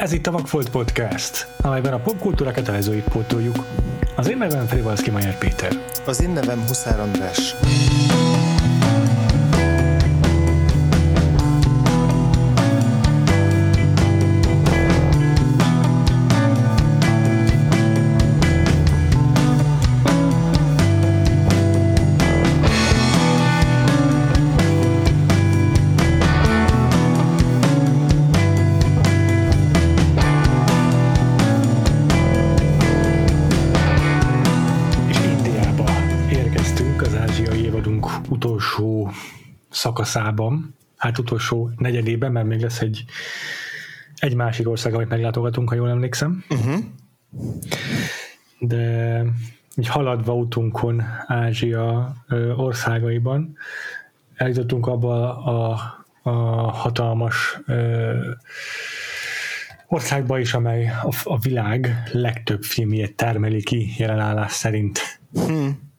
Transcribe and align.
Ez 0.00 0.12
itt 0.12 0.26
a 0.26 0.30
Vagfolt 0.30 0.70
Podcast, 0.70 1.46
amelyben 1.62 1.92
a 1.92 1.98
popkultúra 1.98 2.50
kötelezőit 2.50 3.04
pótoljuk. 3.04 3.56
Az 4.16 4.28
én 4.28 4.38
nevem 4.38 4.66
Frivalszki 4.66 5.10
Majer 5.10 5.38
Péter. 5.38 5.72
Az 6.06 6.22
én 6.22 6.30
nevem 6.30 6.66
Huszár 6.66 7.00
András. 7.00 7.54
Szakaszában, 40.04 40.74
hát 40.96 41.18
utolsó 41.18 41.70
negyedében, 41.76 42.32
mert 42.32 42.46
még 42.46 42.60
lesz 42.60 42.80
egy, 42.80 43.04
egy 44.16 44.34
másik 44.34 44.68
ország, 44.68 44.94
amit 44.94 45.08
meglátogatunk, 45.08 45.68
ha 45.68 45.74
jól 45.74 45.88
emlékszem. 45.88 46.44
Uh-huh. 46.50 46.78
de 48.58 49.24
így 49.76 49.88
haladva 49.88 50.34
utunkon 50.34 51.02
Ázsia 51.26 52.16
országaiban 52.56 53.56
eljutottunk 54.34 54.86
abba 54.86 55.44
a, 55.44 55.80
a 56.22 56.30
hatalmas 56.70 57.58
ö, 57.66 58.18
országba 59.86 60.38
is, 60.38 60.54
amely 60.54 60.86
a, 61.02 61.14
a 61.24 61.38
világ 61.38 62.02
legtöbb 62.12 62.62
filmjét 62.62 63.16
termeli 63.16 63.62
ki 63.62 63.94
jelenállás 63.98 64.52
szerint. 64.52 65.20
Hmm. 65.32 65.90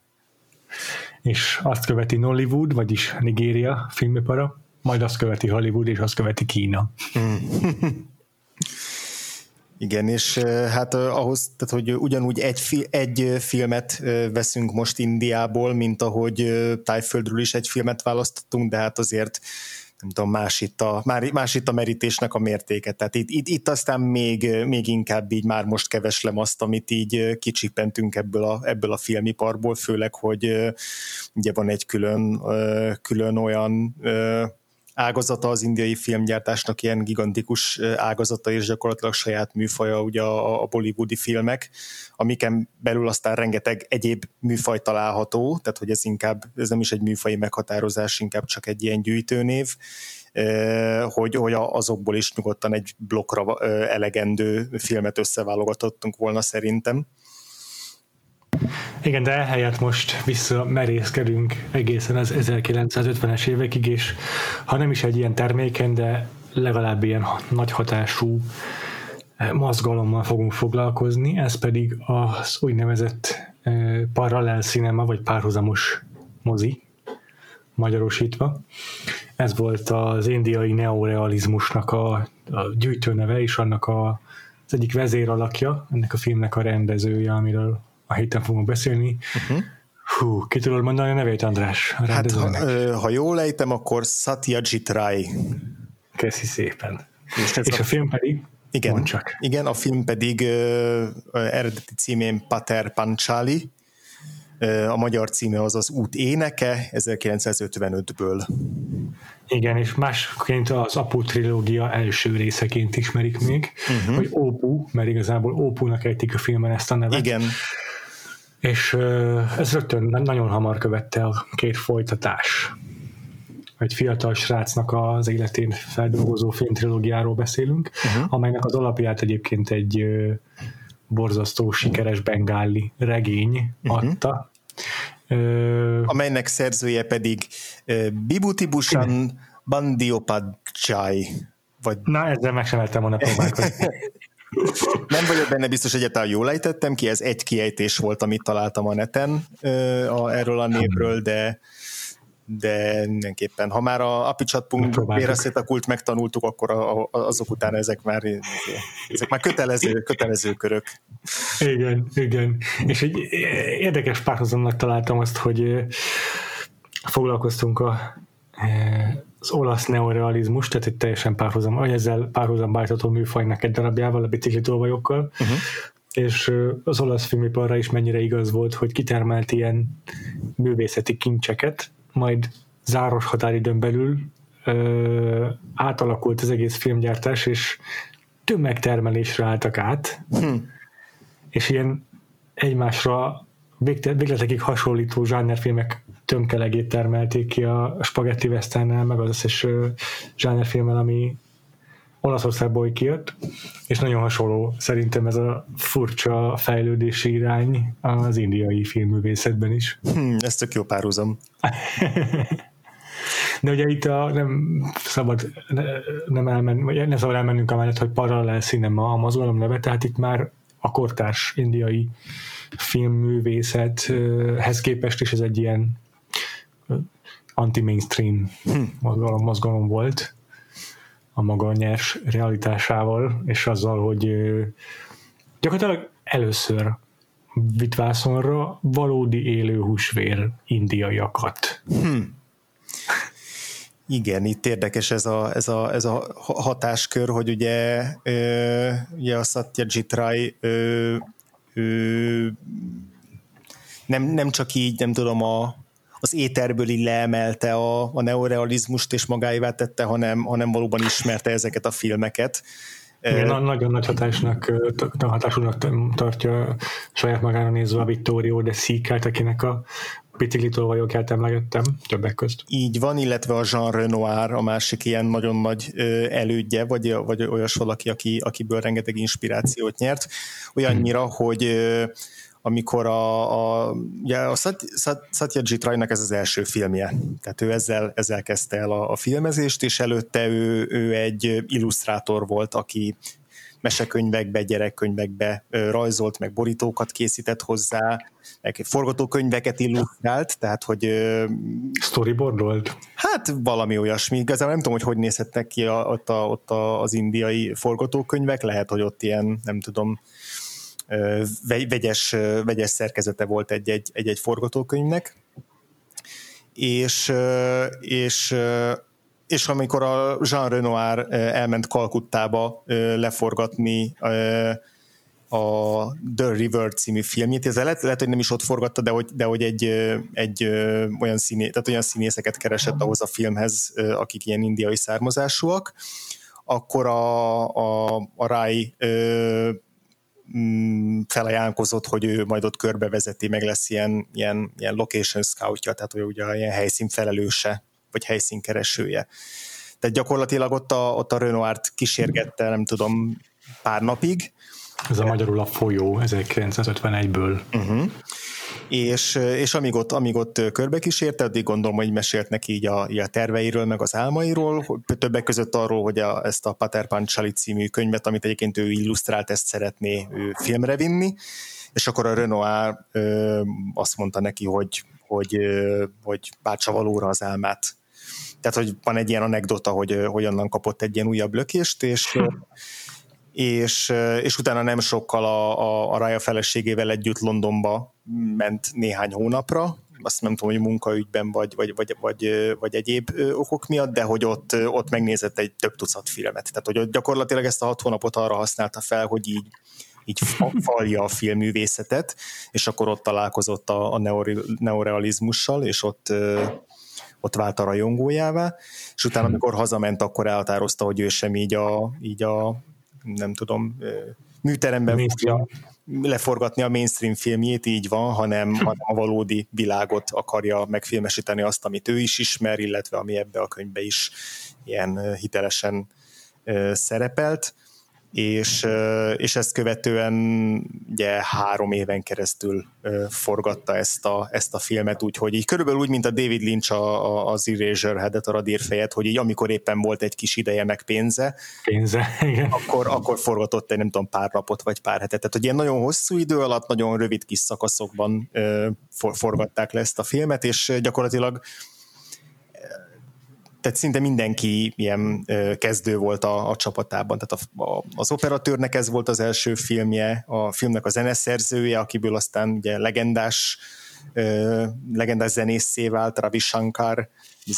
És 1.22 1.60
azt 1.64 1.86
követi 1.86 2.18
Nollywood, 2.18 2.74
vagyis 2.74 3.16
Nigéria 3.20 3.88
filmipara, 3.90 4.60
majd 4.82 5.02
azt 5.02 5.18
követi 5.18 5.48
Hollywood, 5.48 5.88
és 5.88 6.00
azt 6.00 6.14
követi 6.14 6.46
Kína. 6.46 6.92
Igen, 9.82 10.08
és 10.08 10.38
eh, 10.38 10.72
hát 10.72 10.94
eh, 10.94 11.18
ahhoz, 11.18 11.52
tehát 11.58 11.74
hogy 11.86 11.96
ugyanúgy 11.96 12.40
egy, 12.40 12.60
fi, 12.60 12.88
egy 12.90 13.22
eh, 13.22 13.40
filmet 13.40 14.02
veszünk 14.34 14.72
most 14.72 15.00
Indiából, 15.00 15.74
mint 15.74 16.02
ahogy 16.02 16.52
Tájföldről 16.84 17.40
is 17.40 17.54
egy 17.54 17.68
filmet 17.68 18.02
választottunk, 18.02 18.72
de 18.72 18.78
hát 18.78 19.00
azért 19.00 19.40
nem 20.02 20.10
tudom, 20.10 20.30
más 20.30 20.62
itt 20.62 20.82
a, 20.82 21.02
már, 21.06 21.32
más 21.32 21.56
itt 21.56 21.68
a 21.68 21.72
merítésnek 21.72 22.34
a 22.34 22.40
mértéke. 22.40 22.92
Tehát 22.92 23.16
itt, 23.16 23.30
itt, 23.30 23.48
itt 23.48 23.70
aztán 23.70 24.02
még, 24.02 24.66
még 24.66 24.88
inkább 24.88 25.32
így 25.32 25.46
már 25.46 25.66
most 25.66 25.88
keveslem 25.88 26.38
azt, 26.38 26.62
amit 26.62 26.92
így 26.92 27.38
kicsippentünk 27.40 28.16
ebből 28.16 28.44
a, 28.44 28.60
ebből 28.64 28.92
a 28.92 28.98
filmiparból, 28.98 29.76
főleg, 29.76 30.16
hogy 30.16 30.74
ugye 31.34 31.52
van 31.54 31.70
egy 31.70 31.86
külön, 31.86 32.42
külön 33.02 33.38
olyan 33.38 33.96
ágazata 34.94 35.50
az 35.50 35.62
indiai 35.62 35.96
filmgyártásnak, 35.96 36.82
ilyen 36.82 37.04
gigantikus 37.04 37.80
ágazata 37.96 38.52
és 38.52 38.66
gyakorlatilag 38.66 39.14
saját 39.14 39.54
műfaja 39.54 40.02
ugye 40.02 40.22
a, 40.22 40.66
bollywoodi 40.66 41.16
filmek, 41.16 41.70
amiken 42.16 42.70
belül 42.78 43.08
aztán 43.08 43.36
rengeteg 43.36 43.86
egyéb 43.90 44.24
műfaj 44.40 44.80
található, 44.80 45.60
tehát 45.64 45.78
hogy 45.78 45.90
ez 45.90 46.06
inkább, 46.06 46.44
ez 46.56 46.70
nem 46.70 46.80
is 46.80 46.92
egy 46.92 47.02
műfai 47.02 47.36
meghatározás, 47.36 48.20
inkább 48.20 48.46
csak 48.46 48.68
egy 48.68 48.84
ilyen 48.84 49.02
gyűjtőnév, 49.02 49.76
hogy, 51.10 51.36
hogy 51.36 51.54
azokból 51.54 52.16
is 52.16 52.34
nyugodtan 52.34 52.74
egy 52.74 52.94
blokkra 52.98 53.60
elegendő 53.88 54.70
filmet 54.78 55.18
összeválogatottunk 55.18 56.16
volna 56.16 56.42
szerintem. 56.42 57.06
Igen, 59.04 59.24
de 59.24 59.32
ehelyett 59.32 59.80
most 59.80 60.24
vissza 60.24 60.66
merészkedünk 60.66 61.54
egészen 61.72 62.16
az 62.16 62.34
1950-es 62.38 63.48
évekig, 63.48 63.88
és 63.88 64.16
ha 64.66 64.78
nem 64.78 64.92
is 64.92 65.04
egy 65.04 65.18
ilyen 65.18 65.36
terméken, 65.36 65.94
de 65.94 66.28
legalább 66.54 67.04
ilyen 67.04 67.26
nagy 67.50 67.72
hatású 67.72 68.40
eh, 69.36 69.52
mozgalommal 69.52 70.24
fogunk 70.24 70.54
foglalkozni, 70.54 71.38
ez 71.38 71.56
pedig 71.56 71.96
az 72.06 72.58
úgynevezett 72.60 73.54
eh, 73.62 74.02
paralel 74.14 74.62
cinema, 74.62 75.06
vagy 75.06 75.20
párhuzamos 75.20 76.04
mozi, 76.42 76.82
magyarosítva. 77.74 78.62
Ez 79.36 79.58
volt 79.58 79.90
az 79.90 80.28
indiai 80.28 80.74
neorealizmusnak 80.74 81.92
a, 81.92 82.14
a 82.52 82.62
gyűjtőneve, 82.78 83.42
és 83.42 83.58
annak 83.58 83.86
a, 83.86 84.22
az 84.66 84.74
egyik 84.74 84.94
vezéralakja, 84.94 85.88
ennek 85.92 86.14
a 86.14 86.18
filmnek 86.18 86.56
a 86.56 86.62
rendezője, 86.62 87.34
amiről 87.34 87.82
a 88.12 88.14
héten 88.14 88.42
fogunk 88.42 88.66
beszélni. 88.66 89.18
Uh-huh. 89.36 89.64
Hú, 90.18 90.48
ki 90.48 90.60
tudod 90.60 90.84
mondani 90.84 91.10
a 91.10 91.14
nevét, 91.14 91.42
András? 91.42 91.96
A 91.98 92.12
Hát 92.12 92.32
ha, 92.32 92.62
ö, 92.62 92.92
ha 92.92 93.10
jól 93.10 93.42
ejtem, 93.42 93.72
akkor 93.72 94.06
Satyajit 94.06 94.90
Ray. 94.90 95.28
Köszi 96.16 96.46
szépen. 96.46 97.08
És 97.44 97.58
És 97.64 97.80
a 97.80 97.84
film 97.84 98.10
pedig? 98.10 98.42
Igen, 98.72 99.04
csak. 99.04 99.38
igen, 99.40 99.66
a 99.66 99.74
film 99.74 100.04
pedig 100.04 100.42
ö, 100.42 101.08
ö, 101.32 101.40
eredeti 101.40 101.94
címén 101.98 102.48
Pater 102.48 102.94
Panchali, 102.94 103.72
ö, 104.60 104.88
a 104.88 104.96
magyar 104.96 105.30
címe 105.30 105.62
az 105.64 105.76
az 105.76 105.90
Út 105.90 106.16
éneke 106.16 106.90
1955-ből. 106.92 108.48
Igen, 109.48 109.78
és 109.78 109.96
másként 109.96 110.70
az 110.70 110.96
Apu 110.96 111.22
trilógia 111.22 111.92
első 111.92 112.36
részeként 112.36 112.98
ismerik 112.98 113.40
még, 113.40 113.72
uh-huh. 113.90 114.16
vagy 114.16 114.30
Ópu, 114.32 114.86
mert 114.92 115.08
igazából 115.08 115.54
Ópunak 115.54 116.04
ejtik 116.04 116.34
a 116.34 116.38
filmen 116.38 116.72
ezt 116.72 116.92
a 116.92 116.96
nevet. 116.96 117.20
Igen, 117.20 117.42
És 118.62 118.94
ez 119.58 119.74
rögtön 119.74 120.04
nagyon 120.04 120.50
hamar 120.50 120.78
követte 120.78 121.24
a 121.24 121.46
két 121.56 121.78
folytatás. 121.78 122.74
Egy 123.78 123.94
fiatal 123.94 124.34
srácnak 124.34 124.94
az 124.94 125.28
életén 125.28 125.72
feldolgozó 125.72 126.50
filmtrilógiáról 126.50 127.36
beszélünk, 127.36 127.90
uh-huh. 128.06 128.34
amelynek 128.34 128.66
az 128.66 128.76
alapját 128.76 129.22
egyébként 129.22 129.70
egy 129.70 130.06
borzasztó 131.08 131.72
sikeres 131.72 132.22
bengáli 132.22 132.92
regény 132.98 133.74
uh-huh. 133.84 134.04
adta. 134.04 134.52
Ö, 135.28 136.04
amelynek 136.06 136.48
szerzője 136.48 137.04
pedig 137.04 137.48
ö, 137.86 138.08
Bibhuti 138.28 138.66
Bhushan 138.66 139.40
Bandiopadhyay. 139.66 141.28
Vagy 141.82 141.98
na, 142.04 142.28
ezzel 142.28 142.52
meg 142.52 142.66
sem 142.66 142.80
lettem 142.80 143.02
volna 143.02 143.18
próbálkozni. 143.18 143.88
nem 145.08 145.26
vagyok 145.28 145.50
benne 145.50 145.68
biztos 145.68 145.94
egyáltalán 145.94 146.28
jól 146.28 146.50
ejtettem 146.50 146.96
ki, 146.96 147.10
ez 147.10 147.22
egy 147.22 147.44
kiejtés 147.44 147.98
volt, 147.98 148.22
amit 148.22 148.44
találtam 148.44 148.88
a 148.88 148.94
neten 148.94 149.46
a, 150.10 150.30
erről 150.30 150.60
a 150.60 150.68
névről, 150.68 151.22
de 151.22 151.60
de 152.58 153.06
mindenképpen, 153.08 153.70
ha 153.70 153.82
már 153.82 154.02
a 154.02 154.30
apichat.hu 154.30 155.06
béreszétakult 155.06 155.88
megtanultuk, 155.88 156.44
akkor 156.44 156.72
a, 156.72 157.02
a, 157.02 157.10
azok 157.12 157.52
után 157.52 157.76
ezek 157.76 158.02
már, 158.02 158.24
ezek 159.10 159.30
már 159.30 159.40
kötelező, 159.40 160.02
kötelező 160.02 160.54
körök. 160.54 160.86
Igen, 161.60 162.08
igen. 162.14 162.58
És 162.86 163.02
egy 163.02 163.18
érdekes 163.80 164.22
párhuzamnak 164.22 164.76
találtam 164.76 165.20
azt, 165.20 165.38
hogy 165.38 165.86
foglalkoztunk 167.04 167.80
a, 167.80 168.00
az 169.42 169.52
olasz 169.52 169.86
neorealizmus, 169.86 170.68
tehát 170.68 170.88
egy 170.88 170.96
teljesen 170.96 171.36
párhuzam, 171.36 171.76
vagy 171.76 171.92
ezzel 171.92 172.30
párhuzam 172.32 172.72
bájtató 172.72 173.10
műfajnak 173.10 173.64
egy 173.64 173.72
darabjával, 173.72 174.24
a 174.24 174.28
biciklitolvajokkal, 174.28 175.32
uh-huh. 175.40 175.58
és 176.14 176.54
az 176.84 177.00
olasz 177.00 177.26
filmiparra 177.26 177.78
is 177.78 177.90
mennyire 177.90 178.20
igaz 178.20 178.52
volt, 178.52 178.74
hogy 178.74 178.92
kitermelt 178.92 179.52
ilyen 179.52 180.02
művészeti 180.56 181.18
kincseket, 181.18 181.92
majd 182.14 182.50
záros 182.86 183.26
határidőn 183.26 183.80
belül 183.80 184.18
ö, 184.66 185.48
átalakult 185.76 186.42
az 186.42 186.50
egész 186.50 186.76
filmgyártás, 186.76 187.46
és 187.46 187.78
tömegtermelésre 188.44 189.46
álltak 189.46 189.78
át, 189.78 190.26
Hm. 190.30 190.56
és 191.50 191.70
ilyen 191.70 192.06
egymásra 192.54 193.46
végletekig 193.78 194.62
hasonlító 194.62 195.24
zsánerfilmek 195.24 196.04
tömkelegét 196.32 196.90
termelték 196.90 197.48
ki 197.48 197.64
a 197.64 197.98
Spaghetti 198.02 198.48
Westernnel, 198.48 199.04
meg 199.04 199.20
az 199.20 199.30
összes 199.30 199.66
zsánerfilmmel, 200.38 200.98
ami 200.98 201.36
Olaszországból 202.20 202.92
kijött, 202.92 203.36
és 203.88 204.00
nagyon 204.00 204.22
hasonló 204.22 204.74
szerintem 204.78 205.28
ez 205.28 205.36
a 205.36 205.66
furcsa 205.76 206.56
fejlődési 206.58 207.32
irány 207.32 207.94
az 208.02 208.38
indiai 208.38 208.84
filmművészetben 208.84 209.72
is. 209.72 210.00
Hm, 210.14 210.36
ez 210.40 210.56
tök 210.56 210.74
jó 210.74 210.84
párhuzam. 210.84 211.38
De 213.62 213.72
ugye 213.72 213.88
itt 213.88 214.06
a, 214.06 214.32
nem 214.34 214.82
szabad 214.96 215.52
ne, 215.68 215.84
nem 216.26 216.48
elmen, 216.48 216.84
vagy 216.84 217.08
nem 217.08 217.18
szabad 217.18 217.36
elmennünk 217.36 217.72
amellett, 217.72 217.98
hogy 217.98 218.10
paralel 218.10 218.62
cinema 218.62 219.12
a 219.12 219.18
mozgalom 219.18 219.58
neve, 219.58 219.80
tehát 219.80 220.04
itt 220.04 220.18
már 220.18 220.52
a 220.80 220.92
kortárs 220.92 221.54
indiai 221.56 222.10
filmművészethez 222.78 224.82
képest 224.82 225.22
is 225.22 225.34
ez 225.34 225.40
egy 225.40 225.58
ilyen 225.58 226.00
anti-mainstream 227.54 228.52
mozgalom, 229.02 229.44
mozgalom 229.44 229.88
volt. 229.88 230.36
a 231.34 231.42
maga 231.42 231.72
nyers 231.72 232.20
realitásával, 232.26 233.42
és 233.46 233.68
azzal, 233.68 234.06
hogy 234.06 234.28
gyakorlatilag 235.60 236.10
először 236.24 236.92
vitt 237.78 237.96
vászonra 237.96 238.80
valódi 238.82 239.46
élő 239.46 239.80
húsvér 239.80 240.50
indiaiakat. 240.66 241.82
Hmm. 241.86 242.40
Igen, 244.08 244.46
itt 244.46 244.66
érdekes 244.66 245.12
ez 245.12 245.26
a, 245.26 245.56
ez 245.56 245.68
a, 245.68 245.94
ez 245.94 246.06
a 246.06 246.34
hatáskör, 246.38 247.30
hogy 247.30 247.50
ugye, 247.50 248.06
ö, 248.24 248.92
ugye 249.18 249.38
a 249.38 249.44
Satyajit 249.44 250.16
ö, 250.60 251.16
ö, 251.74 252.48
nem, 254.06 254.24
nem 254.24 254.50
csak 254.50 254.74
így, 254.74 255.00
nem 255.00 255.14
tudom, 255.14 255.42
a, 255.42 255.76
az 256.22 256.34
éterből 256.34 256.90
így 256.90 257.04
leemelte 257.04 257.74
a, 257.74 258.14
a 258.14 258.22
neorealizmust 258.22 259.14
és 259.14 259.26
magáévá 259.26 259.72
tette, 259.72 260.04
hanem, 260.04 260.44
hanem 260.44 260.72
valóban 260.72 261.02
ismerte 261.02 261.50
ezeket 261.50 261.86
a 261.86 261.92
filmeket. 261.92 262.64
Igen, 263.22 263.64
nagyon 263.64 263.92
nagy 263.92 264.06
hatásnak, 264.06 264.72
hatásúnak 265.20 265.78
tartja 266.16 266.76
saját 267.14 267.42
magára 267.42 267.70
nézve 267.70 268.02
a 268.02 268.06
Vittorio 268.06 268.62
de 268.62 268.74
Szikát, 268.74 269.26
akinek 269.26 269.64
a 269.64 269.84
vagyok, 270.76 271.14
emlegettem 271.14 271.84
többek 272.08 272.36
közt. 272.36 272.64
Így 272.68 273.00
van, 273.00 273.18
illetve 273.18 273.56
a 273.56 273.64
Jean 273.72 273.92
Renoir, 273.92 274.52
a 274.52 274.62
másik 274.62 275.06
ilyen 275.06 275.26
nagyon 275.26 275.56
nagy 275.56 275.92
elődje, 276.30 276.86
vagy, 276.86 277.14
vagy 277.14 277.44
olyas 277.44 277.74
valaki, 277.74 278.10
aki, 278.10 278.38
akiből 278.44 278.80
rengeteg 278.80 279.18
inspirációt 279.18 279.98
nyert. 279.98 280.28
Olyannyira, 280.74 281.26
hogy 281.26 281.78
amikor 282.62 283.06
a, 283.06 283.52
a, 283.88 283.92
ugye 284.24 284.38
a 284.38 284.56
Satyajit 285.32 285.84
Raynak 285.84 286.10
ez 286.10 286.20
az 286.20 286.32
első 286.32 286.64
filmje, 286.64 287.14
tehát 287.42 287.62
ő 287.62 287.72
ezzel, 287.72 288.12
ezzel 288.16 288.44
kezdte 288.44 288.78
el 288.78 288.92
a, 288.92 289.12
a 289.12 289.16
filmezést, 289.16 289.84
és 289.84 290.00
előtte 290.00 290.48
ő, 290.48 290.88
ő 290.90 291.16
egy 291.16 291.64
illusztrátor 291.68 292.48
volt, 292.48 292.74
aki 292.74 293.16
mesekönyvekbe, 293.82 294.64
gyerekkönyvekbe 294.64 295.66
rajzolt, 295.70 296.40
meg 296.40 296.54
borítókat 296.54 297.12
készített 297.12 297.62
hozzá, 297.62 298.26
meg 298.62 298.82
forgatókönyveket 298.84 299.80
illusztrált, 299.80 300.60
tehát 300.60 300.84
hogy... 300.84 301.10
Storyboardolt? 302.02 302.98
Hát 303.16 303.54
valami 303.64 303.98
olyasmi. 303.98 304.38
Igazából 304.38 304.74
nem 304.74 304.84
tudom, 304.84 304.98
hogy 304.98 305.08
hogy 305.08 305.18
nézhetnek 305.18 305.68
ki 305.68 305.86
a, 305.86 306.06
ott, 306.06 306.30
a, 306.30 306.48
ott 306.48 306.70
a, 306.70 307.02
az 307.02 307.14
indiai 307.14 307.74
forgatókönyvek, 307.76 308.62
lehet, 308.62 308.90
hogy 308.90 309.02
ott 309.02 309.24
ilyen, 309.24 309.60
nem 309.64 309.80
tudom, 309.80 310.20
vegyes, 311.68 312.30
vegyes 312.64 312.90
szerkezete 312.90 313.46
volt 313.46 313.72
egy-egy, 313.72 314.10
egy-egy 314.14 314.40
forgatókönyvnek, 314.40 315.36
és, 316.74 317.34
és, 318.00 318.56
és 319.48 319.68
amikor 319.68 320.04
a 320.04 320.38
Jean 320.42 320.70
Renoir 320.70 321.28
elment 321.34 321.88
Kalkuttába 321.88 322.84
leforgatni 323.16 324.16
a 325.50 326.06
The 326.36 326.52
River 326.52 326.94
című 326.94 327.22
filmjét, 327.22 327.66
ez 327.66 327.76
lehet, 327.76 328.02
lehet, 328.02 328.20
hogy 328.20 328.30
nem 328.30 328.40
is 328.40 328.52
ott 328.52 328.62
forgatta, 328.62 329.02
de 329.02 329.12
hogy, 329.12 329.26
de 329.34 329.44
hogy 329.44 329.64
egy, 329.64 329.84
egy 330.34 330.64
olyan, 331.20 331.38
színé, 331.38 331.70
tehát 331.70 331.88
olyan 331.88 332.02
színészeket 332.02 332.58
keresett 332.58 333.02
ahhoz 333.02 333.22
a 333.22 333.26
filmhez, 333.26 333.94
akik 333.96 334.46
ilyen 334.46 334.62
indiai 334.62 334.96
származásúak, 334.96 335.94
akkor 336.66 337.06
a, 337.06 337.68
a, 337.68 338.16
a 338.36 338.48
Rai 338.48 338.96
felajánlkozott, 341.28 342.08
hogy 342.08 342.26
ő 342.26 342.46
majd 342.46 342.64
ott 342.66 342.78
körbevezeti, 342.78 343.48
meg 343.48 343.62
lesz 343.62 343.90
ilyen, 343.90 344.28
ilyen, 344.34 344.72
ilyen 344.78 344.94
location 344.94 345.44
scoutja, 345.44 345.94
tehát 345.94 346.12
hogy 346.12 346.22
ugye 346.22 346.56
ilyen 346.56 346.72
helyszín 346.72 347.10
felelőse, 347.10 347.84
vagy 348.12 348.26
helyszínkeresője. 348.26 349.28
Tehát 350.00 350.16
gyakorlatilag 350.16 350.72
ott 350.72 350.92
a, 350.92 351.14
ott 351.14 351.32
a 351.32 351.38
Renoir-t 351.38 351.92
kísérgette, 351.96 352.70
nem 352.70 352.86
tudom, 352.86 353.38
pár 353.82 354.02
napig. 354.02 354.52
Ez 355.10 355.20
a 355.20 355.26
magyarul 355.26 355.60
a 355.60 355.66
folyó 355.66 356.22
1951-ből. 356.26 357.62
Uh-huh. 357.74 358.12
És, 358.92 359.36
és 359.36 359.74
amíg 359.74 359.96
ott, 359.96 360.12
amíg 360.12 360.36
ott 360.36 360.62
körbe 360.72 361.00
kísérte, 361.00 361.44
addig 361.44 361.64
gondolom, 361.64 361.98
hogy 361.98 362.12
mesélt 362.12 362.50
neki 362.50 362.74
így 362.74 362.86
a, 362.86 363.08
így 363.10 363.20
a 363.20 363.28
terveiről, 363.28 363.86
meg 363.86 364.02
az 364.02 364.16
álmairól, 364.16 365.02
többek 365.18 365.44
között 365.44 365.76
arról, 365.76 366.04
hogy 366.04 366.20
a, 366.20 366.46
ezt 366.46 366.66
a 366.66 366.74
Pater 366.74 367.08
Panchali 367.08 367.52
című 367.52 367.88
könyvet, 367.88 368.28
amit 368.28 368.46
egyébként 368.46 368.78
ő 368.78 368.92
illusztrált, 368.92 369.50
ezt 369.50 369.66
szeretné 369.66 370.28
ő 370.32 370.52
filmre 370.64 370.96
vinni, 370.96 371.34
és 371.94 372.08
akkor 372.08 372.26
a 372.26 372.34
Renoir 372.34 372.98
ö, 373.12 373.62
azt 373.94 374.18
mondta 374.18 374.42
neki, 374.42 374.66
hogy, 374.66 375.04
hogy, 375.28 375.56
ö, 375.56 376.06
hogy 376.24 376.52
bátsa 376.62 376.92
valóra 376.92 377.28
az 377.28 377.44
álmát. 377.44 377.96
Tehát, 378.62 378.78
hogy 378.78 378.96
van 379.04 379.18
egy 379.18 379.30
ilyen 379.30 379.44
anekdota, 379.44 379.92
hogy, 379.92 380.20
hogy 380.26 380.46
onnan 380.46 380.70
kapott 380.70 381.02
egy 381.02 381.16
ilyen 381.16 381.28
újabb 381.28 381.54
lökést, 381.54 382.04
és 382.04 382.38
és, 383.54 384.10
és 384.42 384.58
utána 384.58 384.82
nem 384.82 385.00
sokkal 385.00 385.46
a, 385.46 385.80
a, 385.80 386.14
a 386.14 386.18
Raya 386.18 386.40
feleségével 386.40 387.10
együtt 387.10 387.40
Londonba 387.40 388.14
ment 388.58 388.88
néhány 388.94 389.34
hónapra, 389.34 389.98
azt 390.24 390.42
nem 390.42 390.56
tudom, 390.56 390.74
hogy 390.76 390.84
munkaügyben 390.84 391.52
vagy, 391.52 391.76
vagy, 391.76 391.94
vagy, 391.96 392.16
vagy, 392.20 392.76
vagy 392.80 392.96
egyéb 392.96 393.30
okok 393.54 393.88
miatt, 393.88 394.14
de 394.14 394.24
hogy 394.24 394.46
ott, 394.46 394.76
ott 394.86 395.10
megnézett 395.10 395.60
egy 395.60 395.74
több 395.74 395.96
tucat 395.96 396.30
filmet. 396.30 396.70
Tehát, 396.72 396.86
hogy 396.86 396.98
ott 396.98 397.12
gyakorlatilag 397.12 397.66
ezt 397.66 397.82
a 397.82 397.86
hat 397.86 398.02
hónapot 398.02 398.36
arra 398.36 398.56
használta 398.56 399.02
fel, 399.02 399.26
hogy 399.26 399.48
így 399.48 399.68
így 400.26 400.40
falja 400.82 401.24
a 401.24 401.28
filmművészetet, 401.28 402.36
és 402.72 402.88
akkor 402.88 403.08
ott 403.08 403.24
találkozott 403.24 403.90
a, 403.90 404.14
a 404.14 404.18
neorealizmussal, 404.80 405.84
és 405.84 406.04
ott, 406.04 406.34
ott 407.40 407.56
vált 407.56 407.80
a 407.80 407.84
rajongójává, 407.84 408.76
és 409.16 409.26
utána, 409.26 409.48
amikor 409.48 409.74
hazament, 409.74 410.22
akkor 410.22 410.48
elhatározta, 410.48 411.06
hogy 411.06 411.20
ő 411.20 411.30
sem 411.30 411.56
így 411.56 411.74
a, 411.74 412.12
így 412.22 412.44
a 412.44 412.76
nem 413.24 413.54
tudom, 413.54 413.98
műteremben 414.62 415.28
fogja 415.30 415.68
leforgatni 416.22 416.82
a 416.82 416.90
mainstream 416.90 417.36
filmjét, 417.36 417.86
így 417.86 418.08
van, 418.08 418.34
hanem, 418.34 418.74
hanem 418.76 418.96
a 418.98 419.14
valódi 419.14 419.68
világot 419.72 420.30
akarja 420.32 420.86
megfilmesíteni 420.86 421.62
azt, 421.62 421.86
amit 421.86 422.08
ő 422.08 422.20
is 422.20 422.38
ismer, 422.38 422.80
illetve 422.80 423.18
ami 423.18 423.38
ebbe 423.38 423.60
a 423.60 423.68
könyvbe 423.68 424.02
is 424.02 424.32
ilyen 424.84 425.36
hitelesen 425.36 426.08
szerepelt 426.92 427.74
és, 428.32 428.88
és 429.36 429.56
ezt 429.56 429.74
követően 429.74 430.34
ugye 431.12 431.40
három 431.44 431.92
éven 431.92 432.24
keresztül 432.24 432.86
forgatta 433.30 433.96
ezt 433.96 434.26
a, 434.26 434.50
ezt 434.52 434.74
a 434.74 434.80
filmet, 434.80 435.24
úgyhogy 435.24 435.54
így 435.54 435.66
körülbelül 435.66 436.00
úgy, 436.00 436.10
mint 436.10 436.26
a 436.26 436.32
David 436.32 436.62
Lynch 436.62 436.92
a, 436.92 437.26
a, 437.26 437.52
az 437.52 437.68
Eraserhead-et, 437.68 438.48
a 438.48 438.52
radírfejet, 438.52 439.14
hogy 439.14 439.26
így 439.26 439.38
amikor 439.38 439.70
éppen 439.70 440.02
volt 440.02 440.22
egy 440.22 440.36
kis 440.36 440.56
ideje 440.56 440.84
meg 440.84 441.04
pénze, 441.04 441.56
pénze 441.84 442.28
igen. 442.42 442.72
Akkor, 442.72 443.08
akkor 443.08 443.40
forgatott 443.40 443.92
egy 443.92 443.98
nem 443.98 444.10
tudom 444.10 444.30
pár 444.30 444.50
napot 444.54 444.82
vagy 444.82 445.02
pár 445.02 445.20
hetet. 445.20 445.40
Tehát, 445.40 445.54
hogy 445.54 445.64
ilyen 445.64 445.76
nagyon 445.76 446.02
hosszú 446.02 446.38
idő 446.38 446.60
alatt, 446.60 446.88
nagyon 446.88 447.18
rövid 447.18 447.46
kis 447.46 447.60
szakaszokban 447.60 448.50
for, 449.10 449.36
forgatták 449.36 449.92
le 449.92 450.00
ezt 450.00 450.20
a 450.20 450.24
filmet, 450.24 450.64
és 450.64 451.00
gyakorlatilag 451.02 451.62
tehát 453.82 453.98
szinte 453.98 454.20
mindenki 454.20 454.94
ilyen 454.96 455.46
kezdő 455.78 456.18
volt 456.18 456.44
a, 456.44 456.70
a 456.70 456.76
csapatában. 456.76 457.38
Tehát 457.38 457.68
a, 457.76 457.84
a, 457.84 458.04
az 458.16 458.32
operatőrnek 458.32 458.96
ez 458.96 459.10
volt 459.10 459.30
az 459.30 459.40
első 459.40 459.76
filmje, 459.76 460.44
a 460.48 460.72
filmnek 460.72 461.06
a 461.06 461.10
zeneszerzője, 461.10 462.00
akiből 462.00 462.36
aztán 462.36 462.70
ugye 462.70 462.98
legendás 462.98 463.80
legendás 465.14 465.52
zenészé 465.52 466.08
vált, 466.08 466.40
Ravi 466.40 466.60
Shankar. 466.60 467.30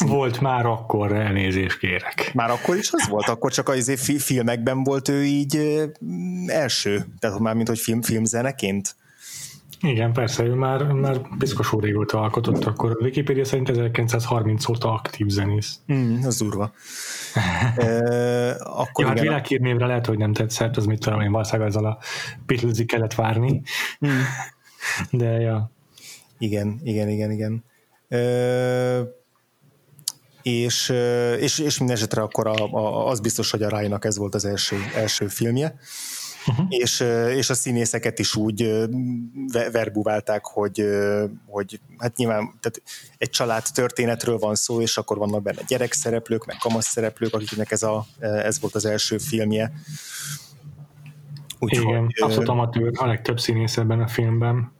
Volt 0.06 0.40
már 0.40 0.66
akkor, 0.66 1.12
elnézést 1.12 1.78
kérek. 1.78 2.30
Már 2.34 2.50
akkor 2.50 2.76
is 2.76 2.92
az 2.92 3.08
volt? 3.08 3.28
Akkor 3.28 3.52
csak 3.52 3.68
az 3.68 3.92
filmekben 4.18 4.82
volt 4.82 5.08
ő 5.08 5.24
így 5.24 5.82
első? 6.46 7.06
Tehát 7.18 7.38
már 7.38 7.54
mint 7.54 7.68
hogy 7.68 7.78
film, 7.78 8.02
filmzeneként? 8.02 8.96
Igen, 9.84 10.12
persze, 10.12 10.42
ő 10.42 10.54
már, 10.54 10.82
már 10.82 11.20
piszkosú 11.38 11.80
régóta 11.80 12.20
alkotott, 12.20 12.64
akkor 12.64 12.90
a 12.90 13.04
Wikipedia 13.04 13.44
szerint 13.44 13.68
1930 13.68 14.68
óta 14.68 14.92
aktív 14.92 15.28
zenész. 15.28 15.78
Mm, 15.92 16.24
az 16.24 16.38
durva. 16.38 16.72
e, 17.76 18.50
akkor 18.58 19.04
ja, 19.04 19.06
hát 19.06 19.20
világhírnévre 19.20 19.86
lehet, 19.86 20.06
hogy 20.06 20.18
nem 20.18 20.32
tetszett, 20.32 20.76
az 20.76 20.86
mit 20.86 21.00
tudom 21.00 21.20
én, 21.20 21.30
valószínűleg 21.30 21.68
ezzel 21.68 21.84
a 21.84 21.98
Beatlesig 22.46 22.86
kellett 22.86 23.14
várni. 23.14 23.62
Mm. 24.06 24.10
De 25.20 25.40
ja. 25.40 25.70
Igen, 26.38 26.80
igen, 26.82 27.08
igen, 27.08 27.30
igen. 27.30 27.64
E, 28.08 28.20
és, 30.42 30.92
és, 31.38 31.58
és 31.58 31.78
minden 31.78 31.96
esetre 31.96 32.22
akkor 32.22 32.46
a, 32.46 32.72
a, 32.72 33.08
az 33.08 33.20
biztos, 33.20 33.50
hogy 33.50 33.62
a 33.62 33.68
Rájnak 33.68 34.04
ez 34.04 34.16
volt 34.18 34.34
az 34.34 34.44
első, 34.44 34.76
első 34.94 35.26
filmje 35.28 35.78
uh-huh. 36.46 36.66
és, 36.68 37.00
és 37.36 37.50
a 37.50 37.54
színészeket 37.54 38.18
is 38.18 38.36
úgy 38.36 38.88
verbuválták, 39.72 40.44
hogy, 40.44 40.84
hogy 41.46 41.80
hát 41.98 42.16
nyilván 42.16 42.42
tehát 42.60 42.82
egy 43.18 43.30
család 43.30 43.64
történetről 43.74 44.38
van 44.38 44.54
szó, 44.54 44.80
és 44.80 44.96
akkor 44.96 45.18
vannak 45.18 45.42
benne 45.42 45.62
gyerekszereplők, 45.66 46.44
meg 46.46 46.56
kamasz 46.56 46.86
szereplők, 46.86 47.34
akiknek 47.34 47.70
ez, 47.70 47.82
a, 47.82 48.06
ez 48.18 48.60
volt 48.60 48.74
az 48.74 48.84
első 48.84 49.18
filmje. 49.18 49.72
Úgyhogy, 51.58 51.88
Igen, 51.88 52.08
abszolút 52.20 52.48
amatőr, 52.48 52.90
a 52.94 53.06
legtöbb 53.06 53.40
színész 53.40 53.76
ebben 53.76 54.00
a 54.00 54.08
filmben. 54.08 54.72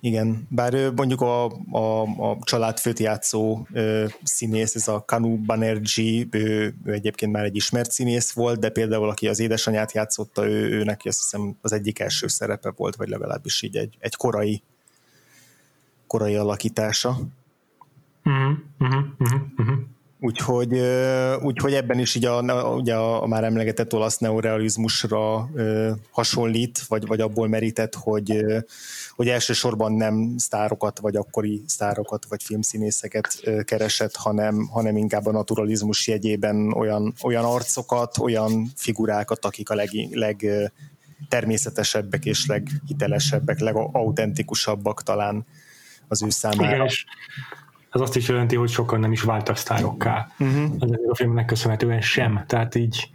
Igen, 0.00 0.46
bár 0.50 0.92
mondjuk 0.96 1.20
a, 1.20 1.44
a, 1.70 2.02
a 2.02 2.38
családfőt 2.42 2.98
játszó 2.98 3.66
ö, 3.72 4.06
színész, 4.22 4.74
ez 4.74 4.88
a 4.88 5.04
Kanu 5.06 5.36
Banerjee, 5.36 6.26
ő, 6.30 6.74
ő 6.84 6.92
egyébként 6.92 7.32
már 7.32 7.44
egy 7.44 7.56
ismert 7.56 7.90
színész 7.90 8.32
volt, 8.32 8.60
de 8.60 8.68
például 8.70 9.08
aki 9.08 9.28
az 9.28 9.38
édesanyát 9.38 9.92
játszotta, 9.92 10.46
ő, 10.46 10.70
ő 10.70 10.84
neki 10.84 11.08
azt 11.08 11.18
hiszem 11.18 11.56
az 11.60 11.72
egyik 11.72 11.98
első 11.98 12.26
szerepe 12.26 12.72
volt, 12.76 12.96
vagy 12.96 13.08
legalábbis 13.08 13.62
így 13.62 13.76
egy, 13.76 13.96
egy 13.98 14.14
korai 14.14 14.62
korai 16.08 16.36
alakítása. 16.36 17.18
Uh-huh, 18.24 18.58
uh-huh, 18.78 19.04
uh-huh. 19.58 19.78
Úgyhogy, 20.20 20.80
úgyhogy 21.42 21.74
ebben 21.74 21.98
is 21.98 22.14
így 22.14 22.24
a, 22.24 22.40
ugye 22.74 22.94
a, 22.94 23.22
a 23.22 23.26
már 23.26 23.44
emlegetett 23.44 23.94
olasz 23.94 24.18
neorealizmusra 24.18 25.50
hasonlít, 26.10 26.78
vagy, 26.88 27.06
vagy 27.06 27.20
abból 27.20 27.48
merített, 27.48 27.94
hogy, 27.94 28.44
hogy 29.10 29.28
elsősorban 29.28 29.92
nem 29.92 30.34
sztárokat, 30.36 30.98
vagy 30.98 31.16
akkori 31.16 31.62
sztárokat, 31.66 32.26
vagy 32.28 32.42
filmszínészeket 32.42 33.40
keresett, 33.64 34.16
hanem, 34.16 34.66
hanem 34.66 34.96
inkább 34.96 35.26
a 35.26 35.32
naturalizmus 35.32 36.06
jegyében 36.06 36.72
olyan, 36.72 37.14
olyan 37.22 37.44
arcokat, 37.44 38.18
olyan 38.18 38.70
figurákat, 38.76 39.44
akik 39.44 39.70
a 39.70 39.74
leg, 39.74 39.90
leg 40.10 40.46
természetesebbek 41.28 42.24
és 42.24 42.46
leghitelesebbek, 42.46 43.58
legautentikusabbak 43.58 45.02
talán 45.02 45.46
az 46.08 46.22
ő 46.22 46.30
számára. 46.30 46.74
Igen, 46.74 46.86
és 46.86 47.04
ez 47.90 48.00
azt 48.00 48.16
is 48.16 48.28
jelenti, 48.28 48.56
hogy 48.56 48.68
sokan 48.68 49.00
nem 49.00 49.12
is 49.12 49.22
váltak 49.22 49.56
sztárokká. 49.56 50.28
Uh-huh. 50.38 50.70
Az 50.78 50.90
a 51.08 51.14
filmnek 51.14 51.44
köszönhetően 51.44 52.00
sem. 52.00 52.44
Tehát 52.46 52.74
így 52.74 53.10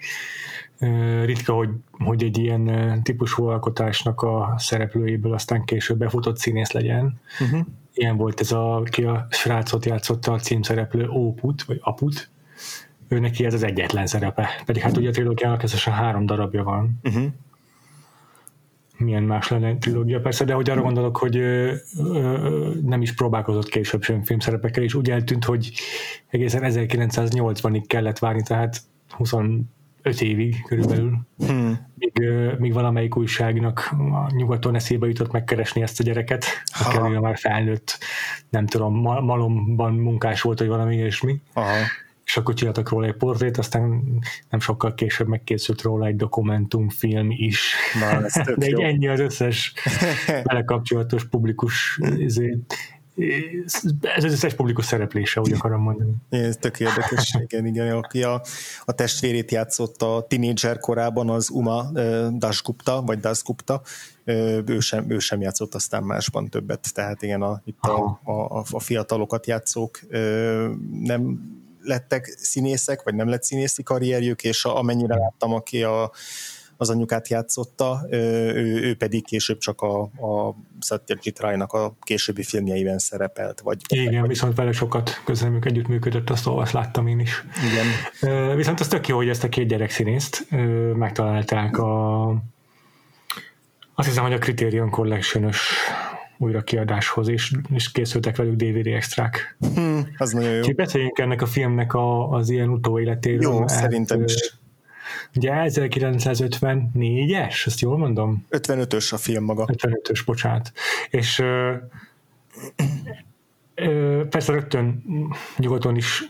ritka, 1.24 1.54
hogy, 1.54 1.70
hogy 1.92 2.24
egy 2.24 2.38
ilyen 2.38 3.00
típusú 3.04 3.46
alkotásnak 3.46 4.22
a 4.22 4.54
szereplőjéből 4.58 5.34
aztán 5.34 5.66
később 5.66 5.98
befutott 5.98 6.38
színész 6.38 6.72
legyen. 6.72 7.20
Uh-huh. 7.40 7.66
Ilyen 7.94 8.18
volt 8.18 8.40
ez 8.40 8.52
a, 8.52 8.84
ki 8.90 9.04
a 9.04 9.28
srácot 9.30 9.86
játszotta 9.86 10.34
a 10.34 10.40
címszereplő 10.40 11.10
Óput, 11.10 11.64
vagy 11.64 11.80
Aput, 11.82 12.30
ő 13.08 13.20
neki 13.20 13.46
ez 13.46 13.54
az 13.54 13.64
egyetlen 13.64 14.08
szerepe. 14.08 14.50
Pedig 14.66 14.82
hát 14.82 14.98
ugye 14.98 15.10
a 15.10 15.12
trilógiának 15.12 15.64
összesen 15.64 15.94
három 15.94 16.26
darabja 16.26 16.64
van. 16.64 17.00
Uh-huh 17.04 17.26
milyen 18.98 19.24
más 19.24 19.48
lenne 19.48 19.78
trilógia, 19.78 20.20
persze, 20.20 20.46
de 20.46 20.54
hogy 20.54 20.70
arra 20.70 20.82
gondolok, 20.82 21.18
hogy 21.18 21.38
ö, 21.38 21.74
ö, 21.98 22.72
nem 22.82 23.02
is 23.02 23.14
próbálkozott 23.14 23.70
később 23.70 24.04
sem 24.04 24.24
filmszerepekkel, 24.24 24.84
és 24.84 24.94
úgy 24.94 25.10
eltűnt, 25.10 25.46
hogy 25.46 25.72
egészen 26.28 26.62
1980-ig 26.66 27.84
kellett 27.88 28.20
várni, 28.20 28.42
tehát 28.42 28.82
25 29.10 29.66
évig 30.20 30.64
körülbelül, 30.64 31.18
hmm. 31.48 31.88
míg, 31.96 32.20
ö, 32.22 32.52
míg 32.58 32.74
valamelyik 32.74 33.18
újságnak 33.18 33.90
a 33.92 34.36
nyugaton 34.36 34.76
eszébe 34.76 35.08
jutott 35.08 35.32
megkeresni 35.32 35.82
ezt 35.82 36.00
a 36.00 36.04
gyereket, 36.04 36.46
aki 36.84 37.18
már 37.18 37.38
felnőtt, 37.38 37.98
nem 38.50 38.66
tudom, 38.66 38.96
malomban 39.02 39.94
munkás 39.94 40.42
volt, 40.42 40.60
vagy 40.60 40.68
valami 40.68 40.96
ilyesmi. 40.96 41.42
Aha 41.54 41.86
és 42.26 42.38
akkor 42.38 42.54
csináltak 42.54 42.90
róla 42.90 43.06
egy 43.06 43.16
portrét, 43.16 43.58
aztán 43.58 44.04
nem 44.50 44.60
sokkal 44.60 44.94
később 44.94 45.28
megkészült 45.28 45.82
róla 45.82 46.06
egy 46.06 46.16
dokumentumfilm 46.16 47.32
is. 47.32 47.74
Na, 48.00 48.26
ez 48.26 48.34
De 48.58 48.66
egy 48.66 48.82
ennyi 48.82 49.08
az 49.08 49.20
összes 49.20 49.74
vele 50.44 50.64
kapcsolatos 50.64 51.26
publikus 51.26 52.00
ezért, 52.20 52.76
ez 54.02 54.24
az 54.24 54.32
összes 54.32 54.54
publikus 54.54 54.86
szereplése, 54.86 55.40
úgy 55.40 55.54
akarom 55.54 55.82
mondani. 55.82 56.12
Ez 56.30 56.58
tök 56.58 56.80
érdekes, 56.80 57.36
igen, 57.48 57.66
igen, 57.66 57.96
aki 57.96 58.24
a, 58.24 58.42
a 58.86 58.92
testvérét 58.92 59.52
játszotta 59.52 60.16
a 60.16 60.28
tinédzser 60.28 60.80
korában, 60.80 61.30
az 61.30 61.50
Uma 61.50 61.92
Dasgupta, 62.38 63.02
vagy 63.02 63.20
Dasgupta, 63.20 63.82
ő 64.66 64.80
sem, 64.80 65.06
ő 65.10 65.20
sem 65.20 65.42
játszott 65.42 65.76
aztán 65.76 66.04
másban 66.04 66.50
többet, 66.50 66.94
tehát 66.94 67.22
igen, 67.22 67.42
a, 67.42 67.62
itt 67.66 67.80
a, 67.80 68.20
a, 68.24 68.64
a 68.72 68.80
fiatalokat 68.80 69.48
játszók 69.48 70.00
nem 71.02 71.52
lettek 71.84 72.26
színészek, 72.26 73.04
vagy 73.04 73.16
nem 73.16 73.30
lett 73.30 73.44
színészi 73.44 73.84
karrierjük, 73.84 74.44
és 74.44 74.66
a, 74.66 74.78
amennyire 74.78 75.16
láttam, 75.16 75.54
aki 75.54 75.84
a, 75.84 76.12
az 76.78 76.90
anyukát 76.90 77.28
játszotta, 77.28 78.06
ő, 78.10 78.82
ő 78.82 78.96
pedig 78.96 79.26
később 79.26 79.58
csak 79.58 79.82
a, 79.82 80.02
a 80.02 80.56
Satyajit 80.80 81.40
Rai-nak 81.40 81.74
a 81.74 81.96
későbbi 82.02 82.44
filmjeiben 82.44 82.98
szerepelt. 82.98 83.62
Vagy, 83.62 83.82
Igen, 83.88 84.20
vagy, 84.20 84.30
viszont 84.30 84.56
vele 84.56 84.72
sokat 84.72 85.22
közelmük 85.26 85.66
együttműködött, 85.66 86.30
azt, 86.30 86.48
azt 86.48 86.72
láttam 86.72 87.08
én 87.08 87.20
is. 87.20 87.46
Igen. 87.72 88.56
Viszont 88.56 88.80
az 88.80 88.88
tök 88.88 89.08
jó, 89.08 89.16
hogy 89.16 89.30
ezt 89.30 89.44
a 89.44 89.50
két 89.50 89.68
gyerek 89.68 89.90
színészt 89.90 90.48
megtalálták 90.96 91.78
a 91.78 92.28
azt 93.96 94.08
hiszem, 94.08 94.24
hogy 94.24 94.34
a 94.34 94.38
Criterion 94.38 94.90
collection 94.90 95.52
újra 96.38 96.62
kiadáshoz, 96.62 97.28
és, 97.28 97.54
és 97.74 97.92
készültek 97.92 98.36
velük 98.36 98.56
DVD 98.56 98.88
extrák. 98.88 99.58
Hmm, 99.76 100.08
az 100.18 100.32
nagyon 100.32 100.52
jó. 100.52 100.60
Úgyhogy 100.60 100.76
beszéljünk 100.76 101.20
ennek 101.20 101.42
a 101.42 101.46
filmnek 101.46 101.94
a, 101.94 102.30
az 102.30 102.50
ilyen 102.50 102.70
utóéletéről. 102.70 103.42
Jó, 103.42 103.60
mert, 103.60 103.72
szerintem 103.72 104.24
is. 104.24 104.54
Ugye 105.36 105.52
1954-es, 105.56 107.68
ezt 107.68 107.80
jól 107.80 107.98
mondom? 107.98 108.46
55-ös 108.52 109.14
a 109.14 109.18
film 109.18 109.44
maga. 109.44 109.68
55-ös, 109.74 110.22
bocsánat. 110.26 110.72
És 111.10 111.40
ö, 111.40 111.74
ö, 113.76 114.22
persze 114.30 114.52
rögtön 114.52 115.04
nyugaton 115.58 115.96
is 115.96 116.24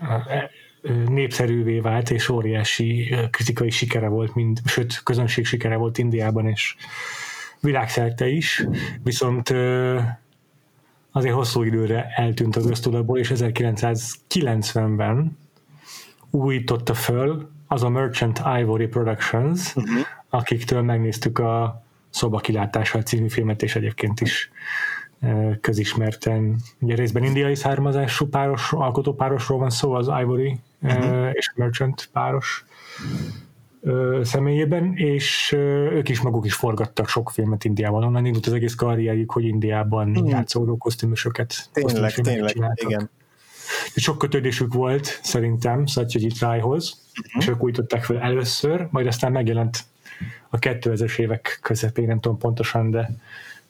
népszerűvé 1.08 1.80
vált, 1.80 2.10
és 2.10 2.30
óriási 2.30 3.16
kritikai 3.32 3.70
sikere 3.70 4.08
volt, 4.08 4.36
mind, 4.36 4.60
sőt, 4.66 5.02
közönség 5.04 5.46
sikere 5.46 5.76
volt 5.76 5.98
Indiában, 5.98 6.48
és 6.48 6.76
világszerte 7.64 8.28
is, 8.28 8.68
viszont 9.04 9.54
azért 11.12 11.36
hosszú 11.36 11.64
időre 11.64 12.06
eltűnt 12.16 12.56
az 12.56 12.66
köztudatból, 12.66 13.18
és 13.18 13.32
1990-ben 13.36 15.38
újította 16.30 16.94
föl 16.94 17.50
az 17.68 17.84
a 17.84 17.90
Merchant 17.90 18.42
Ivory 18.60 18.88
Productions, 18.88 19.76
uh-huh. 19.76 20.06
akiktől 20.30 20.82
megnéztük 20.82 21.40
a 21.40 21.84
Szoba 22.10 22.40
kilátással 22.40 23.02
című 23.02 23.30
filmet, 23.30 23.62
és 23.62 23.76
egyébként 23.76 24.22
is 24.22 24.52
közismerten, 25.62 26.56
ugye 26.80 26.96
részben 26.96 27.24
indiai 27.24 27.56
származású 27.56 28.28
páros, 28.28 28.74
alkotópárosról 28.74 29.60
van 29.60 29.70
szó, 29.70 29.94
az 29.94 30.12
Ivory 30.22 30.60
uh-huh. 30.82 31.30
és 31.34 31.48
a 31.48 31.54
Merchant 31.56 32.10
páros 32.12 32.66
személyében, 34.22 34.94
és 34.96 35.52
ők 35.92 36.10
is 36.10 36.22
maguk 36.22 36.46
is 36.46 36.54
forgattak 36.54 37.08
sok 37.08 37.30
filmet 37.30 37.64
Indiában. 37.64 38.04
Onnan 38.04 38.26
indult 38.26 38.46
az 38.46 38.54
egész 38.54 38.76
karrierjük, 38.76 39.32
hogy 39.32 39.44
Indiában 39.44 40.08
mm. 40.10 40.26
játszódó 40.26 40.78
kosztümösöket. 40.78 41.70
Tényleg, 41.72 42.14
tényleg, 42.14 42.52
csináltak. 42.52 42.90
igen. 42.90 43.10
Sok 43.96 44.18
kötődésük 44.18 44.74
volt 44.74 45.20
szerintem 45.24 45.86
Satyajit 45.86 46.40
Rájhoz, 46.40 46.94
mm-hmm. 46.94 47.40
és 47.40 47.48
ők 47.48 47.64
újították 47.64 48.04
fel 48.04 48.20
először, 48.20 48.88
majd 48.92 49.08
aztán 49.08 49.32
megjelent 49.32 49.84
a 50.50 50.60
2000-es 50.60 51.20
évek 51.20 51.60
közepén, 51.62 52.08
nem 52.08 52.20
tudom 52.20 52.38
pontosan, 52.38 52.92
de 52.92 53.10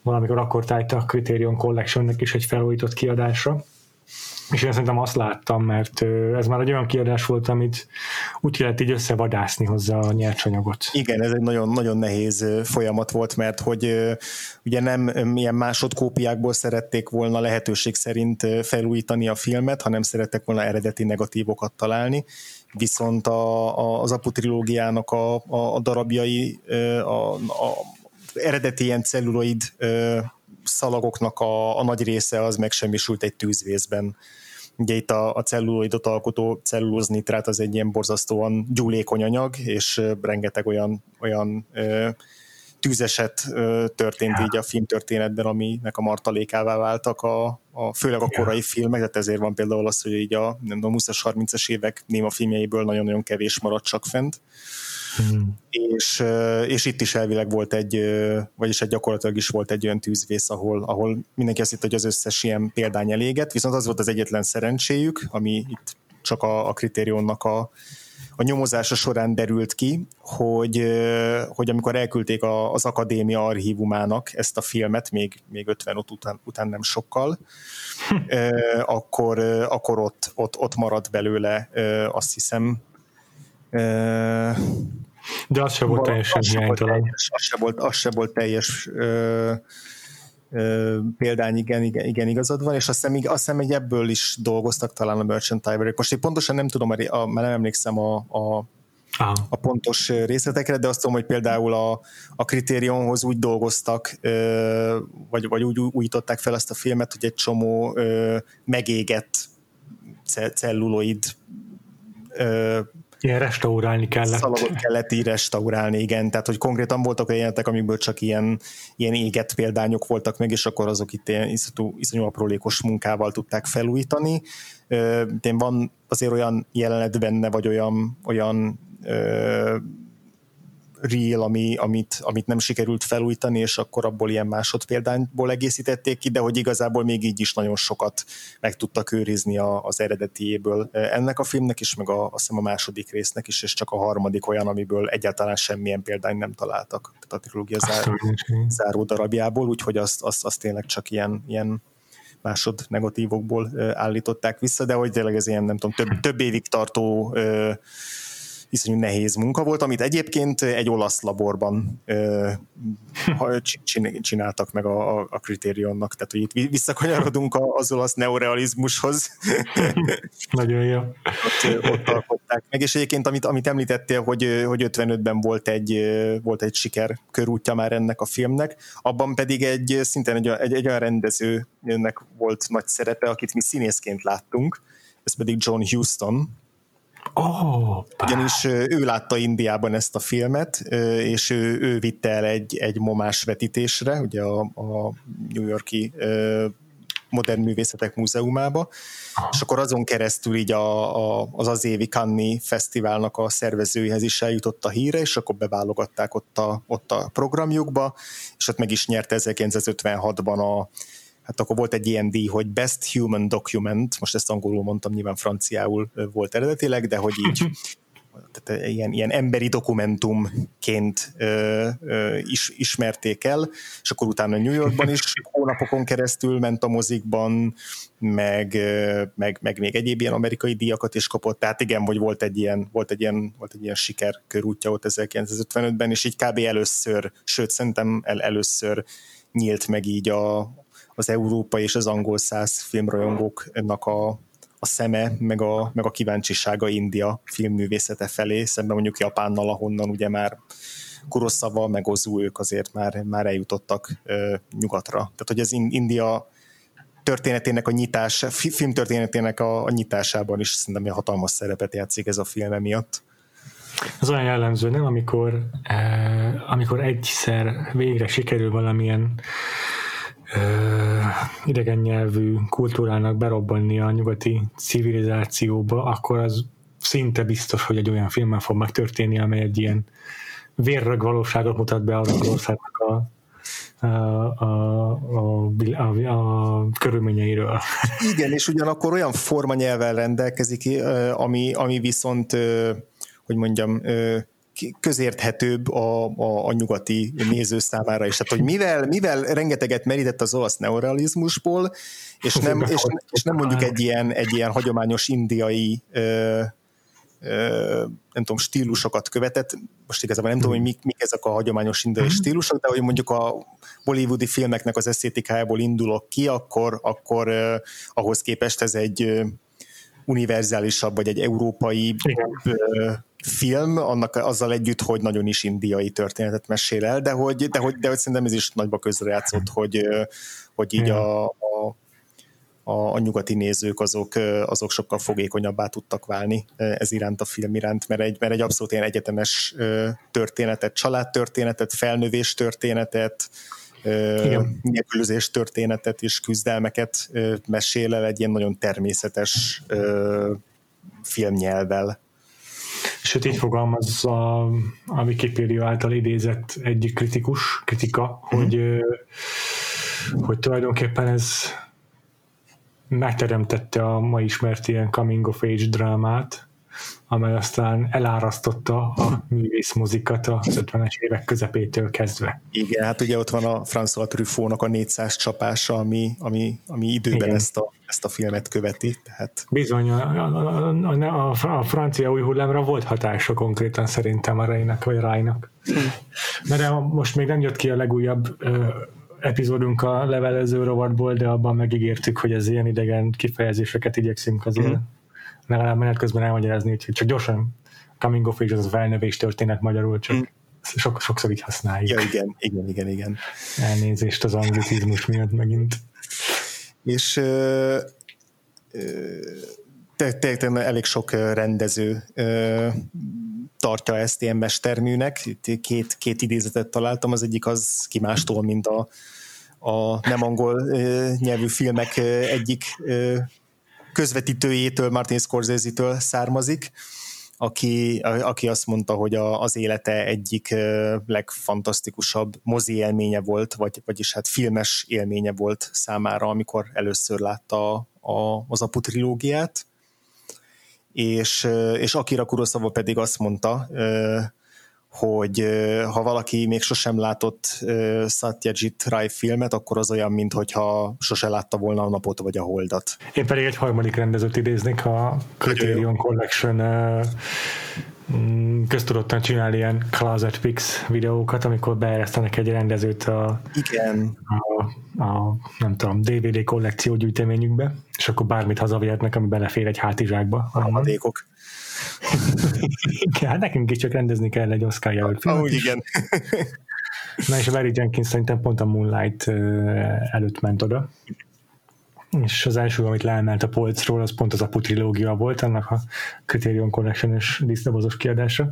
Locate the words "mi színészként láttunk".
183.53-184.81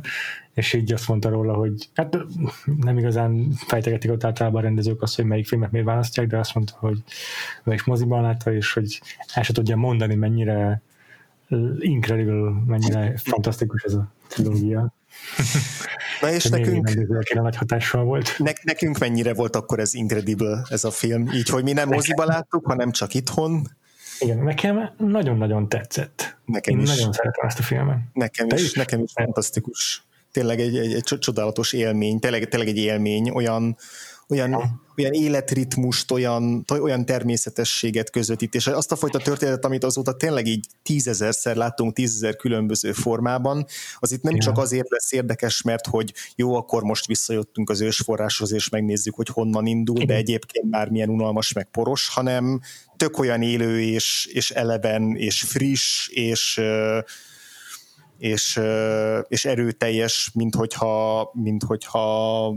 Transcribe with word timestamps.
és 0.54 0.72
így 0.72 0.92
azt 0.92 1.08
mondta 1.08 1.28
róla, 1.28 1.54
hogy 1.54 1.88
hát 1.94 2.18
nem 2.76 2.98
igazán 2.98 3.50
fejtegetik 3.66 4.10
ott 4.10 4.24
általában 4.24 4.60
a 4.60 4.64
rendezők 4.64 5.02
azt, 5.02 5.16
hogy 5.16 5.24
melyik 5.24 5.46
filmet 5.46 5.70
miért 5.70 5.86
választják, 5.86 6.26
de 6.26 6.38
azt 6.38 6.54
mondta, 6.54 6.74
hogy 6.78 7.02
ő 7.64 7.72
is 7.72 7.84
moziban 7.84 8.22
látta, 8.22 8.52
és 8.52 8.72
hogy 8.72 9.00
el 9.34 9.42
se 9.42 9.52
tudja 9.52 9.76
mondani, 9.76 10.14
mennyire 10.14 10.82
incredible, 11.78 12.52
mennyire 12.66 13.14
fantasztikus 13.30 13.82
ez 13.82 13.92
a 13.92 14.12
trilógia. 14.28 14.94
Na 16.20 16.30
és 16.30 16.44
nekünk... 16.44 17.10
nagy 17.34 17.56
hatással 17.56 18.04
volt. 18.04 18.34
Ne, 18.38 18.52
nekünk 18.62 18.98
mennyire 18.98 19.34
volt 19.34 19.56
akkor 19.56 19.78
ez 19.78 19.94
incredible 19.94 20.66
ez 20.68 20.84
a 20.84 20.90
film? 20.90 21.28
Így, 21.32 21.48
hogy 21.48 21.62
mi 21.62 21.72
nem 21.72 21.88
moziba 21.88 22.24
láttuk, 22.24 22.66
hanem 22.66 22.90
csak 22.90 23.14
itthon. 23.14 23.68
Igen, 24.18 24.38
nekem 24.38 24.90
nagyon-nagyon 24.98 25.68
tetszett. 25.68 26.36
Nekem 26.44 26.74
Én 26.74 26.80
is. 26.80 26.88
nagyon 26.88 27.12
szeretem 27.12 27.46
ezt 27.46 27.58
a 27.58 27.62
filmet. 27.62 27.98
Nekem 28.12 28.48
Te 28.48 28.56
is, 28.56 28.62
is, 28.62 28.72
nekem 28.72 29.00
is 29.02 29.12
fantasztikus. 29.14 30.04
Tényleg 30.32 30.60
egy, 30.60 30.76
egy, 30.76 30.92
egy 30.92 31.18
csodálatos 31.18 31.72
élmény, 31.72 32.18
tényleg, 32.18 32.48
tényleg 32.48 32.68
egy 32.68 32.76
élmény, 32.76 33.30
olyan, 33.30 33.76
olyan, 34.32 34.80
olyan 34.96 35.12
életritmust, 35.12 36.10
olyan, 36.10 36.64
olyan 36.80 37.04
természetességet 37.04 38.10
közvetít, 38.10 38.54
és 38.54 38.66
azt 38.66 38.92
a 38.92 38.96
fajta 38.96 39.18
történetet, 39.18 39.64
amit 39.64 39.84
azóta 39.84 40.16
tényleg 40.16 40.46
így 40.46 40.66
tízezerszer 40.82 41.56
láttunk, 41.56 41.92
tízezer 41.92 42.36
különböző 42.36 42.92
formában, 42.92 43.66
az 43.98 44.12
itt 44.12 44.22
nem 44.22 44.38
csak 44.38 44.58
azért 44.58 44.90
lesz 44.90 45.12
érdekes, 45.12 45.62
mert 45.62 45.86
hogy 45.86 46.12
jó, 46.36 46.54
akkor 46.54 46.82
most 46.82 47.06
visszajöttünk 47.06 47.70
az 47.70 47.80
ősforráshoz, 47.80 48.52
és 48.52 48.68
megnézzük, 48.68 49.14
hogy 49.14 49.28
honnan 49.28 49.66
indul, 49.66 50.04
de 50.04 50.14
egyébként 50.14 50.70
már 50.70 50.88
milyen 50.88 51.08
unalmas, 51.08 51.52
meg 51.52 51.68
poros, 51.70 52.08
hanem 52.08 52.60
tök 52.96 53.18
olyan 53.18 53.42
élő, 53.42 53.80
és, 53.80 54.28
és 54.32 54.50
eleven, 54.50 55.16
és 55.16 55.42
friss, 55.42 56.08
és 56.08 56.60
és, 58.18 58.60
és 59.28 59.44
erőteljes, 59.44 60.30
mint 60.34 60.54
hogyha, 60.54 61.30
mint 61.34 61.62
hogyha 61.62 62.54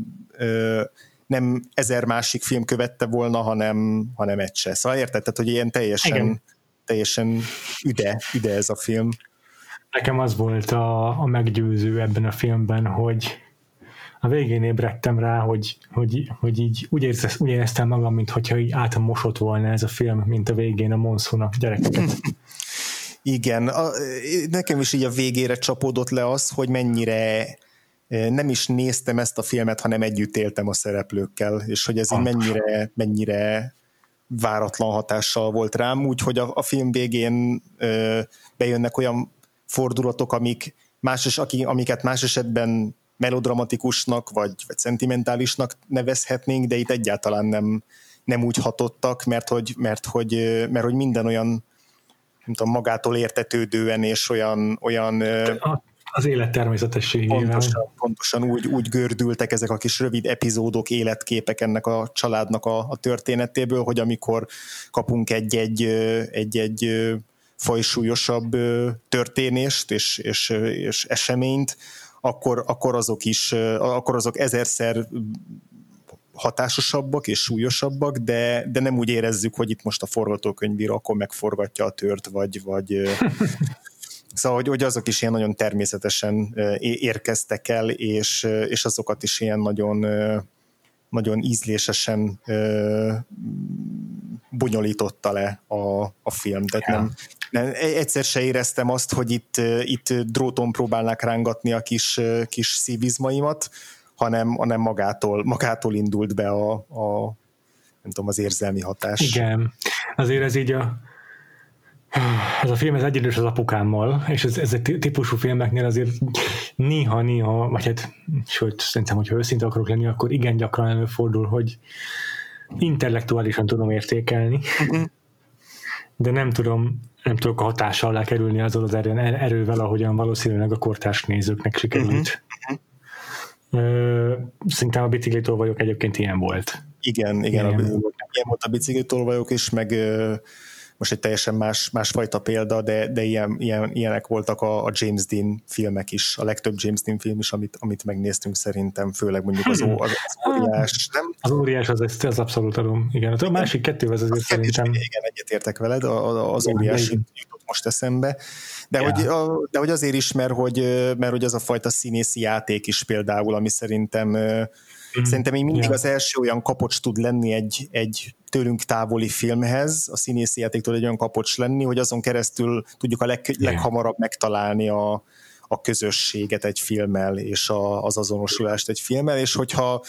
nem 1.28 1.62
ezer 1.74 2.06
másik 2.06 2.44
film 2.44 2.64
követte 2.64 3.06
volna, 3.06 3.42
hanem, 3.42 4.06
hanem 4.16 4.40
egy 4.40 4.56
se. 4.56 4.74
Szóval 4.74 4.98
érted? 4.98 5.24
Tehát, 5.24 5.38
hogy 5.38 5.48
ilyen 5.48 5.72
teljesen, 5.72 6.42
teljesen 6.86 7.42
üde, 7.86 8.22
üde 8.34 8.54
ez 8.54 8.70
a 8.70 8.76
film. 8.76 9.10
Nekem 9.92 10.20
az 10.20 10.36
volt 10.36 10.72
a, 10.72 11.20
a 11.22 11.26
meggyőző 11.26 12.02
ebben 12.02 12.26
a 12.26 12.32
filmben, 12.32 12.86
hogy 12.86 13.38
a 14.20 14.28
végén 14.28 14.64
ébredtem 14.64 15.20
rá, 15.20 15.40
hogy, 15.40 15.78
hogy, 15.92 16.32
hogy 16.40 16.60
így 16.60 16.88
úgy, 16.90 17.04
érzesz, 17.04 17.40
úgy 17.40 17.50
éreztem 17.50 17.88
magam, 17.88 18.14
mintha 18.14 18.58
így 18.58 18.72
átmosott 18.72 19.38
volna 19.38 19.72
ez 19.72 19.84
a 19.84 19.88
film, 19.88 20.24
mint 20.26 20.50
a 20.50 20.54
végén 20.54 20.92
a 20.92 20.96
Monszón 20.96 21.42
a 21.42 21.50
gyerekeket. 21.60 22.20
Igen, 23.22 23.68
a, 23.68 23.90
nekem 24.50 24.80
is 24.80 24.94
így 24.94 25.04
a 25.04 25.10
végére 25.10 25.56
csapódott 25.56 26.10
le 26.10 26.30
az, 26.30 26.50
hogy 26.50 26.70
mennyire 26.70 27.48
nem 28.08 28.50
is 28.50 28.68
néztem 28.68 29.20
ezt 29.20 29.38
a 29.38 29.42
filmet, 29.42 29.82
hanem 29.82 30.02
együtt 30.02 30.38
éltem 30.38 30.68
a 30.68 30.74
szereplőkkel, 30.74 31.60
és 31.66 31.86
hogy 31.86 31.98
ez 31.98 32.12
így 32.12 32.22
mennyire, 32.22 32.92
mennyire 32.94 33.76
váratlan 34.28 34.92
hatással 34.92 35.52
volt 35.52 35.76
rám, 35.76 36.06
úgyhogy 36.06 36.38
a, 36.38 36.52
a 36.54 36.62
film 36.62 36.92
végén 36.92 37.64
ö, 37.78 38.20
bejönnek 38.58 38.98
olyan 38.98 39.32
fordulatok, 39.66 40.34
amik 40.34 40.76
más, 41.00 41.40
amiket 41.64 42.04
más 42.04 42.24
esetben 42.24 42.96
melodramatikusnak 43.18 44.30
vagy, 44.30 44.54
vagy 44.68 44.78
szentimentálisnak 44.78 45.78
nevezhetnénk, 45.88 46.68
de 46.68 46.76
itt 46.76 46.90
egyáltalán 46.90 47.46
nem, 47.46 47.84
nem 48.24 48.44
úgy 48.44 48.58
hatottak, 48.58 49.24
mert 49.24 49.50
hogy, 49.50 49.74
mert 49.78 50.06
hogy, 50.06 50.66
mert 50.70 50.86
hogy 50.86 50.94
minden 50.94 51.26
olyan 51.26 51.64
nem 52.46 52.56
tudom, 52.56 52.72
magától 52.72 53.16
értetődően 53.16 54.04
és 54.04 54.30
olyan, 54.30 54.78
olyan 54.82 55.24
az 56.18 56.26
élet 56.26 56.52
természetességével. 56.52 57.38
Pontosan, 57.38 57.92
pontosan 57.96 58.44
úgy, 58.44 58.68
úgy 58.68 58.90
gördültek 58.90 59.52
ezek 59.52 59.70
a 59.70 59.78
kis 59.78 60.00
rövid 60.00 60.26
epizódok, 60.26 60.90
életképek 60.90 61.62
ennek 61.62 61.86
a 61.86 62.10
családnak 62.14 62.66
a, 62.66 62.78
a 62.90 62.96
történetéből, 62.96 63.84
hogy 63.84 64.00
amikor 64.00 64.48
kapunk 64.92 65.30
egy-egy, 65.30 65.84
egy-egy 66.32 67.14
fajsúlyosabb 67.56 68.56
történést 69.10 69.92
és, 69.92 70.18
és, 70.18 70.50
és 70.50 71.06
eseményt, 71.06 71.78
akkor, 72.22 72.64
akkor 72.68 72.96
azok 72.96 73.26
is, 73.26 73.52
akkor 73.80 74.16
azok 74.16 74.40
ezerszer 74.40 75.08
hatásosabbak 76.34 77.28
és 77.28 77.40
súlyosabbak, 77.40 78.18
de, 78.18 78.66
de 78.72 78.80
nem 78.80 78.98
úgy 78.98 79.10
érezzük, 79.10 79.56
hogy 79.56 79.70
itt 79.70 79.84
most 79.84 80.02
a 80.02 80.06
forgatókönyvíró 80.06 80.96
akkor 80.96 81.16
megforgatja 81.16 81.86
a 81.86 81.90
tört, 81.90 82.28
vagy, 82.28 82.64
vagy, 82.64 83.02
Szóval, 84.36 84.58
hogy, 84.58 84.68
hogy 84.68 84.84
azok 84.84 85.08
is 85.08 85.22
ilyen 85.22 85.34
nagyon 85.34 85.56
természetesen 85.56 86.54
érkeztek 86.80 87.68
el, 87.68 87.90
és, 87.90 88.44
és 88.68 88.86
azokat 88.86 89.24
is 89.24 89.40
ilyen 89.40 89.60
nagyon, 89.60 90.06
nagyon 91.10 91.42
ízlésesen 91.42 92.40
bonyolította 94.50 95.32
le 95.32 95.62
a, 95.68 96.04
a 96.04 96.32
film. 96.32 96.66
Tehát 96.66 96.88
nem, 96.88 97.12
nem, 97.50 97.72
egyszer 97.76 98.24
se 98.24 98.42
éreztem 98.42 98.90
azt, 98.90 99.14
hogy 99.14 99.32
itt, 99.32 99.56
itt 99.82 100.14
dróton 100.14 100.72
próbálnák 100.72 101.22
rángatni 101.22 101.74
a 101.74 101.82
kis, 101.82 102.20
kis 102.46 102.68
szívizmaimat, 102.68 103.70
hanem, 104.16 104.56
hanem 104.56 104.82
magától, 104.82 105.44
magától 105.44 105.96
indult 105.96 106.36
be 106.36 106.50
a, 106.50 106.72
a 106.74 107.34
nem 108.02 108.14
tudom, 108.14 108.28
az 108.28 108.40
érzelmi 108.40 108.82
hatás. 108.82 109.20
Igen, 109.20 109.74
azért 110.16 110.44
ez 110.44 110.56
így 110.56 110.72
a 110.72 111.00
ez 112.64 112.70
a 112.70 112.76
film 112.76 112.96
ez 112.96 113.04
egyidős 113.04 113.38
az 113.38 113.44
apukámmal, 113.44 114.24
és 114.28 114.44
ez, 114.44 114.58
ez 114.58 114.74
egy 114.74 114.98
típusú 115.00 115.38
filmeknél 115.38 115.86
azért 115.86 116.12
néha-néha, 116.76 117.70
vagy 117.70 117.86
hát, 117.86 118.14
sőt, 118.46 118.80
szerintem, 118.80 119.16
hogyha 119.16 119.36
őszinte 119.36 119.66
akarok 119.66 119.90
lenni, 119.90 120.08
akkor 120.08 120.32
igen 120.32 120.58
gyakran 120.58 120.88
előfordul, 120.88 121.46
hogy 121.46 121.78
intellektuálisan 122.78 123.66
tudom 123.66 123.90
értékelni, 123.90 124.60
uh-huh. 124.82 125.06
de 126.16 126.32
nem 126.32 126.50
tudom, 126.50 127.00
nem 127.24 127.36
tudok 127.36 127.62
a 127.62 127.64
hatással 127.64 128.10
alá 128.10 128.24
kerülni 128.24 128.62
azzal 128.62 128.84
az 128.84 128.94
erő, 128.94 129.18
erővel, 129.18 129.80
ahogyan 129.80 130.16
valószínűleg 130.16 130.72
a 130.72 130.78
kortárs 130.78 131.24
nézőknek 131.24 131.78
sikerült. 131.78 132.44
Uh-huh. 132.68 132.80
Szerintem 134.66 135.04
a 135.04 135.08
biciklitól 135.08 135.56
vagyok 135.56 135.82
egyébként 135.82 136.18
ilyen 136.18 136.40
volt. 136.40 136.84
Igen, 137.00 137.44
igen, 137.44 137.50
ilyen, 137.50 137.66
a, 137.66 137.70
ilyen 137.72 138.48
volt 138.48 138.64
a 138.64 138.70
biciklitól 138.70 139.24
vagyok 139.24 139.52
is, 139.52 139.70
meg 139.70 139.94
most 140.98 141.12
egy 141.12 141.20
teljesen 141.20 141.56
más, 141.56 141.90
másfajta 141.90 142.40
példa, 142.40 142.82
de, 142.82 143.08
de 143.08 143.24
ilyen, 143.24 143.56
ilyen, 143.60 143.90
ilyenek 143.94 144.28
voltak 144.28 144.62
a, 144.62 144.84
a 144.84 144.92
James 144.94 145.26
Dean 145.26 145.64
filmek 145.68 146.12
is, 146.12 146.38
a 146.38 146.44
legtöbb 146.44 146.74
James 146.78 147.02
Dean 147.02 147.18
film 147.18 147.40
is, 147.40 147.52
amit, 147.52 147.78
amit 147.80 148.04
megnéztünk 148.04 148.56
szerintem, 148.56 149.12
főleg 149.12 149.44
mondjuk 149.44 149.68
az, 149.68 149.82
az, 149.82 150.12
az 150.36 150.62
óriás, 150.62 151.10
nem? 151.14 151.34
Az 151.40 151.52
óriás, 151.52 151.90
az, 151.90 152.02
az, 152.02 152.24
az 152.24 152.40
abszolút 152.40 152.78
adom, 152.78 153.10
igen. 153.12 153.34
A 153.34 153.50
másik 153.50 153.82
kettő 153.82 154.08
az 154.08 154.22
azért 154.22 154.46
szerintem. 154.46 154.86
Igen, 154.86 155.22
egyetértek 155.22 155.78
veled, 155.78 156.04
az 156.04 156.68
óriás 156.68 157.10
jutott 157.10 157.62
most 157.66 157.86
eszembe. 157.86 158.38
De, 158.90 159.02
ja. 159.02 159.12
hogy, 159.12 159.28
a, 159.28 159.68
de 159.72 159.80
hogy 159.80 159.90
azért 159.90 160.14
is, 160.16 160.32
mert 160.32 160.54
hogy, 160.54 160.78
mert 161.18 161.32
hogy 161.32 161.44
az 161.44 161.54
a 161.54 161.60
fajta 161.60 161.90
színészi 161.90 162.40
játék 162.40 162.88
is 162.88 163.04
például, 163.04 163.56
ami 163.56 163.70
szerintem 163.70 164.38
Mm. 165.20 165.24
Szerintem 165.24 165.54
még 165.54 165.64
mindig 165.64 165.84
ja. 165.84 165.90
az 165.90 166.06
első 166.06 166.40
olyan 166.40 166.62
kapocs 166.62 167.00
tud 167.00 167.18
lenni 167.18 167.54
egy, 167.54 167.88
egy 167.92 168.36
tőlünk 168.50 168.82
távoli 168.84 169.30
filmhez, 169.30 170.08
a 170.12 170.18
színészi 170.18 170.62
játéktól 170.62 170.96
egy 170.96 171.04
olyan 171.04 171.18
kapocs 171.18 171.58
lenni, 171.58 171.84
hogy 171.84 171.98
azon 172.00 172.22
keresztül 172.22 172.84
tudjuk 172.98 173.22
a 173.22 173.26
leg, 173.26 173.56
leghamarabb 173.60 174.16
megtalálni 174.18 174.90
a, 174.90 175.24
a 175.68 175.82
közösséget 175.82 176.66
egy 176.66 176.80
filmmel, 176.80 177.38
és 177.38 177.70
a, 177.70 178.04
az 178.04 178.18
azonosulást 178.18 178.90
egy 178.90 179.00
filmmel, 179.00 179.38
és 179.38 179.56
hogyha 179.56 180.04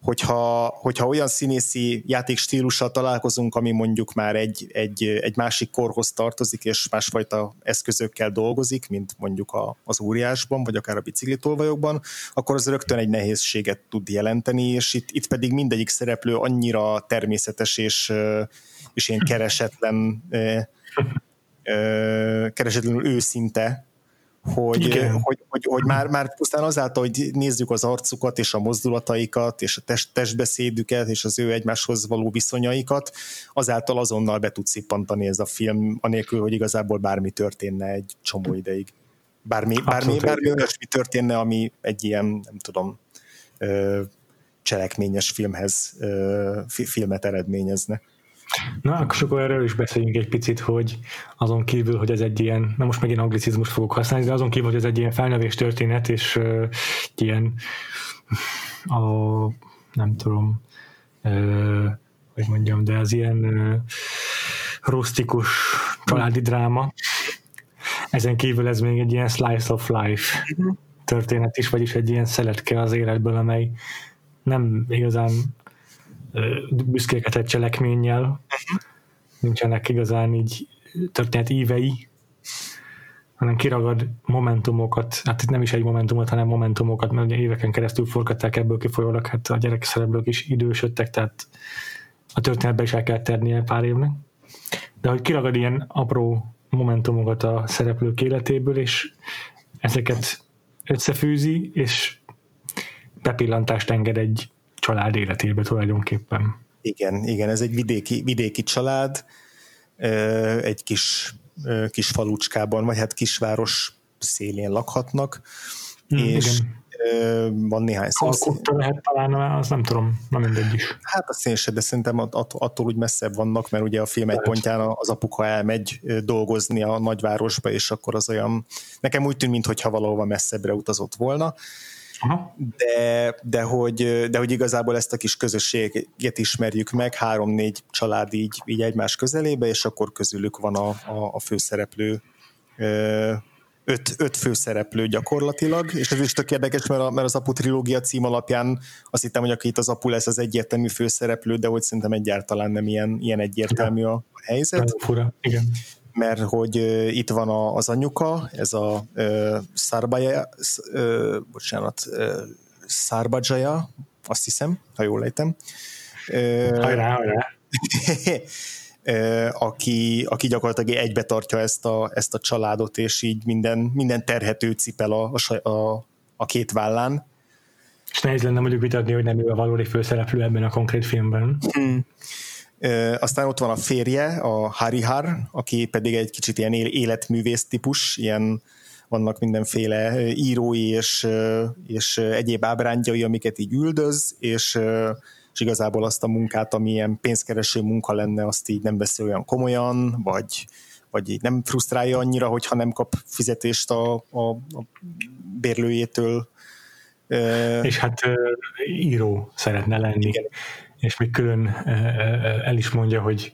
hogyha, 0.00 0.66
hogyha 0.66 1.06
olyan 1.06 1.28
színészi 1.28 2.02
játékstílussal 2.06 2.90
találkozunk, 2.90 3.54
ami 3.54 3.70
mondjuk 3.70 4.12
már 4.12 4.36
egy, 4.36 4.66
egy, 4.72 5.04
egy 5.04 5.36
másik 5.36 5.70
korhoz 5.70 6.12
tartozik, 6.12 6.64
és 6.64 6.88
másfajta 6.88 7.54
eszközökkel 7.62 8.30
dolgozik, 8.30 8.88
mint 8.88 9.14
mondjuk 9.18 9.52
a, 9.52 9.76
az 9.84 10.00
óriásban, 10.00 10.64
vagy 10.64 10.76
akár 10.76 10.96
a 10.96 11.00
biciklitolvajokban, 11.00 12.00
akkor 12.32 12.54
az 12.54 12.68
rögtön 12.68 12.98
egy 12.98 13.08
nehézséget 13.08 13.80
tud 13.90 14.08
jelenteni, 14.08 14.68
és 14.68 14.94
itt, 14.94 15.08
itt 15.10 15.26
pedig 15.26 15.52
mindegyik 15.52 15.88
szereplő 15.88 16.36
annyira 16.36 17.04
természetes 17.08 17.78
és, 17.78 18.12
és 18.94 19.08
ilyen 19.08 19.20
keresetlen 19.24 20.24
keresetlenül 22.52 23.06
őszinte, 23.06 23.86
hogy, 24.54 24.98
hogy, 25.22 25.44
hogy, 25.48 25.64
hogy 25.64 25.84
már, 25.84 26.06
már 26.06 26.34
pusztán 26.34 26.62
azáltal, 26.62 27.02
hogy 27.02 27.30
nézzük 27.32 27.70
az 27.70 27.84
arcukat 27.84 28.38
és 28.38 28.54
a 28.54 28.58
mozdulataikat 28.58 29.62
és 29.62 29.76
a 29.76 29.80
test, 29.80 30.10
testbeszédüket 30.12 31.08
és 31.08 31.24
az 31.24 31.38
ő 31.38 31.52
egymáshoz 31.52 32.08
való 32.08 32.30
viszonyaikat, 32.30 33.12
azáltal 33.52 33.98
azonnal 33.98 34.38
be 34.38 34.50
tud 34.50 34.66
szippantani 34.66 35.26
ez 35.26 35.38
a 35.38 35.46
film, 35.46 35.98
anélkül, 36.00 36.40
hogy 36.40 36.52
igazából 36.52 36.98
bármi 36.98 37.30
történne 37.30 37.86
egy 37.86 38.12
csomó 38.22 38.54
ideig. 38.54 38.88
Bármi, 39.42 39.76
bármi, 39.84 40.18
bármi 40.18 40.50
olyasmi 40.50 40.86
történne, 40.86 41.38
ami 41.38 41.72
egy 41.80 42.04
ilyen, 42.04 42.24
nem 42.24 42.58
tudom, 42.58 42.98
cselekményes 44.62 45.30
filmhez, 45.30 45.96
filmet 46.68 47.24
eredményezne. 47.24 48.00
Na, 48.82 48.96
akkor 48.96 49.16
akkor 49.22 49.40
erről 49.40 49.64
is 49.64 49.74
beszéljünk 49.74 50.16
egy 50.16 50.28
picit, 50.28 50.60
hogy 50.60 50.98
azon 51.36 51.64
kívül, 51.64 51.98
hogy 51.98 52.10
ez 52.10 52.20
egy 52.20 52.40
ilyen, 52.40 52.74
na 52.78 52.84
most 52.84 53.00
megint 53.00 53.18
anglicizmus 53.18 53.68
fogok 53.68 53.92
használni, 53.92 54.26
de 54.26 54.32
azon 54.32 54.50
kívül, 54.50 54.68
hogy 54.68 54.78
ez 54.78 54.84
egy 54.84 54.98
ilyen 54.98 55.10
felnövés 55.10 55.54
történet, 55.54 56.08
és 56.08 56.36
uh, 56.36 56.68
ilyen 57.16 57.54
a, 58.84 59.00
nem 59.92 60.16
tudom, 60.16 60.60
uh, 61.22 61.90
hogy 62.34 62.44
mondjam, 62.48 62.84
de 62.84 62.98
az 62.98 63.12
ilyen 63.12 63.44
uh, 63.44 63.74
rustikus 64.82 65.48
családi 66.04 66.40
dráma. 66.40 66.92
Ezen 68.10 68.36
kívül 68.36 68.68
ez 68.68 68.80
még 68.80 68.98
egy 68.98 69.12
ilyen 69.12 69.28
slice 69.28 69.72
of 69.72 69.88
life 69.88 70.44
történet 71.04 71.56
is, 71.56 71.68
vagyis 71.68 71.94
egy 71.94 72.08
ilyen 72.08 72.24
szeletke 72.24 72.80
az 72.80 72.92
életből, 72.92 73.36
amely 73.36 73.70
nem 74.42 74.86
igazán 74.88 75.30
büszkélkedett 76.84 77.46
cselekménnyel, 77.46 78.20
uh-huh. 78.20 78.80
nincsenek 79.40 79.88
igazán 79.88 80.34
így 80.34 80.68
történet 81.12 81.48
ívei, 81.48 82.08
hanem 83.34 83.56
kiragad 83.56 84.08
momentumokat, 84.24 85.20
hát 85.24 85.42
itt 85.42 85.50
nem 85.50 85.62
is 85.62 85.72
egy 85.72 85.82
momentumot, 85.82 86.28
hanem 86.28 86.46
momentumokat, 86.46 87.12
mert 87.12 87.26
ugye 87.26 87.36
éveken 87.36 87.72
keresztül 87.72 88.06
forgatták 88.06 88.56
ebből 88.56 88.78
kifolyólag, 88.78 89.26
hát 89.26 89.48
a 89.48 89.56
gyerek 89.56 89.84
szereplők 89.84 90.26
is 90.26 90.48
idősödtek, 90.48 91.10
tehát 91.10 91.48
a 92.34 92.40
történetbe 92.40 92.82
is 92.82 92.92
el 92.92 93.02
kell 93.02 93.22
ternie 93.22 93.62
pár 93.62 93.84
évnek. 93.84 94.10
De 95.00 95.08
hogy 95.08 95.20
kiragad 95.20 95.56
ilyen 95.56 95.84
apró 95.88 96.54
momentumokat 96.70 97.42
a 97.42 97.64
szereplők 97.66 98.20
életéből, 98.20 98.78
és 98.78 99.12
ezeket 99.78 100.44
összefűzi, 100.84 101.70
és 101.74 102.18
bepillantást 103.22 103.90
enged 103.90 104.18
egy 104.18 104.50
család 104.86 105.16
életébe 105.16 105.62
tulajdonképpen. 105.62 106.56
Igen, 106.80 107.24
igen, 107.24 107.48
ez 107.48 107.60
egy 107.60 107.74
vidéki, 107.74 108.22
vidéki 108.22 108.62
család, 108.62 109.24
egy 110.62 110.82
kis, 110.82 111.34
kis 111.90 112.08
falucskában, 112.08 112.84
vagy 112.84 112.98
hát 112.98 113.12
kisváros 113.12 113.92
szélén 114.18 114.70
lakhatnak, 114.70 115.40
mm, 116.14 116.18
és 116.18 116.58
igen. 116.58 117.68
van 117.68 117.82
néhány 117.82 118.10
szó. 118.10 118.30
lehet 118.62 119.02
talán, 119.02 119.34
az 119.34 119.68
nem 119.68 119.82
tudom, 119.82 120.20
nem 120.30 120.40
mindegy 120.40 120.74
is. 120.74 120.96
Hát 121.02 121.28
azt 121.28 121.46
én 121.46 121.56
sem, 121.56 121.74
de 121.74 121.80
szerintem 121.80 122.18
attól 122.18 122.86
úgy 122.86 122.96
messzebb 122.96 123.34
vannak, 123.34 123.70
mert 123.70 123.84
ugye 123.84 124.00
a 124.00 124.06
film 124.06 124.30
egy 124.30 124.40
pontján 124.40 124.80
az 124.80 125.08
apuka 125.08 125.46
elmegy 125.46 126.00
dolgozni 126.24 126.82
a 126.82 126.98
nagyvárosba, 126.98 127.70
és 127.70 127.90
akkor 127.90 128.14
az 128.14 128.28
olyan, 128.28 128.66
nekem 129.00 129.24
úgy 129.24 129.36
tűnt, 129.36 129.52
mintha 129.52 129.90
valahova 129.90 130.24
messzebbre 130.24 130.72
utazott 130.72 131.14
volna, 131.14 131.54
de, 132.76 133.34
de, 133.42 133.62
hogy, 133.62 134.26
de 134.30 134.38
hogy 134.38 134.50
igazából 134.50 134.96
ezt 134.96 135.12
a 135.12 135.16
kis 135.16 135.36
közösséget 135.36 136.38
ismerjük 136.38 136.90
meg, 136.90 137.14
három-négy 137.14 137.82
család 137.90 138.32
így, 138.32 138.62
így 138.64 138.82
egymás 138.82 139.16
közelébe, 139.16 139.66
és 139.66 139.84
akkor 139.84 140.12
közülük 140.12 140.58
van 140.58 140.74
a, 140.74 140.88
a, 140.88 141.30
a 141.32 141.40
főszereplő 141.40 142.22
öt, 143.84 144.14
öt 144.18 144.36
főszereplő 144.36 145.06
gyakorlatilag, 145.06 145.94
és 145.94 146.10
ez 146.10 146.20
is 146.20 146.32
tök 146.32 146.50
érdekes, 146.50 146.86
mert, 146.86 147.00
a, 147.00 147.10
mert 147.10 147.26
az 147.26 147.34
Apu 147.34 147.52
trilógia 147.52 148.00
cím 148.00 148.24
alapján 148.24 148.78
azt 149.10 149.22
hittem, 149.22 149.42
hogy 149.42 149.50
aki 149.50 149.68
itt 149.68 149.78
az 149.78 149.88
Apu 149.88 150.08
lesz 150.08 150.26
az 150.26 150.38
egyértelmű 150.38 150.88
főszereplő, 150.88 151.56
de 151.56 151.68
hogy 151.68 151.82
szerintem 151.82 152.12
egyáltalán 152.12 152.70
nem 152.70 152.86
ilyen, 152.86 153.18
ilyen 153.20 153.40
egyértelmű 153.40 154.02
a 154.02 154.24
helyzet. 154.42 154.94
fura, 154.98 155.32
igen 155.40 155.64
mert 156.16 156.40
hogy 156.40 156.76
itt 157.16 157.30
van 157.30 157.48
a, 157.48 157.74
az 157.74 157.88
anyuka, 157.88 158.48
ez 158.52 158.72
a 158.72 159.04
uh, 159.14 159.56
Szarbaja, 159.74 160.48
uh, 160.92 161.36
bocsánat, 161.52 162.02
uh, 162.06 162.18
Szarbadzsaja, 162.86 163.88
azt 164.26 164.44
hiszem, 164.44 164.78
ha 164.94 165.02
jól 165.02 165.20
lejtem. 165.20 165.56
Uh, 166.28 166.82
hajrá, 166.82 167.14
hajrá. 167.14 167.46
aki, 169.52 170.26
aki 170.28 170.46
gyakorlatilag 170.46 170.90
egybe 170.90 171.22
tartja 171.22 171.58
ezt 171.58 171.84
a, 171.84 172.10
ezt 172.14 172.34
a 172.34 172.38
családot, 172.38 172.98
és 172.98 173.22
így 173.22 173.44
minden, 173.44 173.78
minden 173.78 174.24
terhető 174.24 174.70
cipel 174.72 175.12
a, 175.12 175.32
a, 175.62 176.06
a 176.36 176.46
két 176.46 176.72
vállán. 176.72 177.26
És 178.10 178.20
nehéz 178.20 178.42
lenne 178.42 178.60
mondjuk 178.60 178.82
vitatni, 178.82 179.12
hogy 179.12 179.24
nem 179.24 179.38
ő 179.38 179.46
a 179.48 179.54
valódi 179.54 179.84
főszereplő 179.84 180.42
ebben 180.42 180.62
a 180.62 180.70
konkrét 180.70 181.06
filmben. 181.06 181.58
Mm. 181.78 181.98
Aztán 183.18 183.46
ott 183.46 183.58
van 183.58 183.70
a 183.70 183.76
férje, 183.76 184.26
a 184.26 184.68
Harihar, 184.68 185.36
aki 185.52 185.86
pedig 185.86 186.14
egy 186.14 186.30
kicsit 186.30 186.58
ilyen 186.58 186.72
életművész 186.72 187.64
típus, 187.64 188.16
ilyen 188.16 188.62
vannak 189.08 189.38
mindenféle 189.38 190.28
írói 190.34 190.88
és, 190.88 191.28
és 191.86 192.18
egyéb 192.18 192.64
ábrányai, 192.64 193.22
amiket 193.22 193.58
így 193.58 193.72
üldöz, 193.72 194.36
és, 194.38 194.78
és 195.52 195.60
igazából 195.60 196.04
azt 196.04 196.22
a 196.22 196.28
munkát, 196.28 196.74
ami 196.74 196.90
ilyen 196.90 197.18
pénzkereső 197.20 197.80
munka 197.80 198.12
lenne, 198.12 198.46
azt 198.46 198.68
így 198.68 198.82
nem 198.82 198.98
veszi 198.98 199.22
olyan 199.22 199.44
komolyan, 199.44 200.22
vagy, 200.22 200.66
vagy 201.10 201.28
így 201.28 201.42
nem 201.42 201.62
frusztrálja 201.64 202.18
annyira, 202.18 202.48
hogyha 202.48 202.74
nem 202.74 202.90
kap 202.90 203.14
fizetést 203.24 203.90
a, 203.90 204.14
a, 204.14 204.48
a 204.50 204.82
bérlőjétől. 205.60 206.48
És 207.82 207.98
hát 207.98 208.20
író 208.86 209.52
szeretne 209.54 209.98
lenni. 209.98 210.26
Igen 210.26 210.44
és 211.06 211.16
még 211.16 211.30
külön 211.30 211.66
el 212.64 212.76
is 212.76 212.90
mondja, 212.90 213.20
hogy 213.20 213.52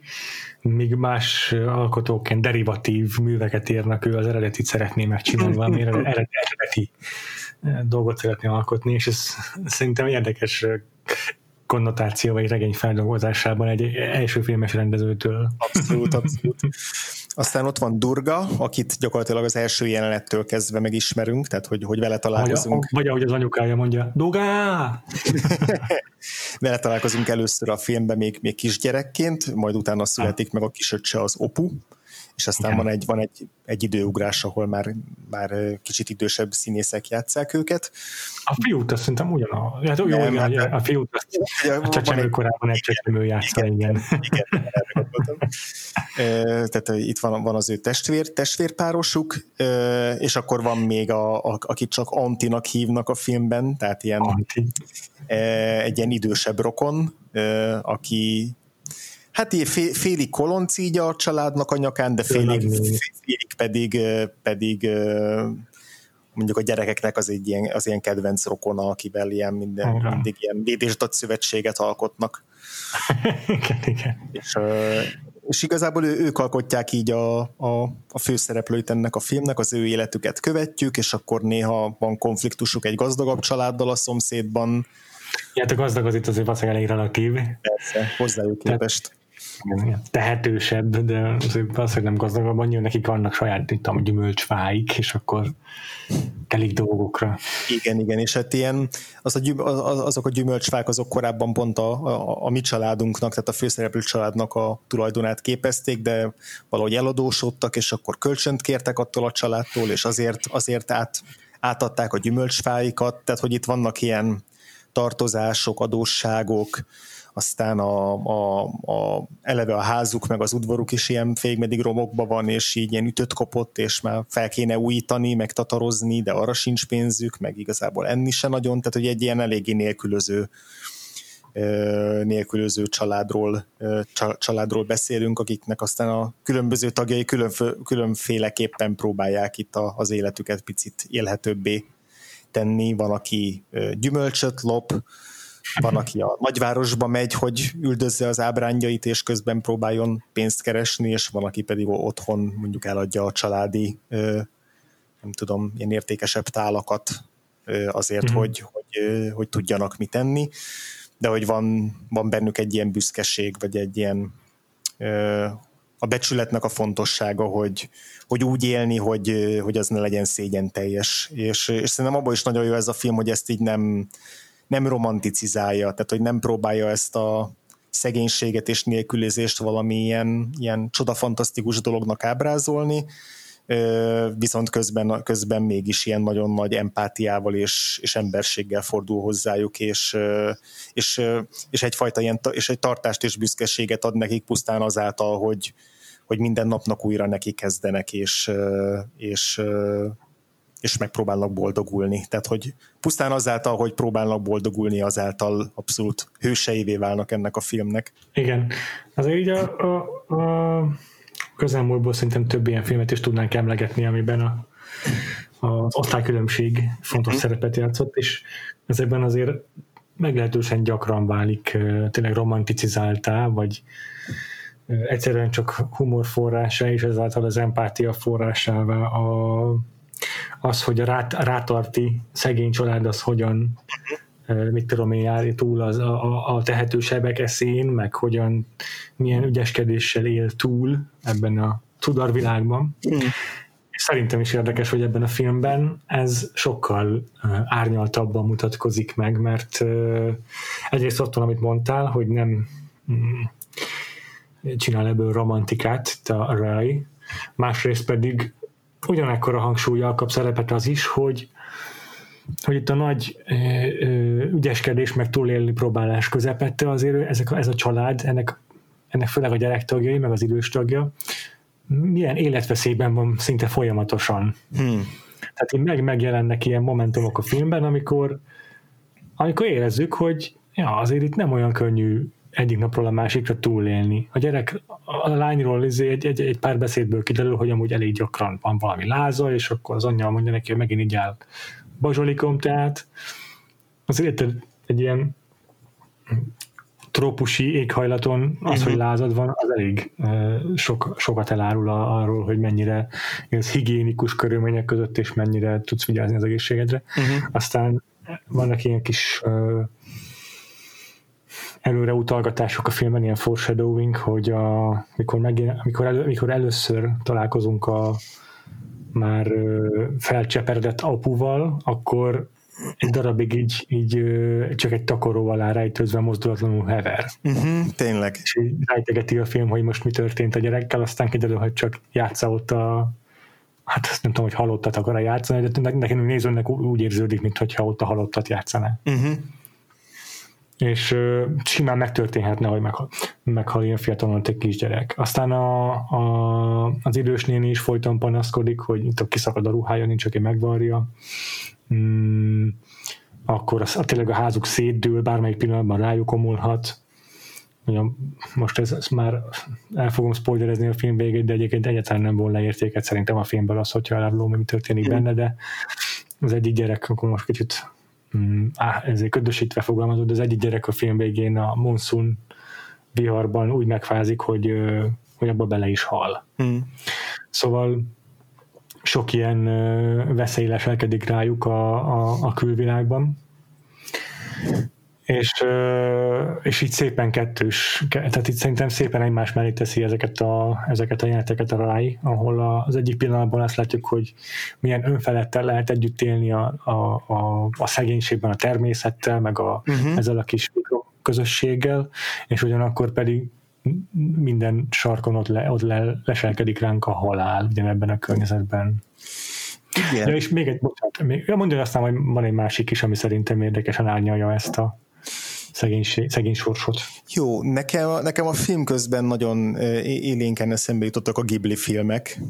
míg 0.61 0.95
más 0.95 1.53
alkotóként 1.53 2.41
derivatív 2.41 3.19
műveket 3.19 3.69
írnak, 3.69 4.07
ő 4.07 4.17
az 4.17 4.27
eredetit 4.27 4.67
szeretné 4.67 5.05
megcsinálni, 5.05 5.55
valami 5.55 5.83
eredeti 6.13 6.91
dolgot 7.83 8.17
szeretné 8.17 8.49
alkotni, 8.49 8.93
és 8.93 9.07
ez 9.07 9.35
szerintem 9.65 10.07
érdekes 10.07 10.67
konnotáció 11.67 12.33
vagy 12.33 12.49
regény 12.49 12.73
feldolgozásában 12.73 13.69
egy 13.69 13.83
első 13.95 14.43
filmes 14.43 14.75
rendezőtől. 14.75 15.51
Abszolút, 15.59 16.15
abszolút. 16.15 16.61
Aztán 17.35 17.67
ott 17.67 17.79
van 17.79 17.99
Durga, 17.99 18.49
akit 18.59 18.99
gyakorlatilag 18.99 19.45
az 19.45 19.57
első 19.57 19.87
jelenettől 19.87 20.45
kezdve 20.45 20.81
megismerünk, 20.81 21.47
tehát 21.47 21.67
hogy, 21.67 21.85
hogy 21.85 21.99
vele 21.99 22.19
találkozunk. 22.19 22.83
Vagy, 22.91 22.91
vagy 22.91 23.07
ahogy 23.09 23.23
az 23.23 23.33
anyukája 23.33 23.77
mondja, 23.77 24.13
Durga! 24.15 24.41
vele 26.59 26.79
találkozunk 26.79 27.29
először 27.29 27.69
a 27.69 27.77
filmben 27.77 28.17
még, 28.17 28.39
még 28.43 28.55
kisgyerekként, 28.55 29.55
majd 29.55 29.75
utána 29.75 30.05
születik 30.05 30.53
meg 30.53 30.63
a 30.63 30.69
kisöccse 30.69 31.23
az 31.23 31.35
Opu, 31.39 31.71
és 32.37 32.47
aztán 32.47 32.77
van 32.77 32.89
egy, 32.89 33.05
van 33.07 33.21
egy, 33.21 33.47
egy 33.65 33.83
időugrás, 33.83 34.45
ahol 34.45 34.67
már, 34.67 34.95
már 35.31 35.79
kicsit 35.83 36.11
idősebb 36.11 36.53
színészek 36.53 37.09
játszák 37.09 37.55
őket. 37.55 37.93
A 38.45 38.57
fiút 38.63 38.93
azt 38.93 39.01
szerintem 39.01 39.33
ugyanaz. 39.33 39.89
Hát, 39.89 39.99
jó, 39.99 40.07
nem, 40.07 40.35
igen, 40.35 40.59
hát, 40.59 40.73
a 40.73 40.81
fiút 40.81 41.09
azt 41.13 41.85
a 41.85 41.89
csecsemő 41.89 42.29
korában 42.29 42.71
egy 42.71 42.81
csecsemő 42.81 43.25
játsza, 43.25 43.65
igen. 43.65 43.75
igen. 43.75 44.03
igen, 44.21 44.47
igen 44.51 45.49
Tehát 46.69 46.89
itt 46.89 47.19
van, 47.19 47.43
van 47.43 47.55
az 47.55 47.71
ő 47.71 47.77
testvér, 47.77 48.33
testvérpárosuk, 48.33 49.37
és 50.19 50.37
akkor 50.37 50.63
van 50.63 50.79
még, 50.79 51.11
a, 51.11 51.43
a, 51.43 51.59
akit 51.61 51.91
csak 51.91 52.11
Antinak 52.11 52.67
hívnak 52.67 53.09
a 53.09 53.15
filmben, 53.15 53.77
tehát 53.77 54.03
ilyen 54.03 54.21
Anti. 54.21 54.67
egy 55.83 55.97
ilyen 55.97 56.11
idősebb 56.11 56.61
rokon, 56.61 57.15
aki 57.83 58.51
Hát 59.33 59.53
így 59.53 59.69
félig 59.93 60.31
koloncígya 60.31 61.07
a 61.07 61.17
családnak 61.17 61.71
a 61.71 61.77
nyakán, 61.77 62.15
de 62.15 62.23
félig, 62.23 62.61
félig 63.23 63.55
pedig, 63.57 64.01
pedig 64.43 64.91
mondjuk 66.35 66.59
a 66.59 66.63
gyerekeknek 66.63 67.17
az 67.17 67.31
egy 67.31 67.49
ilyen, 67.49 67.71
az 67.75 67.87
ilyen 67.87 68.01
kedvenc 68.01 68.47
rokona, 68.47 68.89
akivel 68.89 69.31
ilyen 69.31 69.55
minden, 69.55 69.93
mindig 69.93 70.37
ilyen 70.39 70.63
védésdat 70.65 71.13
szövetséget 71.13 71.79
alkotnak. 71.79 72.45
igen, 73.47 73.79
igen. 73.85 74.31
És, 74.33 74.59
és 75.49 75.63
igazából 75.63 76.05
ő, 76.05 76.19
ők 76.19 76.39
alkotják 76.39 76.93
így 76.93 77.11
a, 77.11 77.41
a, 77.41 77.83
a 78.09 78.19
főszereplőit 78.19 78.91
ennek 78.91 79.17
a 79.17 79.21
filmnek, 79.21 79.59
az 79.59 79.73
ő 79.73 79.87
életüket 79.87 80.41
követjük, 80.41 80.97
és 80.97 81.13
akkor 81.13 81.43
néha 81.43 81.97
van 81.99 82.19
konfliktusuk 82.19 82.87
egy 82.87 82.95
gazdagabb 82.95 83.39
családdal 83.39 83.91
a 83.91 83.97
szomszédban. 83.97 84.87
Ja, 85.55 85.65
a 85.69 85.75
gazdag 85.75 86.07
az 86.07 86.15
itt 86.15 86.27
azért 86.27 86.47
valószínűleg 86.47 86.77
elég 86.77 86.89
relatív. 86.89 87.33
Persze, 87.61 88.07
hozzájuk 88.19 88.59
képest 88.59 89.21
tehetősebb, 90.11 90.97
de 90.97 91.37
azért 91.39 91.77
valószínűleg 91.77 92.13
nem 92.13 92.15
gazdagabban 92.15 92.73
jön, 92.73 92.83
nekik 92.83 93.07
vannak 93.07 93.35
saját 93.35 93.71
itt 93.71 93.87
a 93.87 94.01
gyümölcsfáik, 94.01 94.99
és 94.99 95.15
akkor 95.15 95.47
telik 96.49 96.73
dolgokra. 96.73 97.39
Igen, 97.69 97.99
igen, 97.99 98.19
és 98.19 98.35
hát 98.35 98.53
ilyen, 98.53 98.89
az 99.23 99.37
a 99.37 99.39
gyüm, 99.39 99.61
az, 99.61 99.99
azok 99.99 100.27
a 100.27 100.31
gyümölcsfák 100.31 100.89
azok 100.89 101.09
korábban 101.09 101.53
pont 101.53 101.79
a, 101.79 102.05
a, 102.05 102.45
a 102.45 102.51
mi 102.51 102.61
családunknak, 102.61 103.31
tehát 103.31 103.49
a 103.49 103.53
főszereplő 103.53 104.01
családnak 104.01 104.55
a 104.55 104.81
tulajdonát 104.87 105.41
képezték, 105.41 106.03
de 106.03 106.35
valahogy 106.69 106.95
eladósodtak, 106.95 107.77
és 107.77 107.93
akkor 107.93 108.19
kölcsönt 108.19 108.63
kértek 108.63 108.99
attól 108.99 109.25
a 109.25 109.33
családtól, 109.33 109.91
és 109.91 110.05
azért, 110.05 110.41
azért 110.51 110.91
át, 110.91 111.23
átadták 111.61 112.13
a 112.13 112.19
gyümölcsfáikat, 112.19 113.25
tehát 113.25 113.41
hogy 113.41 113.53
itt 113.53 113.65
vannak 113.65 114.01
ilyen 114.01 114.43
tartozások, 114.93 115.81
adósságok, 115.81 116.85
aztán 117.33 117.79
a, 117.79 118.15
a, 118.25 118.63
a, 118.65 119.29
eleve 119.43 119.75
a 119.75 119.81
házuk 119.81 120.27
meg 120.27 120.41
az 120.41 120.53
udvaruk 120.53 120.93
is 120.93 121.09
ilyen 121.09 121.35
félig 121.35 121.81
romokba 121.81 122.27
van, 122.27 122.49
és 122.49 122.75
így 122.75 122.93
ilyen 122.93 123.07
ütött 123.07 123.33
kopott, 123.33 123.79
és 123.79 124.01
már 124.01 124.25
fel 124.29 124.49
kéne 124.49 124.79
újítani, 124.79 125.35
meg 125.35 125.53
tatarozni, 125.53 126.23
de 126.23 126.33
arra 126.33 126.53
sincs 126.53 126.87
pénzük, 126.87 127.39
meg 127.39 127.59
igazából 127.59 128.07
enni 128.07 128.31
se 128.31 128.49
nagyon, 128.49 128.79
tehát 128.79 128.95
hogy 128.95 129.07
egy 129.07 129.23
ilyen 129.23 129.41
eléggé 129.41 129.73
nélkülöző 129.73 130.49
nélkülöző 132.23 132.83
családról, 132.83 133.67
családról 134.39 134.85
beszélünk, 134.85 135.39
akiknek 135.39 135.81
aztán 135.81 136.09
a 136.09 136.33
különböző 136.43 136.91
tagjai 136.91 137.25
különféleképpen 137.85 138.95
próbálják 138.95 139.59
itt 139.59 139.77
az 139.97 140.11
életüket 140.11 140.61
picit 140.61 141.07
élhetőbbé 141.09 141.85
tenni. 142.51 142.95
Van, 142.95 143.11
aki 143.11 143.65
gyümölcsöt 143.99 144.61
lop, 144.63 144.93
van, 145.81 145.97
aki 145.97 146.21
a 146.21 146.37
nagyvárosba 146.41 147.07
megy, 147.07 147.33
hogy 147.33 147.73
üldözze 147.81 148.27
az 148.27 148.41
ábrányait, 148.41 149.07
és 149.07 149.23
közben 149.23 149.61
próbáljon 149.61 150.25
pénzt 150.33 150.63
keresni, 150.63 151.11
és 151.11 151.27
van, 151.27 151.45
aki 151.45 151.63
pedig 151.63 151.89
otthon 151.89 152.53
mondjuk 152.57 152.85
eladja 152.85 153.25
a 153.25 153.33
családi, 153.33 153.99
nem 155.23 155.33
tudom, 155.33 155.73
ilyen 155.77 155.91
értékesebb 155.91 156.45
tálakat 156.45 157.11
azért, 157.87 158.31
mm-hmm. 158.31 158.39
hogy, 158.39 158.65
hogy, 158.73 159.31
hogy 159.35 159.49
tudjanak 159.49 159.97
mit 159.97 160.11
tenni, 160.11 160.49
de 161.19 161.29
hogy 161.29 161.47
van, 161.47 161.97
van 162.09 162.31
bennük 162.31 162.59
egy 162.59 162.75
ilyen 162.75 162.91
büszkeség, 162.91 163.57
vagy 163.59 163.77
egy 163.77 163.97
ilyen 163.97 164.33
a 166.03 166.07
becsületnek 166.07 166.65
a 166.65 166.69
fontossága, 166.69 167.45
hogy, 167.45 167.89
hogy 168.29 168.45
úgy 168.45 168.65
élni, 168.65 168.97
hogy, 168.97 169.59
hogy 169.63 169.77
az 169.77 169.89
ne 169.89 170.01
legyen 170.01 170.25
szégyen 170.25 170.71
teljes. 170.71 171.31
És, 171.35 171.69
és 171.69 171.91
szerintem 171.91 172.21
abban 172.21 172.33
is 172.33 172.43
nagyon 172.43 172.65
jó 172.65 172.75
ez 172.75 172.89
a 172.89 172.93
film, 172.93 173.15
hogy 173.15 173.31
ezt 173.31 173.51
így 173.51 173.59
nem, 173.59 174.09
nem 174.73 174.87
romanticizálja, 174.87 175.91
tehát 175.91 176.11
hogy 176.11 176.21
nem 176.21 176.39
próbálja 176.39 176.89
ezt 176.89 177.17
a 177.17 177.51
szegénységet 177.91 178.69
és 178.69 178.85
nélkülözést 178.85 179.59
valami 179.59 179.95
ilyen, 179.95 180.49
ilyen 180.59 180.91
csodafantasztikus 180.91 181.81
dolognak 181.81 182.25
ábrázolni, 182.25 183.05
viszont 184.39 184.71
közben, 184.71 185.23
közben 185.23 185.63
mégis 185.63 186.07
ilyen 186.07 186.23
nagyon 186.23 186.51
nagy 186.51 186.75
empátiával 186.75 187.55
és, 187.55 187.99
és 188.03 188.17
emberséggel 188.17 188.83
fordul 188.83 189.21
hozzájuk, 189.21 189.81
és, 189.81 190.17
és, 190.93 191.23
és 191.71 191.83
egyfajta 191.83 192.21
ilyen, 192.21 192.41
és 192.51 192.69
egy 192.69 192.79
tartást 192.79 193.25
és 193.25 193.37
büszkeséget 193.37 194.05
ad 194.05 194.17
nekik 194.17 194.45
pusztán 194.45 194.83
azáltal, 194.83 195.39
hogy, 195.39 195.75
hogy 196.27 196.39
minden 196.39 196.67
napnak 196.67 197.05
újra 197.05 197.27
neki 197.27 197.53
kezdenek, 197.53 198.13
és, 198.13 198.51
és, 199.17 199.61
és 200.83 200.97
megpróbálnak 200.99 201.53
boldogulni. 201.53 202.25
Tehát, 202.29 202.47
hogy 202.47 202.75
pusztán 203.01 203.33
azáltal, 203.33 203.77
hogy 203.77 203.93
próbálnak 203.93 204.43
boldogulni, 204.43 205.03
azáltal 205.03 205.73
abszolút 205.75 206.31
hőseivé 206.41 206.97
válnak 206.97 207.31
ennek 207.31 207.57
a 207.57 207.61
filmnek. 207.61 208.13
Igen. 208.35 208.73
Azért 209.15 209.37
így 209.37 209.49
a, 209.49 209.77
a, 209.79 210.35
a 210.35 210.89
közelmúltból 211.57 212.13
szerintem 212.13 212.47
több 212.47 212.67
ilyen 212.67 212.83
filmet 212.83 213.11
is 213.11 213.21
tudnánk 213.21 213.55
emlegetni, 213.55 214.07
amiben 214.07 214.41
a, 214.41 214.67
az 215.67 215.97
osztálykülönbség 215.97 216.79
fontos 217.01 217.35
uh-huh. 217.35 217.49
szerepet 217.49 217.77
játszott, 217.77 218.17
és 218.17 218.43
ezekben 218.87 219.23
azért 219.23 219.53
meglehetősen 220.17 220.83
gyakran 220.83 221.27
válik 221.27 221.79
tényleg 222.11 222.35
romanticizáltá, 222.35 223.47
vagy 223.47 223.83
egyszerűen 224.87 225.51
csak 225.51 225.71
humor 225.71 226.27
forrása, 226.27 226.91
és 226.91 227.03
ezáltal 227.03 227.45
az 227.45 227.57
empátia 227.57 228.13
forrásává 228.13 228.97
a 228.97 229.77
az, 230.61 230.83
hogy 230.83 231.01
a 231.01 231.05
rát, 231.05 231.33
rátarti 231.33 232.21
szegény 232.33 232.71
család 232.71 233.07
az 233.07 233.23
hogyan 233.23 233.79
mit 234.71 234.87
tudom 234.87 235.13
én, 235.13 235.23
jár 235.23 235.45
túl 235.45 235.81
az, 235.81 235.99
a, 235.99 236.55
a 236.57 236.63
tehetősebbek 236.63 237.39
eszén, 237.39 237.87
meg 237.87 238.15
hogyan, 238.15 238.67
milyen 239.17 239.45
ügyeskedéssel 239.45 240.27
él 240.27 240.51
túl 240.51 240.99
ebben 241.23 241.59
a 241.59 241.83
tudarvilágban. 241.99 242.97
Mm. 243.15 243.19
Szerintem 243.91 244.41
is 244.41 244.53
érdekes, 244.53 244.91
hogy 244.91 245.03
ebben 245.03 245.23
a 245.23 245.27
filmben 245.27 246.03
ez 246.07 246.51
sokkal 246.55 247.25
árnyaltabban 247.65 248.47
mutatkozik 248.47 249.15
meg, 249.15 249.41
mert 249.41 249.85
egyrészt 250.91 251.21
ott 251.21 251.35
van, 251.35 251.45
amit 251.45 251.61
mondtál, 251.61 252.07
hogy 252.07 252.27
nem 252.27 252.67
mm, 253.13 253.41
csinál 254.77 255.07
ebből 255.07 255.33
romantikát 255.33 256.21
a 256.29 256.57
Ray, 256.57 257.07
másrészt 257.55 258.05
pedig 258.05 258.55
ugyanekkor 259.09 259.55
a 259.55 259.61
hangsúlyjal 259.61 260.15
kap 260.15 260.31
szerepet 260.31 260.71
az 260.71 260.87
is, 260.87 261.07
hogy 261.07 261.49
hogy 262.63 262.75
itt 262.75 262.89
a 262.89 262.95
nagy 262.95 263.43
ö, 263.47 263.55
ö, 264.01 264.43
ügyeskedés 264.43 265.13
meg 265.13 265.31
túlélni 265.31 265.73
próbálás 265.73 266.29
közepette 266.29 266.91
azért 266.91 267.29
ezek, 267.29 267.51
ez 267.51 267.69
a 267.69 267.75
család, 267.75 268.21
ennek, 268.25 268.61
ennek 269.09 269.29
főleg 269.29 269.53
a 269.53 269.57
gyerektagjai, 269.57 270.19
meg 270.19 270.31
az 270.31 270.43
idős 270.43 270.69
tagja, 270.69 271.13
milyen 271.87 272.37
életveszélyben 272.37 273.15
van 273.15 273.35
szinte 273.39 273.67
folyamatosan. 273.67 274.55
Hmm. 274.77 275.03
Tehát 275.41 275.73
így 275.73 275.81
meg, 275.81 276.03
megjelennek 276.03 276.67
ilyen 276.67 276.83
momentumok 276.83 277.39
a 277.39 277.43
filmben, 277.43 277.85
amikor, 277.85 278.39
amikor 279.35 279.67
érezzük, 279.67 280.15
hogy 280.15 280.57
ja, 280.75 280.97
azért 280.97 281.23
itt 281.23 281.35
nem 281.35 281.53
olyan 281.53 281.73
könnyű 281.73 282.29
egyik 282.53 282.79
napról 282.79 283.07
a 283.07 283.11
másikra 283.11 283.59
túlélni. 283.59 284.29
A 284.33 284.39
gyerek, 284.39 284.83
a 285.05 285.29
lányról 285.29 285.85
izé 285.85 286.09
egy, 286.09 286.27
egy, 286.27 286.41
egy 286.41 286.59
pár 286.59 286.79
beszédből 286.79 287.23
kiderül, 287.23 287.57
hogy 287.57 287.71
amúgy 287.71 287.93
elég 287.93 288.15
gyakran 288.15 288.59
van 288.63 288.79
valami 288.79 289.07
láza, 289.07 289.55
és 289.55 289.71
akkor 289.71 289.97
az 289.97 290.05
anyja 290.05 290.31
mondja 290.31 290.53
neki, 290.53 290.71
hogy 290.71 290.79
megint 290.79 291.01
így 291.01 291.15
áll 291.15 291.37
bazsolikom, 292.01 292.59
tehát 292.59 293.07
azért 294.07 294.41
egy, 294.41 294.63
egy 294.87 295.01
ilyen 295.01 295.37
trópusi 297.11 297.75
éghajlaton 297.75 298.59
az, 298.61 298.83
hogy 298.83 298.97
lázad 298.97 299.35
van, 299.35 299.49
az 299.49 299.71
elég 299.71 300.13
sok, 300.75 301.15
sokat 301.17 301.51
elárul 301.51 301.89
arról, 301.89 302.45
hogy 302.45 302.59
mennyire 302.59 303.09
ez 303.49 303.71
higiénikus 303.71 304.35
körülmények 304.35 304.85
között, 304.85 305.19
és 305.19 305.33
mennyire 305.33 305.81
tudsz 305.81 306.07
vigyázni 306.07 306.37
az 306.37 306.45
egészségedre. 306.45 307.03
Uh-huh. 307.17 307.49
Aztán 307.53 308.03
vannak 308.49 308.85
ilyen 308.85 309.03
kis 309.03 309.43
előre 311.83 312.15
utalgatások 312.15 312.87
a 312.87 312.91
filmben, 312.91 313.23
ilyen 313.23 313.35
foreshadowing, 313.35 314.17
hogy 314.17 314.51
a, 314.51 315.07
mikor, 315.17 315.41
megint, 315.41 315.85
mikor, 315.85 316.07
elő, 316.07 316.27
mikor 316.27 316.51
először 316.51 317.11
találkozunk 317.23 317.87
a 317.87 318.15
már 319.13 319.53
felcseperedett 320.19 321.01
apuval, 321.01 321.81
akkor 321.85 322.49
egy 322.97 323.11
darabig 323.11 323.55
így, 323.55 323.85
így 323.89 324.25
csak 324.75 324.93
egy 324.93 325.03
takaróval 325.03 325.61
áll 325.61 325.73
rejtőzve 325.73 326.21
mozdulatlanul 326.21 326.87
hever. 326.87 327.25
Uh-huh, 327.45 327.87
tényleg. 327.97 328.39
És 328.43 328.57
így 328.63 328.75
rejtegeti 328.87 329.39
a 329.39 329.45
film, 329.45 329.69
hogy 329.69 329.83
most 329.83 330.05
mi 330.05 330.11
történt 330.11 330.57
a 330.57 330.59
gyerekkel, 330.59 331.01
aztán 331.01 331.29
kiderül, 331.29 331.57
hogy 331.57 331.73
csak 331.73 332.01
játsza 332.13 332.51
ott 332.51 332.71
a 332.71 333.13
hát 333.85 334.07
azt 334.11 334.23
nem 334.23 334.33
tudom, 334.33 334.49
hogy 334.51 334.59
halottat 334.59 334.97
akar 334.97 335.21
játszani, 335.21 335.69
de 335.69 335.91
nekem 335.91 336.25
nézőnek 336.25 336.69
úgy 336.69 337.01
érződik, 337.01 337.41
mintha 337.41 337.85
ott 337.85 338.01
a 338.01 338.05
halottat 338.05 338.49
játszaná. 338.49 338.99
Uh-huh. 339.05 339.33
És 340.83 341.13
uh, 341.13 341.43
simán 341.65 341.99
megtörténhetne, 341.99 342.69
hogy 342.69 342.81
meghal, 342.81 343.09
meghal 343.43 343.85
ilyen 343.85 343.97
fiatalon 343.97 344.41
egy 344.45 344.57
kisgyerek. 344.57 345.15
Aztán 345.17 345.51
a, 345.51 345.91
a, 345.93 346.85
az 347.03 347.17
idős 347.17 347.45
néni 347.45 347.69
is 347.69 347.81
folyton 347.81 348.19
panaszkodik, 348.19 348.81
hogy 348.81 349.05
itt 349.05 349.21
a 349.21 349.27
kiszakad 349.27 349.67
a 349.67 349.71
ruhája, 349.71 350.07
nincs, 350.07 350.25
aki 350.25 350.39
megvarja. 350.39 351.09
Mm, 351.95 352.69
akkor 353.45 353.81
az, 353.81 354.01
tényleg 354.05 354.29
a 354.29 354.35
házuk 354.35 354.67
szétdől, 354.67 355.23
bármelyik 355.23 355.57
pillanatban 355.57 355.99
rájuk 355.99 356.33
omulhat 356.33 357.01
mondjam, 357.85 358.35
most 358.55 358.79
ez, 358.79 358.93
ez 358.93 359.09
már 359.09 359.43
el 359.95 360.11
fogom 360.11 360.33
spoilerezni 360.33 360.87
a 360.87 360.93
film 360.93 361.17
végét, 361.17 361.45
de 361.45 361.53
egyébként 361.53 361.87
egyáltalán 361.87 362.23
nem 362.23 362.37
volna 362.37 362.61
értéket 362.61 363.05
szerintem 363.05 363.37
a 363.37 363.45
filmből 363.45 363.79
az, 363.79 363.91
hogyha 363.91 364.15
elárulom, 364.15 364.51
mi 364.51 364.65
történik 364.65 365.09
benne, 365.09 365.35
de 365.35 365.55
az 366.41 366.53
egyik 366.53 366.75
gyerek, 366.75 367.09
akkor 367.09 367.29
most 367.29 367.45
kicsit 367.45 367.91
mm, 368.37 368.67
á, 368.77 369.03
ezért 369.07 369.31
ködösítve 369.31 369.81
fogalmazott, 369.81 370.27
de 370.27 370.33
az 370.33 370.41
egyik 370.41 370.59
gyerek 370.59 370.89
a 370.89 370.93
film 370.93 371.17
végén 371.17 371.57
a 371.57 371.75
monszun 371.75 372.39
viharban 373.13 373.71
úgy 373.71 373.87
megfázik, 373.87 374.41
hogy, 374.41 374.73
hogy 375.37 375.49
abba 375.49 375.67
bele 375.67 375.89
is 375.89 376.03
hal. 376.03 376.45
Mm. 376.63 376.79
Szóval 377.51 378.03
sok 379.03 379.33
ilyen 379.33 379.65
veszély 380.35 380.67
leselkedik 380.67 381.25
rájuk 381.25 381.65
a, 381.65 381.95
a, 381.95 382.47
a 382.47 382.53
külvilágban, 382.53 383.39
és, 385.25 385.65
és 386.63 386.81
így 386.81 386.91
szépen 386.91 387.31
kettős, 387.31 388.05
tehát 388.09 388.49
itt 388.49 388.55
szerintem 388.55 388.89
szépen 388.89 389.23
egymás 389.23 389.53
mellé 389.53 389.73
teszi 389.73 390.03
ezeket 390.03 390.39
a, 390.39 390.85
ezeket 390.89 391.23
a 391.23 391.27
jeleneteket 391.27 391.73
a 391.73 391.77
ráj, 391.77 392.19
ahol 392.23 392.85
az 392.87 392.97
egyik 392.97 393.17
pillanatban 393.17 393.61
azt 393.61 393.77
látjuk, 393.77 394.07
hogy 394.07 394.35
milyen 394.81 395.07
önfelettel 395.07 395.65
lehet 395.65 395.91
együtt 395.91 396.21
élni 396.21 396.53
a, 396.53 396.75
a, 396.85 396.93
a, 397.33 397.69
a 397.79 397.87
szegénységben 397.87 398.51
a 398.51 398.55
természettel, 398.55 399.41
meg 399.41 399.59
a, 399.59 399.83
uh-huh. 399.87 400.17
ezzel 400.17 400.39
a 400.39 400.43
kis 400.43 400.73
közösséggel, 401.23 402.09
és 402.47 402.63
ugyanakkor 402.63 403.13
pedig 403.13 403.51
minden 404.37 404.87
sarkon 404.91 405.37
ott, 405.37 405.49
le, 405.49 405.71
ott 405.71 405.81
le, 405.81 406.21
leselkedik 406.25 406.79
ránk 406.79 407.07
a 407.07 407.13
halál 407.13 407.69
ugyanebben 407.71 408.09
a 408.09 408.19
környezetben. 408.19 409.03
Igen. 410.13 410.29
Ja, 410.29 410.35
és 410.35 410.49
még 410.49 410.69
egy, 410.69 410.79
bocsánat, 410.81 411.23
még, 411.23 411.53
mondja 411.57 411.81
aztán, 411.81 412.03
hogy 412.03 412.15
van 412.17 412.45
egy 412.45 412.53
másik 412.53 412.91
is, 412.91 413.03
ami 413.03 413.15
szerintem 413.17 413.63
érdekesen 413.63 414.07
árnyalja 414.07 414.53
ezt 414.53 414.79
a 414.79 414.99
szegénység, 415.73 416.31
szegény 416.31 416.55
sorsot. 416.55 417.01
Jó, 417.29 417.63
nekem, 417.63 418.23
nekem 418.23 418.47
a 418.47 418.53
film 418.53 418.85
közben 418.85 419.25
nagyon 419.25 419.77
élénken 420.05 420.73
eszembe 420.73 421.05
jutottak 421.05 421.39
a 421.39 421.43
Ghibli 421.43 421.77
filmek. 421.77 422.41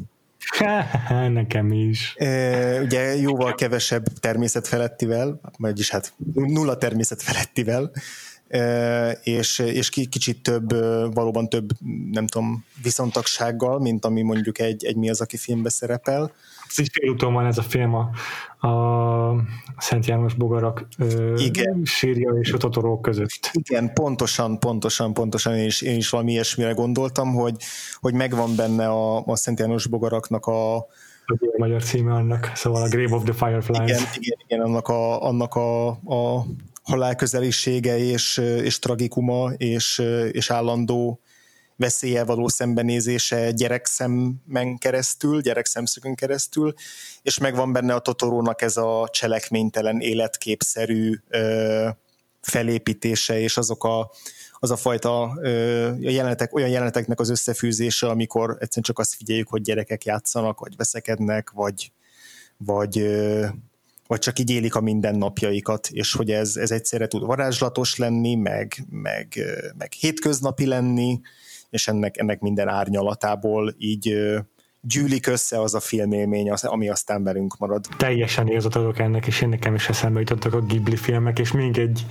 Nekem 1.29 1.71
is. 1.71 2.13
E, 2.17 2.81
ugye 2.81 3.15
jóval 3.15 3.55
kevesebb 3.55 4.05
természetfelettivel, 4.19 5.39
vagyis 5.57 5.89
hát 5.89 6.13
nulla 6.33 6.77
természetfelettivel, 6.77 7.91
e, 8.47 9.11
és, 9.11 9.59
és 9.59 9.89
kicsit 9.89 10.41
több, 10.41 10.69
valóban 11.13 11.49
több, 11.49 11.69
nem 12.11 12.27
tudom, 12.27 12.65
viszontagsággal, 12.83 13.79
mint 13.79 14.05
ami 14.05 14.21
mondjuk 14.21 14.59
egy, 14.59 14.85
egy 14.85 14.95
mi 14.95 15.09
az, 15.09 15.21
aki 15.21 15.37
filmbe 15.37 15.69
szerepel 15.69 16.31
így 16.79 16.89
félúton 16.91 17.33
van 17.33 17.45
ez 17.45 17.57
a 17.57 17.61
film 17.61 17.93
a, 17.93 18.09
a 18.67 19.35
Szent 19.77 20.05
János 20.05 20.33
Bogarak 20.33 20.87
Igen. 21.35 21.81
sírja 21.83 22.31
és 22.31 22.51
a 22.51 22.57
Totoró 22.57 22.99
között. 22.99 23.51
Igen, 23.51 23.93
pontosan, 23.93 24.59
pontosan, 24.59 25.13
pontosan 25.13 25.55
én 25.55 25.65
is, 25.65 25.81
én 25.81 25.97
is 25.97 26.09
valami 26.09 26.31
ilyesmire 26.31 26.71
gondoltam, 26.71 27.33
hogy, 27.33 27.55
hogy 27.95 28.13
megvan 28.13 28.55
benne 28.55 28.87
a, 28.87 29.25
a 29.25 29.35
Szent 29.35 29.59
János 29.59 29.87
Bogaraknak 29.87 30.45
a, 30.45 30.75
a 30.75 30.87
magyar 31.57 31.83
címe 31.83 32.13
annak, 32.13 32.51
szóval 32.55 32.81
a 32.81 32.87
Grave 32.87 33.15
of 33.15 33.23
the 33.23 33.33
Fireflies. 33.33 33.89
Igen, 33.89 34.03
igen, 34.15 34.37
igen 34.47 34.61
annak 34.61 34.87
a, 34.87 35.23
annak 35.23 35.55
a, 35.55 35.87
a 35.87 36.45
halálközelisége 36.83 37.97
és, 37.97 38.37
és 38.37 38.79
tragikuma 38.79 39.51
és, 39.57 40.01
és 40.31 40.49
állandó 40.49 41.19
veszélye 41.75 42.23
való 42.23 42.47
szembenézése 42.47 43.51
gyerekszemmen 43.51 44.77
keresztül, 44.77 45.41
gyerekszemszögön 45.41 46.15
keresztül, 46.15 46.73
és 47.21 47.37
megvan 47.37 47.73
benne 47.73 47.93
a 47.93 47.99
Totorónak 47.99 48.61
ez 48.61 48.77
a 48.77 49.07
cselekménytelen, 49.11 49.99
életképszerű 49.99 51.13
ö, 51.29 51.89
felépítése, 52.41 53.39
és 53.39 53.57
azok 53.57 53.83
a, 53.83 54.11
az 54.59 54.71
a 54.71 54.75
fajta 54.75 55.37
ö, 55.41 55.91
jelenetek, 55.99 56.55
olyan 56.55 56.69
jeleneteknek 56.69 57.19
az 57.19 57.29
összefűzése, 57.29 58.07
amikor 58.07 58.49
egyszerűen 58.49 58.83
csak 58.83 58.99
azt 58.99 59.15
figyeljük, 59.15 59.49
hogy 59.49 59.61
gyerekek 59.61 60.05
játszanak, 60.05 60.59
vagy 60.59 60.75
veszekednek, 60.75 61.49
vagy, 61.49 61.91
vagy, 62.57 62.99
ö, 62.99 63.45
vagy 64.07 64.19
csak 64.19 64.39
így 64.39 64.49
élik 64.49 64.75
a 64.75 64.81
mindennapjaikat, 64.81 65.89
és 65.91 66.13
hogy 66.13 66.31
ez, 66.31 66.55
ez 66.55 66.71
egyszerre 66.71 67.07
tud 67.07 67.25
varázslatos 67.25 67.95
lenni, 67.95 68.35
meg, 68.35 68.85
meg, 68.89 69.39
meg 69.77 69.91
hétköznapi 69.91 70.65
lenni, 70.65 71.21
és 71.73 71.87
ennek, 71.87 72.17
ennek 72.17 72.39
minden 72.39 72.67
árnyalatából 72.67 73.73
így 73.77 74.15
gyűlik 74.81 75.27
össze 75.27 75.61
az 75.61 75.73
a 75.73 75.79
filmélmény, 75.79 76.51
az, 76.51 76.63
ami 76.63 76.89
aztán 76.89 77.23
velünk 77.23 77.57
marad. 77.57 77.85
Teljesen 77.97 78.47
igazat 78.47 78.75
adok 78.75 78.99
ennek, 78.99 79.27
és 79.27 79.41
én 79.41 79.49
nekem 79.49 79.75
is 79.75 79.89
eszembe 79.89 80.19
jutottak 80.19 80.53
a 80.53 80.61
Ghibli 80.61 80.95
filmek, 80.95 81.39
és 81.39 81.51
még 81.51 81.77
egy, 81.77 82.05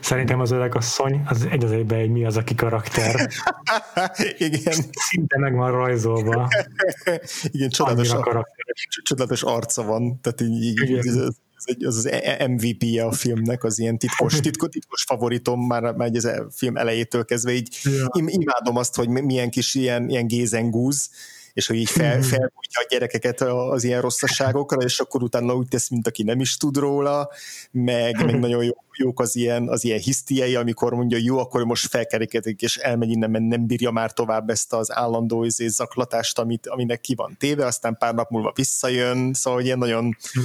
szerintem 0.00 0.40
az 0.40 0.50
öreg 0.50 0.74
asszony, 0.74 1.22
az 1.26 1.46
egy 1.50 1.64
az 1.64 1.72
egyben 1.72 1.98
egy 1.98 2.10
mi 2.10 2.24
az, 2.24 2.36
aki 2.36 2.54
karakter. 2.54 3.30
Igen. 4.38 4.74
Szinte 4.90 5.38
meg 5.38 5.54
van 5.54 5.70
rajzolva. 5.70 6.48
Igen, 7.52 7.68
csodálatos, 7.68 8.14
csodálatos 9.02 9.42
arca 9.42 9.82
van, 9.82 10.20
tehát 10.20 10.40
így, 10.40 10.90
így 10.90 11.08
az, 11.08 11.40
egy, 11.64 11.84
az 11.84 11.96
az 11.96 12.10
MVP-je 12.46 13.04
a 13.04 13.12
filmnek, 13.12 13.64
az 13.64 13.78
ilyen 13.78 13.98
titkos, 13.98 14.40
titkos, 14.46 14.68
titkos 14.68 15.02
favoritom 15.02 15.60
már, 15.60 15.94
már 15.94 16.10
ez 16.12 16.24
a 16.24 16.46
film 16.50 16.76
elejétől 16.76 17.24
kezdve, 17.24 17.52
így 17.52 17.78
ja. 17.82 18.08
imádom 18.26 18.76
azt, 18.76 18.94
hogy 18.94 19.08
milyen 19.08 19.50
kis 19.50 19.74
ilyen, 19.74 20.08
ilyen 20.08 20.26
gézengúz, 20.26 21.10
és 21.52 21.66
hogy 21.66 21.76
így 21.76 21.90
fel, 21.90 22.16
mhm. 22.16 22.26
felbújtja 22.26 22.80
a 22.80 22.86
gyerekeket 22.88 23.40
az 23.40 23.84
ilyen 23.84 24.00
rosszasságokra, 24.00 24.82
és 24.82 25.00
akkor 25.00 25.22
utána 25.22 25.54
úgy 25.54 25.68
tesz, 25.68 25.88
mint 25.88 26.06
aki 26.06 26.22
nem 26.22 26.40
is 26.40 26.56
tud 26.56 26.76
róla, 26.76 27.30
meg, 27.70 28.24
meg 28.24 28.38
nagyon 28.40 28.64
jó, 28.64 28.72
jók 28.96 29.20
az 29.20 29.36
ilyen, 29.36 29.68
az 29.68 29.84
ilyen 29.84 29.98
hisztiei, 29.98 30.54
amikor 30.54 30.92
mondja, 30.92 31.18
jó, 31.20 31.38
akkor 31.38 31.64
most 31.64 31.86
felkerekedik, 31.86 32.62
és 32.62 32.76
elmegy 32.76 33.10
innen, 33.10 33.30
mert 33.30 33.44
nem 33.44 33.66
bírja 33.66 33.90
már 33.90 34.12
tovább 34.12 34.50
ezt 34.50 34.72
az 34.72 34.92
állandó 34.92 35.44
izé, 35.44 35.66
zaklatást, 35.66 36.38
amit, 36.38 36.66
aminek 36.66 37.00
ki 37.00 37.14
van 37.14 37.36
téve, 37.38 37.66
aztán 37.66 37.96
pár 37.98 38.14
nap 38.14 38.30
múlva 38.30 38.52
visszajön, 38.54 39.34
szóval 39.34 39.60
ilyen 39.60 39.78
nagyon 39.78 40.16
hm 40.32 40.40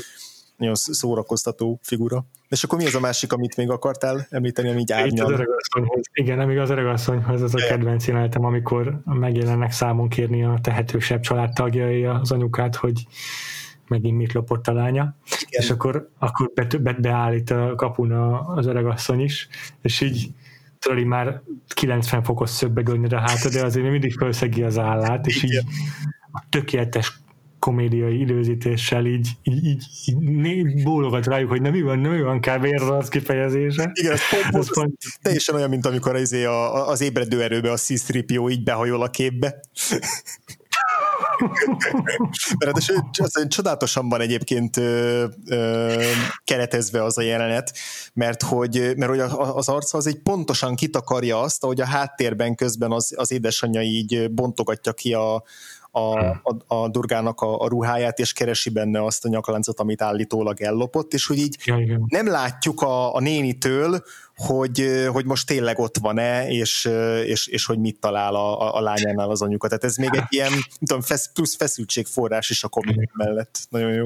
nagyon 0.58 0.76
szórakoztató 0.76 1.80
figura. 1.82 2.26
És 2.50 2.64
akkor 2.64 2.78
mi 2.78 2.86
az 2.86 2.96
a 2.96 3.00
másik, 3.00 3.34
amit 3.34 3.58
még 3.58 3.70
akartál 3.70 4.28
említeni, 4.30 4.70
ami 4.70 4.80
így 4.80 4.92
árnyal? 4.92 5.48
Igen, 6.14 6.38
nem 6.38 6.50
igaz 6.50 6.70
öregasszonyhoz 6.70 7.42
az 7.42 7.56
a 7.56 7.68
kedvenc 7.68 8.08
jelenetem, 8.08 8.46
amikor 8.46 9.02
megjelennek 9.06 9.72
számon 9.72 10.10
kérni 10.10 10.44
a 10.44 10.60
tehetősebb 10.62 11.20
családtagjai 11.20 12.06
az 12.06 12.32
anyukát, 12.32 12.76
hogy 12.76 13.06
megint 13.88 14.18
mit 14.18 14.34
lopott 14.34 14.68
a 14.68 14.74
lánya, 14.74 15.16
Igen. 15.48 15.62
és 15.62 15.70
akkor, 15.70 16.10
akkor 16.20 16.52
be, 16.54 16.68
be, 16.80 16.94
beállít 16.94 17.50
a 17.50 17.74
kapun 17.76 18.12
az 18.56 18.66
öregasszony 18.66 19.20
is, 19.20 19.48
és 19.82 20.02
így 20.02 20.30
tudod, 20.80 21.04
már 21.04 21.42
90 21.68 22.24
fokos 22.24 22.50
szögbe 22.50 22.82
gönned 22.82 23.14
a 23.14 23.20
háta, 23.20 23.50
de 23.50 23.66
azért 23.66 23.90
mindig 23.90 24.14
felszegi 24.14 24.64
az 24.64 24.78
állát, 24.78 25.28
és 25.28 25.44
így 25.44 25.56
a 26.32 26.44
tökéletes 26.50 27.20
komédiai 27.66 28.20
időzítéssel 28.20 29.06
így, 29.06 29.30
így, 29.44 29.66
így, 30.06 30.46
így 30.46 30.84
bólogat 30.84 31.26
rájuk, 31.26 31.50
hogy 31.50 31.62
nem 31.62 31.72
mi 31.72 31.82
van, 31.82 32.00
nem 32.00 32.12
mi 32.12 32.22
van 32.22 32.40
kb. 32.40 32.66
az 32.92 33.10
kifejezése. 33.10 33.92
Igen, 33.94 34.12
ez 34.12 34.20
pont, 34.30 34.52
pont, 34.52 34.70
pont, 34.74 34.98
teljesen 35.22 35.56
olyan, 35.56 35.70
mint 35.70 35.86
amikor 35.86 36.16
az, 36.16 36.34
a, 36.34 36.88
az 36.88 37.02
ébredő 37.02 37.42
erőbe 37.42 37.72
a 37.72 37.78
c 37.78 37.90
így 38.50 38.64
behajol 38.64 39.02
a 39.02 39.10
képbe. 39.10 39.56
Mert 42.60 42.78
az, 42.78 42.94
az 43.18 43.48
csodálatosan 43.48 44.10
van 44.10 44.22
egyébként 44.22 44.78
ö, 44.78 45.26
ö, 45.48 46.04
keretezve 46.44 47.04
az 47.04 47.18
a 47.18 47.22
jelenet, 47.22 47.78
mert 48.14 48.42
hogy, 48.42 48.94
mert 48.98 49.12
hogy 49.12 49.20
az 49.38 49.70
arca 49.70 49.98
az 49.98 50.08
egy 50.08 50.20
pontosan 50.20 50.76
kitakarja 50.76 51.42
azt, 51.42 51.64
ahogy 51.64 51.82
a 51.82 51.86
háttérben 51.86 52.56
közben 52.56 52.92
az, 52.92 53.14
az 53.16 53.32
édesanyja 53.32 53.82
így 53.82 54.32
bontogatja 54.32 54.94
ki 54.94 55.14
a, 55.14 55.44
a, 55.96 56.20
a, 56.44 56.76
a 56.76 56.90
Durgának 56.90 57.42
a, 57.42 57.60
a 57.60 57.68
ruháját, 57.68 58.20
és 58.20 58.34
keresi 58.34 58.70
benne 58.70 59.04
azt 59.04 59.26
a 59.26 59.30
nyakláncot, 59.30 59.80
amit 59.80 60.02
állítólag 60.02 60.62
ellopott, 60.62 61.14
és 61.14 61.28
hogy 61.28 61.38
így 61.38 61.58
Ja, 61.64 61.78
igen. 61.78 62.06
nem 62.08 62.28
látjuk 62.28 62.82
a, 62.82 63.16
a 63.16 63.20
nénitől, 63.20 64.04
hogy, 64.36 65.08
hogy 65.12 65.26
most 65.26 65.48
tényleg 65.48 65.80
ott 65.80 65.98
van-e, 65.98 66.50
és, 66.50 66.90
és, 67.26 67.48
és 67.48 67.66
hogy 67.66 67.80
mit 67.80 68.00
talál 68.00 68.36
a, 68.36 68.62
a, 68.62 68.76
a 68.76 68.82
lányánál 68.82 69.30
az 69.30 69.42
anyuka. 69.42 69.68
Tehát 69.68 69.84
ez 69.84 69.96
még 69.96 70.10
egy 70.14 70.26
ilyen 70.30 70.52
tudom, 70.80 71.02
fesz, 71.02 71.32
plusz 71.34 71.56
feszültségforrás 71.56 72.50
is 72.50 72.64
a 72.64 72.68
komik 72.68 73.12
mellett. 73.14 73.60
Nagyon 73.70 73.92
jó. 73.92 74.04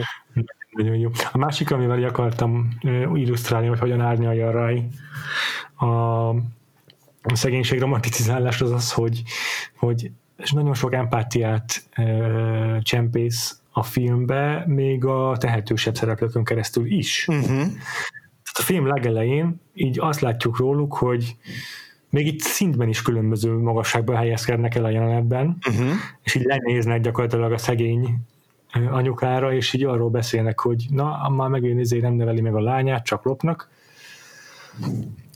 Nagyon 0.72 0.96
jó. 0.96 1.10
A 1.32 1.38
másik, 1.38 1.72
amivel 1.72 2.04
akartam 2.04 2.78
illusztrálni, 3.14 3.68
hogy 3.68 3.80
hogyan 3.80 4.02
árnyalja 4.02 4.48
a 4.48 4.52
Rai 4.52 4.84
a, 5.76 6.30
a 7.22 7.36
szegénység 7.36 7.80
romanticizálás 7.80 8.62
az 8.62 8.72
az, 8.72 8.92
hogy, 8.92 9.24
hogy 9.78 10.12
és 10.40 10.52
nagyon 10.52 10.74
sok 10.74 10.94
empátiát 10.94 11.84
ö, 11.98 12.78
csempész 12.82 13.62
a 13.72 13.84
filmbe, 13.84 14.64
még 14.68 15.06
a 15.06 15.38
tehetősebb 15.40 15.96
szereplőkön 15.96 16.44
keresztül 16.44 16.86
is. 16.86 17.26
Uh-huh. 17.28 17.62
A 18.44 18.62
film 18.62 18.88
legelején 18.88 19.62
így 19.74 20.00
azt 20.00 20.20
látjuk 20.20 20.58
róluk, 20.58 20.94
hogy 20.94 21.36
még 22.10 22.28
itt 22.28 22.40
szintben 22.40 22.88
is 22.88 23.02
különböző 23.02 23.52
magasságban 23.52 24.16
helyezkednek 24.16 24.76
el 24.76 24.86
a 24.86 24.90
jelenetben, 24.90 25.58
Uh-huh. 25.68 25.90
és 26.24 26.36
így 26.36 26.44
lenéznek 26.44 27.02
gyakorlatilag 27.02 27.52
a 27.52 27.58
szegény 27.58 28.18
anyukára, 28.74 29.54
és 29.54 29.74
így 29.74 29.84
arról 29.84 30.10
beszélnek, 30.10 30.60
hogy 30.60 30.86
na, 30.90 31.30
már 31.30 31.50
megint 31.50 31.80
ezért 31.80 32.02
nem 32.02 32.14
neveli 32.14 32.42
meg 32.42 32.56
a 32.56 32.62
lányát, 32.62 33.06
csak 33.06 33.24
lopnak. 33.24 33.70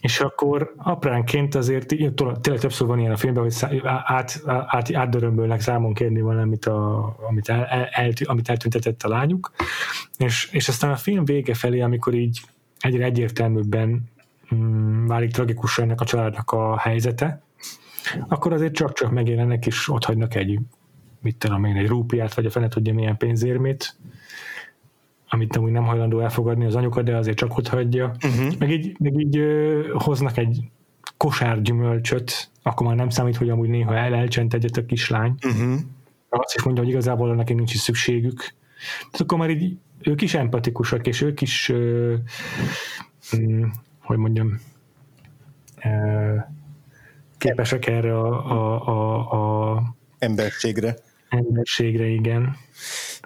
És 0.03 0.19
akkor 0.19 0.73
apránként 0.77 1.55
azért, 1.55 1.87
tényleg 1.87 2.59
többször 2.59 2.87
van 2.87 2.99
ilyen 2.99 3.11
a 3.11 3.17
filmben, 3.17 3.43
hogy 3.43 3.81
át, 4.03 4.41
át, 4.45 4.95
átdörömbölnek 4.95 5.61
számon 5.61 5.93
kérni 5.93 6.21
valamit, 6.21 6.65
a, 6.65 7.15
amit, 7.29 7.49
el, 7.49 7.65
el, 7.91 8.11
amit 8.23 8.49
eltüntetett 8.49 9.03
a 9.03 9.07
lányuk, 9.07 9.51
és, 10.17 10.49
és 10.51 10.67
aztán 10.67 10.91
a 10.91 10.95
film 10.95 11.25
vége 11.25 11.53
felé, 11.53 11.81
amikor 11.81 12.13
így 12.13 12.41
egyre 12.79 13.03
egyértelműbben 13.03 14.09
mm, 14.55 15.05
válik 15.05 15.31
tragikus 15.31 15.77
ennek 15.77 16.01
a 16.01 16.05
családnak 16.05 16.51
a 16.51 16.77
helyzete, 16.77 17.41
akkor 18.27 18.53
azért 18.53 18.73
csak-csak 18.73 19.11
megjelennek, 19.11 19.65
és 19.65 19.89
ott 19.89 20.03
hagynak 20.03 20.35
egy, 20.35 20.59
mit 21.21 21.37
tudom 21.37 21.65
én, 21.65 21.75
egy 21.75 21.87
rúpiát, 21.87 22.33
vagy 22.33 22.45
a 22.45 22.49
fene 22.49 22.67
tudja 22.67 22.93
milyen 22.93 23.17
pénzérmét, 23.17 23.95
amit 25.33 25.55
amúgy 25.55 25.71
nem 25.71 25.83
hajlandó 25.83 26.19
elfogadni 26.19 26.65
az 26.65 26.75
anyuka, 26.75 27.01
de 27.01 27.17
azért 27.17 27.37
csak 27.37 27.57
ott 27.57 27.67
hagyja. 27.67 28.15
Uh-huh. 28.25 28.53
Meg 28.59 28.71
így, 28.71 28.95
meg 28.99 29.19
így 29.19 29.37
ö, 29.37 29.81
hoznak 29.93 30.37
egy 30.37 30.61
kosár 31.17 31.61
gyümölcsöt, 31.61 32.49
akkor 32.61 32.87
már 32.87 32.95
nem 32.95 33.09
számít, 33.09 33.35
hogy 33.35 33.49
amúgy 33.49 33.69
néha 33.69 33.95
el 33.95 34.13
elcsent 34.13 34.53
egyet 34.53 34.77
a 34.77 34.85
kislány. 34.85 35.35
Uh-huh. 35.45 35.79
Azt 36.29 36.55
is 36.55 36.63
mondja, 36.63 36.83
hogy 36.83 36.91
igazából 36.91 37.35
neki 37.35 37.53
nincs 37.53 37.73
is 37.73 37.79
szükségük. 37.79 38.37
Tehát 38.97 39.21
akkor 39.21 39.37
már 39.37 39.49
így 39.49 39.77
ők 40.01 40.21
is 40.21 40.33
empatikusak, 40.33 41.07
és 41.07 41.21
ők 41.21 41.41
is 41.41 41.69
ö, 41.69 42.15
mm, 43.37 43.63
hogy 43.99 44.17
mondjam 44.17 44.59
ö, 45.83 46.35
képesek 47.37 47.87
erre 47.87 48.19
a, 48.19 48.51
a, 48.51 48.87
a, 48.87 49.75
a 49.75 49.83
Emberségre. 50.19 50.95
emberségre, 51.29 52.07
igen. 52.07 52.55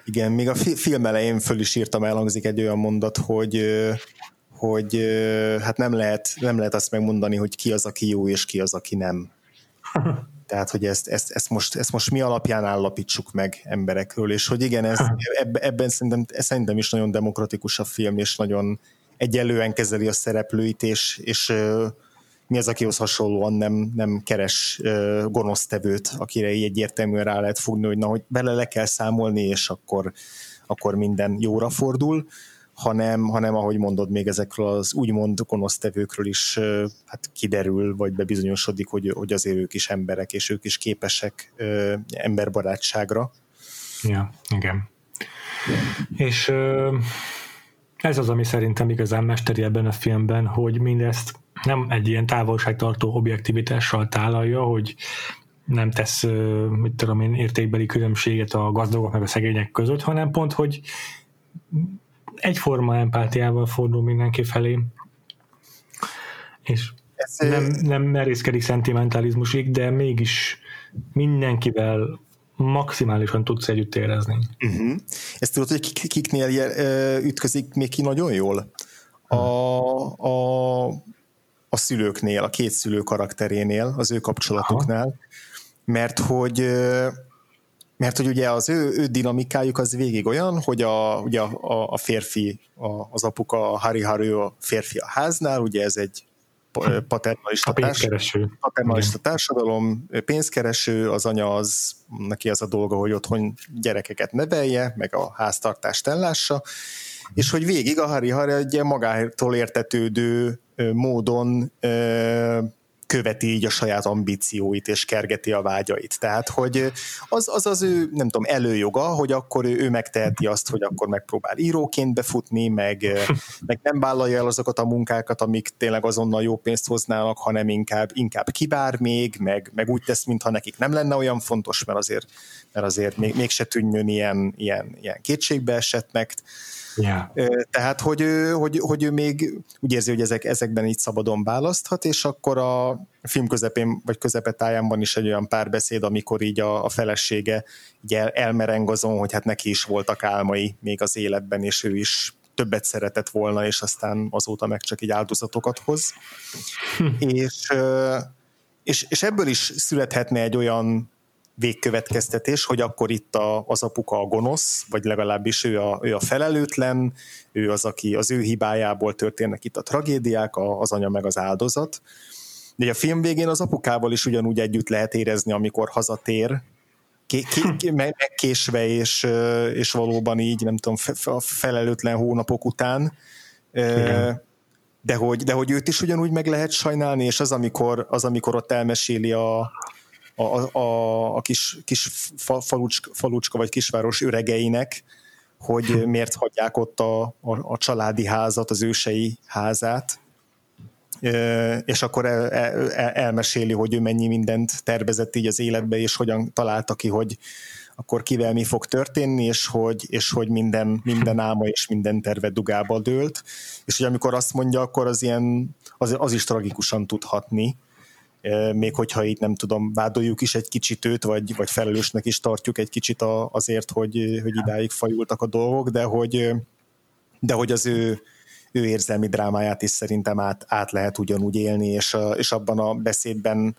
Igen, 0.07 0.31
még 0.31 0.49
a 0.49 0.55
fi- 0.55 0.79
film 0.79 1.05
elején 1.05 1.39
föl 1.39 1.59
is 1.59 1.75
írtam, 1.75 2.03
elhangzik 2.03 2.45
egy 2.45 2.59
olyan 2.59 2.77
mondat, 2.77 3.17
hogy 3.17 3.65
hogy 4.49 4.95
hát 5.61 5.77
nem 5.77 5.93
lehet, 5.93 6.33
nem 6.39 6.57
lehet 6.57 6.73
azt 6.73 6.91
megmondani, 6.91 7.35
hogy 7.35 7.55
ki 7.55 7.71
az, 7.71 7.85
aki 7.85 8.07
jó, 8.07 8.27
és 8.27 8.45
ki 8.45 8.59
az, 8.59 8.73
aki 8.73 8.95
nem. 8.95 9.31
Tehát, 10.47 10.69
hogy 10.69 10.85
ezt, 10.85 11.07
ezt, 11.07 11.31
ezt, 11.31 11.49
most, 11.49 11.75
ezt 11.75 11.91
most 11.91 12.11
mi 12.11 12.21
alapján 12.21 12.65
állapítsuk 12.65 13.31
meg 13.31 13.61
emberekről, 13.63 14.31
és 14.31 14.47
hogy 14.47 14.61
igen, 14.61 14.85
ez, 14.85 14.99
ebben, 15.41 15.61
ebben 15.61 15.89
szerintem, 15.89 16.25
szerintem 16.37 16.77
is 16.77 16.89
nagyon 16.89 17.11
demokratikus 17.11 17.79
a 17.79 17.83
film, 17.83 18.17
és 18.17 18.35
nagyon 18.35 18.79
egyelően 19.17 19.73
kezeli 19.73 20.07
a 20.07 20.13
szereplőit, 20.13 20.83
és, 20.83 21.19
és 21.23 21.53
mi 22.47 22.57
az, 22.57 22.67
akihoz 22.67 22.97
hasonlóan 22.97 23.53
nem, 23.53 23.91
nem 23.95 24.21
keres 24.23 24.79
ö, 24.83 25.25
gonosztevőt, 25.29 26.11
akire 26.17 26.51
így 26.51 26.63
egyértelműen 26.63 27.23
rá 27.23 27.39
lehet 27.39 27.59
fogni, 27.59 27.85
hogy 27.85 27.97
na, 27.97 28.07
hogy 28.07 28.23
bele 28.27 28.53
le 28.53 28.65
kell 28.65 28.85
számolni, 28.85 29.41
és 29.41 29.69
akkor, 29.69 30.11
akkor 30.65 30.95
minden 30.95 31.37
jóra 31.39 31.69
fordul, 31.69 32.27
hanem, 32.73 33.27
hanem 33.27 33.55
ahogy 33.55 33.77
mondod, 33.77 34.11
még 34.11 34.27
ezekről 34.27 34.67
az 34.67 34.93
úgymond 34.93 35.39
gonosztevőkről 35.41 36.25
is 36.25 36.57
ö, 36.57 36.85
hát 37.05 37.29
kiderül, 37.33 37.95
vagy 37.95 38.13
bebizonyosodik, 38.13 38.87
hogy, 38.87 39.11
hogy 39.15 39.33
azért 39.33 39.57
ők 39.57 39.73
is 39.73 39.89
emberek, 39.89 40.33
és 40.33 40.49
ők 40.49 40.65
is 40.65 40.77
képesek 40.77 41.53
ö, 41.55 41.95
emberbarátságra. 42.07 43.31
Ja, 44.03 44.29
igen. 44.49 44.89
És 46.15 46.47
ö, 46.47 46.97
ez 47.97 48.17
az, 48.17 48.29
ami 48.29 48.43
szerintem 48.43 48.89
igazán 48.89 49.23
mesteri 49.23 49.63
ebben 49.63 49.85
a 49.85 49.91
filmben, 49.91 50.45
hogy 50.45 50.79
mindezt 50.79 51.33
nem 51.63 51.85
egy 51.89 52.07
ilyen 52.07 52.25
távolságtartó 52.25 53.15
objektivitással 53.15 54.07
tálalja, 54.07 54.63
hogy 54.63 54.95
nem 55.65 55.91
tesz, 55.91 56.23
mit 56.69 56.93
tudom 56.95 57.21
én, 57.21 57.33
értékbeli 57.33 57.85
különbséget 57.85 58.53
a 58.53 58.71
gazdagok 58.71 59.11
meg 59.11 59.21
a 59.21 59.27
szegények 59.27 59.71
között, 59.71 60.01
hanem 60.01 60.31
pont, 60.31 60.53
hogy 60.53 60.81
egyforma 62.35 62.97
empátiával 62.97 63.65
fordul 63.65 64.03
mindenki 64.03 64.43
felé. 64.43 64.79
És 66.63 66.91
Ez, 67.15 67.35
nem, 67.37 67.63
nem 67.81 68.01
merészkedik 68.01 68.61
szentimentalizmusig, 68.61 69.71
de 69.71 69.89
mégis 69.89 70.59
mindenkivel 71.13 72.19
maximálisan 72.55 73.43
tudsz 73.43 73.67
együtt 73.67 73.95
érezni. 73.95 74.37
Uh-huh. 74.59 74.95
Ezt 75.37 75.53
tudod, 75.53 75.69
hogy 75.69 75.79
kik- 75.79 76.07
kiknél 76.07 76.47
ütközik 77.23 77.73
még 77.73 77.89
ki 77.89 78.01
nagyon 78.01 78.33
jól? 78.33 78.71
A, 79.27 79.35
a, 80.27 80.87
a 81.69 81.77
szülőknél, 81.77 82.43
a 82.43 82.49
két 82.49 82.71
szülő 82.71 82.99
karakterénél, 82.99 83.93
az 83.97 84.11
ő 84.11 84.19
kapcsolatuknál, 84.19 85.15
mert 85.85 86.19
hogy 86.19 86.65
mert 87.97 88.17
hogy 88.17 88.27
ugye 88.27 88.51
az 88.51 88.69
ő, 88.69 88.91
ő 88.91 89.05
dinamikájuk 89.05 89.77
az 89.77 89.95
végig 89.95 90.25
olyan, 90.25 90.61
hogy 90.61 90.81
a, 90.81 91.19
ugye 91.19 91.41
a, 91.41 91.91
a 91.91 91.97
férfi, 91.97 92.59
a, 92.75 92.87
az 93.11 93.23
apuka, 93.23 93.71
a 93.71 93.77
Hari 93.77 94.01
Haru 94.01 94.39
a 94.39 94.55
férfi 94.59 94.97
a 94.97 95.07
háznál, 95.07 95.61
ugye 95.61 95.83
ez 95.83 95.97
egy 95.97 96.25
pa- 96.71 97.01
paternalista 97.07 97.71
A 97.71 97.73
pénzkereső. 97.73 98.49
paternalista 98.59 99.17
társadalom, 99.17 100.05
pénzkereső, 100.25 101.11
az 101.11 101.25
anya 101.25 101.55
az, 101.55 101.95
neki 102.27 102.49
az 102.49 102.61
a 102.61 102.67
dolga, 102.67 102.95
hogy 102.95 103.11
otthon 103.11 103.53
gyerekeket 103.81 104.31
nevelje, 104.31 104.93
meg 104.95 105.15
a 105.15 105.33
háztartást 105.35 106.07
ellássa, 106.07 106.61
és 107.33 107.49
hogy 107.49 107.65
végig 107.65 107.99
a 107.99 108.07
Hari 108.07 108.29
Hari 108.29 108.51
egy 108.51 108.83
magától 108.83 109.55
értetődő 109.55 110.59
módon 110.93 111.71
követi 113.07 113.47
így 113.47 113.65
a 113.65 113.69
saját 113.69 114.05
ambícióit, 114.05 114.87
és 114.87 115.05
kergeti 115.05 115.51
a 115.51 115.61
vágyait. 115.61 116.19
Tehát, 116.19 116.49
hogy 116.49 116.91
az 117.29 117.49
az, 117.49 117.65
az 117.65 117.81
ő, 117.81 118.09
nem 118.11 118.29
tudom, 118.29 118.43
előjoga, 118.47 119.01
hogy 119.01 119.31
akkor 119.31 119.65
ő, 119.65 119.77
ő 119.79 119.89
megteheti 119.89 120.45
azt, 120.45 120.69
hogy 120.69 120.83
akkor 120.83 121.07
megpróbál 121.07 121.57
íróként 121.57 122.13
befutni, 122.13 122.67
meg, 122.67 123.05
meg 123.65 123.79
nem 123.83 123.99
vállalja 123.99 124.37
el 124.37 124.45
azokat 124.45 124.79
a 124.79 124.85
munkákat, 124.85 125.41
amik 125.41 125.69
tényleg 125.77 126.05
azonnal 126.05 126.43
jó 126.43 126.55
pénzt 126.55 126.87
hoznának, 126.87 127.37
hanem 127.37 127.69
inkább, 127.69 128.09
inkább 128.13 128.49
kibár 128.49 128.99
még, 128.99 129.35
meg, 129.39 129.71
meg 129.75 129.89
úgy 129.89 130.01
tesz, 130.05 130.25
mintha 130.25 130.49
nekik 130.49 130.77
nem 130.77 130.91
lenne 130.91 131.15
olyan 131.15 131.39
fontos, 131.39 131.83
mert 131.83 131.99
azért, 131.99 132.27
mert 132.73 132.85
azért 132.85 133.17
még, 133.17 133.35
mégse 133.35 133.63
tűnjön 133.63 134.07
ilyen, 134.07 134.53
ilyen, 134.57 134.97
ilyen 135.01 135.19
kétségbe 135.21 135.73
esettnek. 135.73 136.35
Yeah. 136.97 137.27
Tehát, 137.69 138.01
hogy 138.01 138.21
ő, 138.21 138.51
hogy, 138.51 138.79
hogy 138.79 139.03
ő 139.03 139.11
még 139.11 139.61
úgy 139.79 139.93
érzi, 139.93 140.09
hogy 140.09 140.21
ezek, 140.21 140.43
ezekben 140.43 140.85
így 140.85 140.97
szabadon 140.97 141.43
választhat, 141.43 142.05
és 142.05 142.25
akkor 142.25 142.57
a 142.57 142.99
film 143.21 143.47
közepén, 143.47 144.01
vagy 144.05 144.17
közepetáján 144.17 144.87
van 144.87 145.01
is 145.01 145.17
egy 145.17 145.25
olyan 145.25 145.47
párbeszéd, 145.47 146.03
amikor 146.03 146.41
így 146.41 146.59
a, 146.59 146.83
a 146.83 146.89
felesége 146.89 147.63
így 148.03 148.13
el, 148.13 148.29
elmereng 148.29 148.89
azon, 148.89 149.17
hogy 149.17 149.31
hát 149.31 149.43
neki 149.43 149.69
is 149.69 149.83
voltak 149.83 150.23
álmai 150.23 150.75
még 150.79 151.01
az 151.01 151.17
életben, 151.17 151.63
és 151.63 151.83
ő 151.83 151.97
is 151.97 152.35
többet 152.55 152.83
szeretett 152.83 153.29
volna, 153.29 153.65
és 153.65 153.81
aztán 153.81 154.27
azóta 154.29 154.67
meg 154.67 154.81
csak 154.81 155.01
így 155.01 155.11
áldozatokat 155.11 155.79
hoz. 155.79 156.13
és, 157.19 157.69
ö, 157.69 158.17
és, 158.83 159.05
és 159.09 159.23
ebből 159.23 159.47
is 159.47 159.71
születhetne 159.75 160.41
egy 160.41 160.57
olyan 160.57 161.11
végkövetkeztetés, 161.59 162.65
hogy 162.65 162.81
akkor 162.81 163.11
itt 163.11 163.35
a, 163.35 163.63
az 163.67 163.83
apuka 163.83 164.19
a 164.19 164.25
gonosz, 164.25 164.85
vagy 164.89 165.03
legalábbis 165.03 165.63
ő 165.63 165.81
a, 165.81 165.99
ő 166.01 166.15
a 166.15 166.19
felelőtlen, 166.19 167.13
ő 167.51 167.71
az, 167.71 167.85
aki 167.85 168.15
az 168.15 168.31
ő 168.31 168.41
hibájából 168.41 169.13
történnek 169.13 169.65
itt 169.65 169.77
a 169.77 169.81
tragédiák, 169.81 170.55
a, 170.55 170.79
az 170.79 170.91
anya 170.91 171.09
meg 171.09 171.25
az 171.25 171.37
áldozat. 171.37 172.01
De 172.75 172.89
a 172.89 172.93
film 172.93 173.21
végén 173.21 173.47
az 173.47 173.61
apukával 173.61 174.11
is 174.11 174.25
ugyanúgy 174.25 174.59
együtt 174.59 174.89
lehet 174.89 175.13
érezni, 175.13 175.51
amikor 175.51 175.89
hazatér, 175.89 176.61
ké, 177.25 177.43
megkésve, 177.89 178.87
és, 178.87 179.27
és 179.73 179.91
valóban 179.91 180.39
így, 180.39 180.63
nem 180.63 180.77
tudom, 180.77 180.97
a 181.23 181.39
felelőtlen 181.39 182.15
hónapok 182.15 182.65
után. 182.65 183.13
Igen. 183.71 184.45
De 185.01 185.15
hogy, 185.15 185.43
de 185.43 185.53
hogy 185.53 185.71
őt 185.71 185.87
is 185.87 186.01
ugyanúgy 186.01 186.31
meg 186.31 186.47
lehet 186.47 186.71
sajnálni, 186.71 187.25
és 187.25 187.39
az, 187.39 187.51
amikor, 187.51 188.07
az, 188.09 188.25
amikor 188.25 188.55
ott 188.55 188.71
elmeséli 188.71 189.31
a, 189.31 189.71
a, 190.39 190.77
a, 190.77 191.35
a 191.35 191.41
kis, 191.41 191.77
kis 191.83 192.09
falucska, 192.59 193.09
falucska 193.13 193.57
vagy 193.57 193.69
kisváros 193.69 194.21
öregeinek, 194.21 195.03
hogy 195.59 195.85
hm. 195.85 196.09
miért 196.09 196.35
hagyják 196.35 196.77
ott 196.77 196.99
a, 196.99 197.21
a, 197.21 197.33
a 197.61 197.77
családi 197.77 198.25
házat, 198.25 198.71
az 198.71 198.81
ősei 198.81 199.37
házát, 199.45 200.19
és 201.85 202.01
akkor 202.01 202.25
el, 202.25 202.49
el, 202.51 202.91
elmeséli, 203.11 203.73
hogy 203.73 203.93
ő 203.93 203.99
mennyi 203.99 204.27
mindent 204.27 204.83
tervezett 204.83 205.35
így 205.35 205.47
az 205.47 205.59
életbe, 205.59 205.97
és 205.97 206.15
hogyan 206.15 206.53
találta 206.53 206.95
ki, 206.95 207.07
hogy 207.07 207.37
akkor 207.95 208.23
kivel 208.23 208.53
mi 208.53 208.63
fog 208.63 208.85
történni, 208.85 209.45
és 209.45 209.67
hogy, 209.67 210.05
és 210.07 210.31
hogy 210.31 210.49
minden, 210.49 211.01
minden 211.03 211.39
álma 211.39 211.65
és 211.65 211.87
minden 211.87 212.21
terve 212.21 212.49
dugába 212.49 212.99
dőlt, 212.99 213.43
és 213.85 213.97
hogy 213.97 214.05
amikor 214.05 214.33
azt 214.33 214.53
mondja, 214.53 214.81
akkor 214.81 215.07
az 215.07 215.21
ilyen, 215.21 215.75
az, 215.97 216.15
az 216.17 216.33
is 216.33 216.43
tragikusan 216.43 217.07
tudhatni, 217.07 217.75
még 218.73 218.95
hogyha 218.95 219.23
itt 219.23 219.39
nem 219.39 219.55
tudom, 219.55 219.93
vádoljuk 219.93 220.41
is 220.41 220.55
egy 220.55 220.67
kicsit 220.67 221.05
őt, 221.05 221.23
vagy, 221.23 221.55
vagy 221.55 221.69
felelősnek 221.69 222.25
is 222.25 222.39
tartjuk 222.39 222.77
egy 222.77 222.89
kicsit 222.89 223.21
azért, 223.51 223.91
hogy, 223.91 224.39
hogy 224.43 224.55
idáig 224.55 224.91
fajultak 224.91 225.41
a 225.41 225.47
dolgok, 225.47 225.89
de 225.89 226.03
hogy, 226.03 226.51
de 227.39 227.53
hogy 227.53 227.71
az 227.71 227.85
ő, 227.85 228.21
ő 228.71 228.85
érzelmi 228.85 229.27
drámáját 229.27 229.81
is 229.81 229.89
szerintem 229.89 230.39
át, 230.39 230.65
át 230.67 230.91
lehet 230.91 231.17
ugyanúgy 231.17 231.55
élni, 231.55 231.87
és, 231.87 232.17
és 232.35 232.51
abban 232.51 232.79
a 232.79 232.93
beszédben 232.93 233.75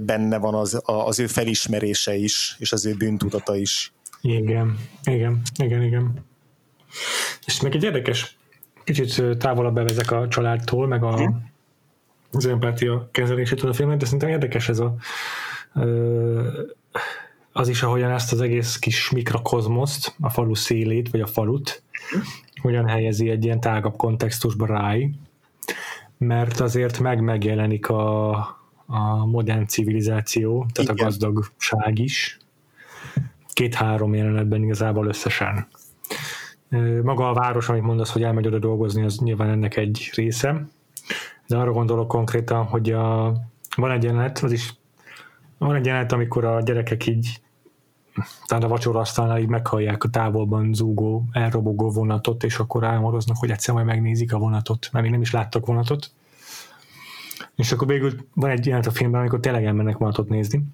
benne 0.00 0.38
van 0.38 0.54
az, 0.54 0.80
az 0.84 1.18
ő 1.18 1.26
felismerése 1.26 2.14
is, 2.14 2.56
és 2.58 2.72
az 2.72 2.86
ő 2.86 2.94
bűntudata 2.94 3.56
is. 3.56 3.92
Igen, 4.20 4.78
igen, 5.04 5.42
igen, 5.58 5.82
igen. 5.82 6.24
És 7.46 7.60
meg 7.60 7.74
egy 7.74 7.82
érdekes, 7.82 8.36
kicsit 8.84 9.38
távolabb 9.38 9.74
bevezek 9.74 10.10
a 10.10 10.28
családtól, 10.28 10.86
meg 10.86 11.02
a, 11.02 11.32
az 12.36 12.46
empátia 12.46 13.08
kezelésétől 13.10 13.70
a 13.70 13.72
filmet, 13.72 13.98
de 13.98 14.04
szerintem 14.04 14.28
érdekes 14.28 14.68
ez 14.68 14.78
a 14.78 14.94
az 17.52 17.68
is, 17.68 17.82
ahogyan 17.82 18.10
ezt 18.10 18.32
az 18.32 18.40
egész 18.40 18.76
kis 18.76 19.10
mikrokozmoszt, 19.10 20.14
a 20.20 20.30
falu 20.30 20.54
szélét, 20.54 21.10
vagy 21.10 21.20
a 21.20 21.26
falut, 21.26 21.82
hogyan 22.60 22.88
helyezi 22.88 23.30
egy 23.30 23.44
ilyen 23.44 23.60
tágabb 23.60 23.96
kontextusba 23.96 24.66
ráj, 24.66 25.10
mert 26.18 26.60
azért 26.60 26.98
meg 26.98 27.20
megjelenik 27.20 27.88
a, 27.88 28.30
a 28.86 29.26
modern 29.26 29.66
civilizáció, 29.66 30.66
tehát 30.72 30.92
Igen. 30.92 31.06
a 31.06 31.08
gazdagság 31.08 31.98
is. 31.98 32.38
Két-három 33.52 34.14
jelenetben 34.14 34.62
igazából 34.62 35.06
összesen. 35.06 35.66
Maga 37.02 37.28
a 37.28 37.34
város, 37.34 37.68
amit 37.68 37.82
mondasz, 37.82 38.12
hogy 38.12 38.22
elmegy 38.22 38.46
oda 38.46 38.58
dolgozni, 38.58 39.02
az 39.02 39.18
nyilván 39.18 39.48
ennek 39.48 39.76
egy 39.76 40.10
része. 40.14 40.66
De 41.46 41.56
arra 41.56 41.72
gondolok 41.72 42.08
konkrétan, 42.08 42.64
hogy 42.64 42.90
a, 42.90 43.34
van 43.76 43.90
egy 43.90 44.02
jelenet, 44.02 44.38
az 44.38 44.52
is 44.52 44.74
van 45.58 45.74
egy 45.74 45.86
jelenet, 45.86 46.12
amikor 46.12 46.44
a 46.44 46.60
gyerekek 46.60 47.06
így 47.06 47.40
talán 48.46 48.64
a 48.64 48.68
vacsorasztalnál 48.68 49.38
így 49.38 49.48
meghallják 49.48 50.04
a 50.04 50.08
távolban 50.08 50.74
zúgó, 50.74 51.24
elrobogó 51.32 51.90
vonatot, 51.90 52.44
és 52.44 52.58
akkor 52.58 52.84
álmodoznak, 52.84 53.36
hogy 53.36 53.50
egyszer 53.50 53.74
majd 53.74 53.86
megnézik 53.86 54.32
a 54.32 54.38
vonatot, 54.38 54.88
mert 54.92 55.04
még 55.04 55.12
nem 55.12 55.22
is 55.22 55.30
láttak 55.30 55.66
vonatot. 55.66 56.10
És 57.54 57.72
akkor 57.72 57.86
végül 57.86 58.12
van 58.34 58.50
egy 58.50 58.66
jelenet 58.66 58.86
a 58.86 58.90
filmben, 58.90 59.20
amikor 59.20 59.40
tényleg 59.40 59.64
elmennek 59.64 59.96
vonatot 59.96 60.28
nézni. 60.28 60.64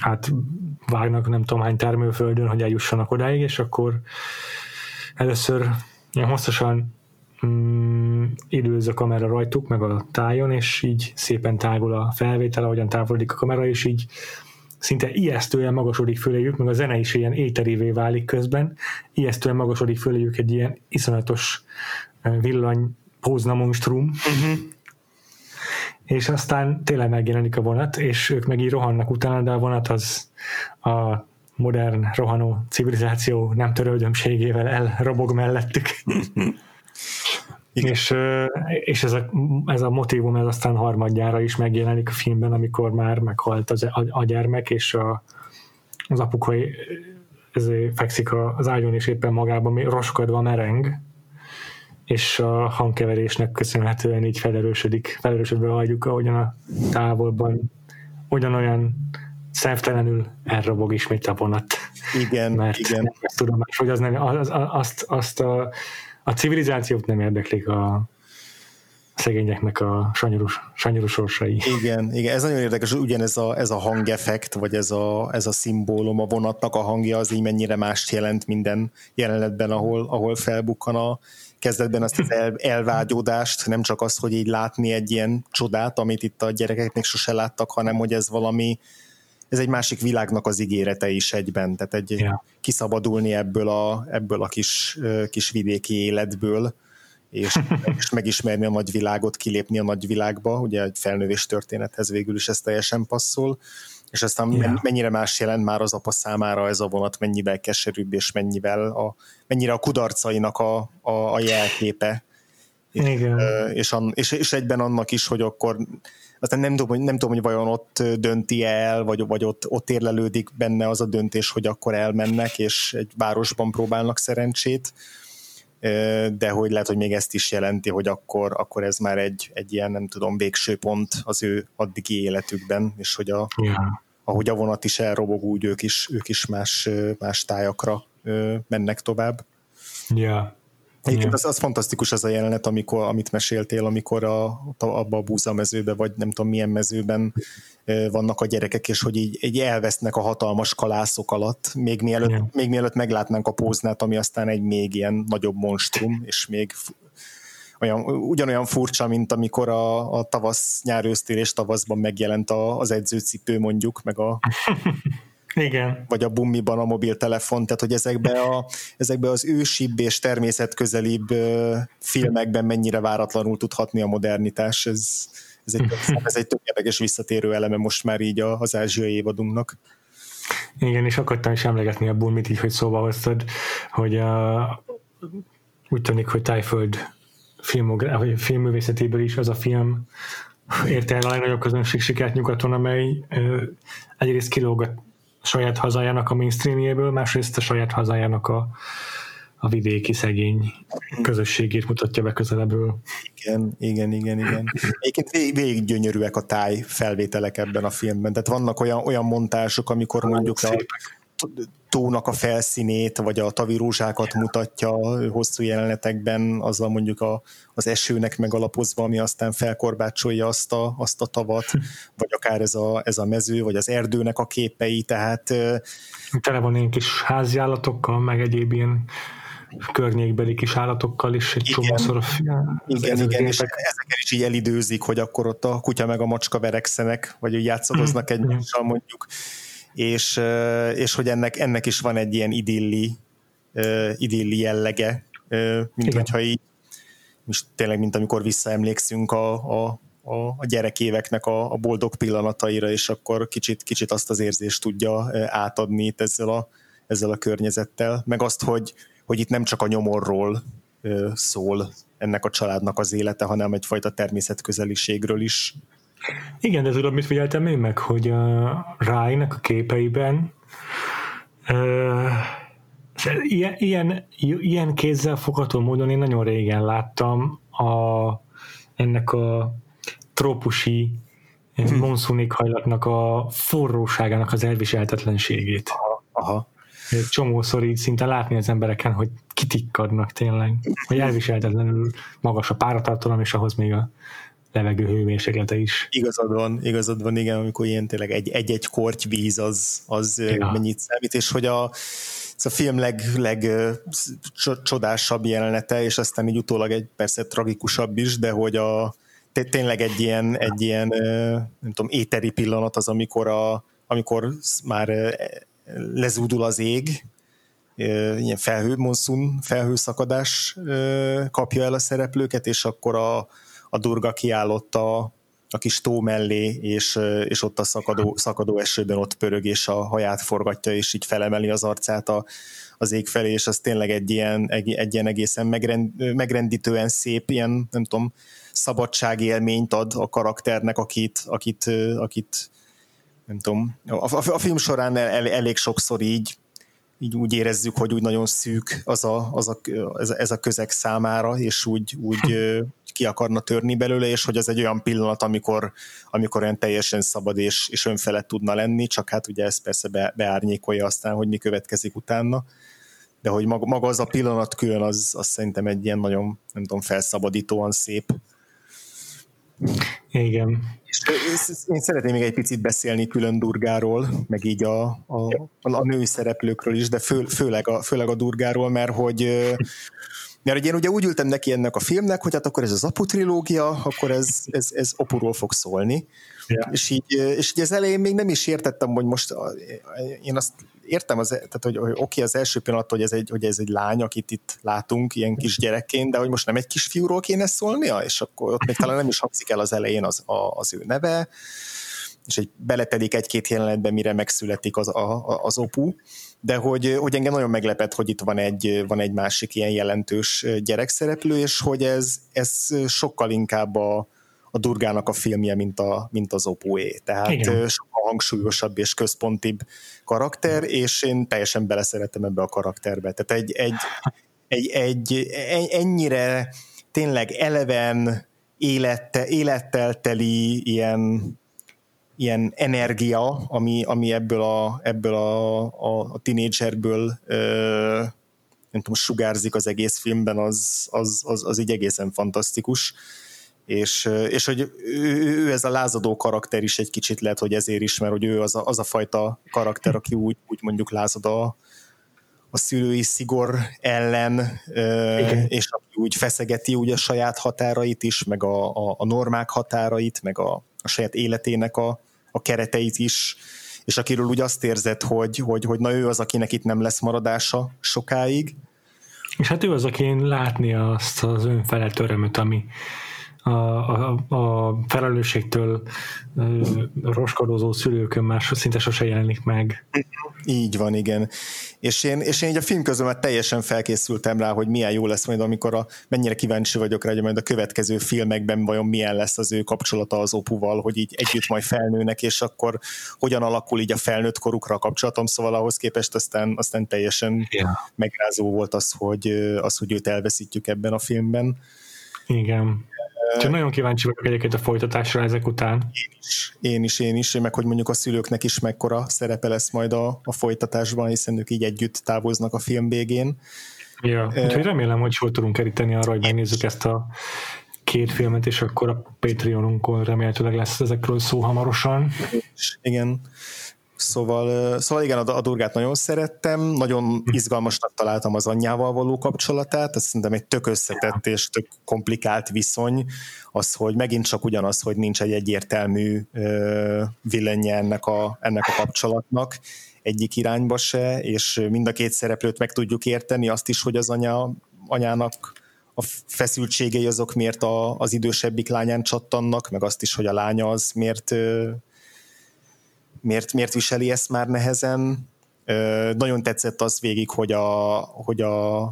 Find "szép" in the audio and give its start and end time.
337.08-337.50, 367.90-368.32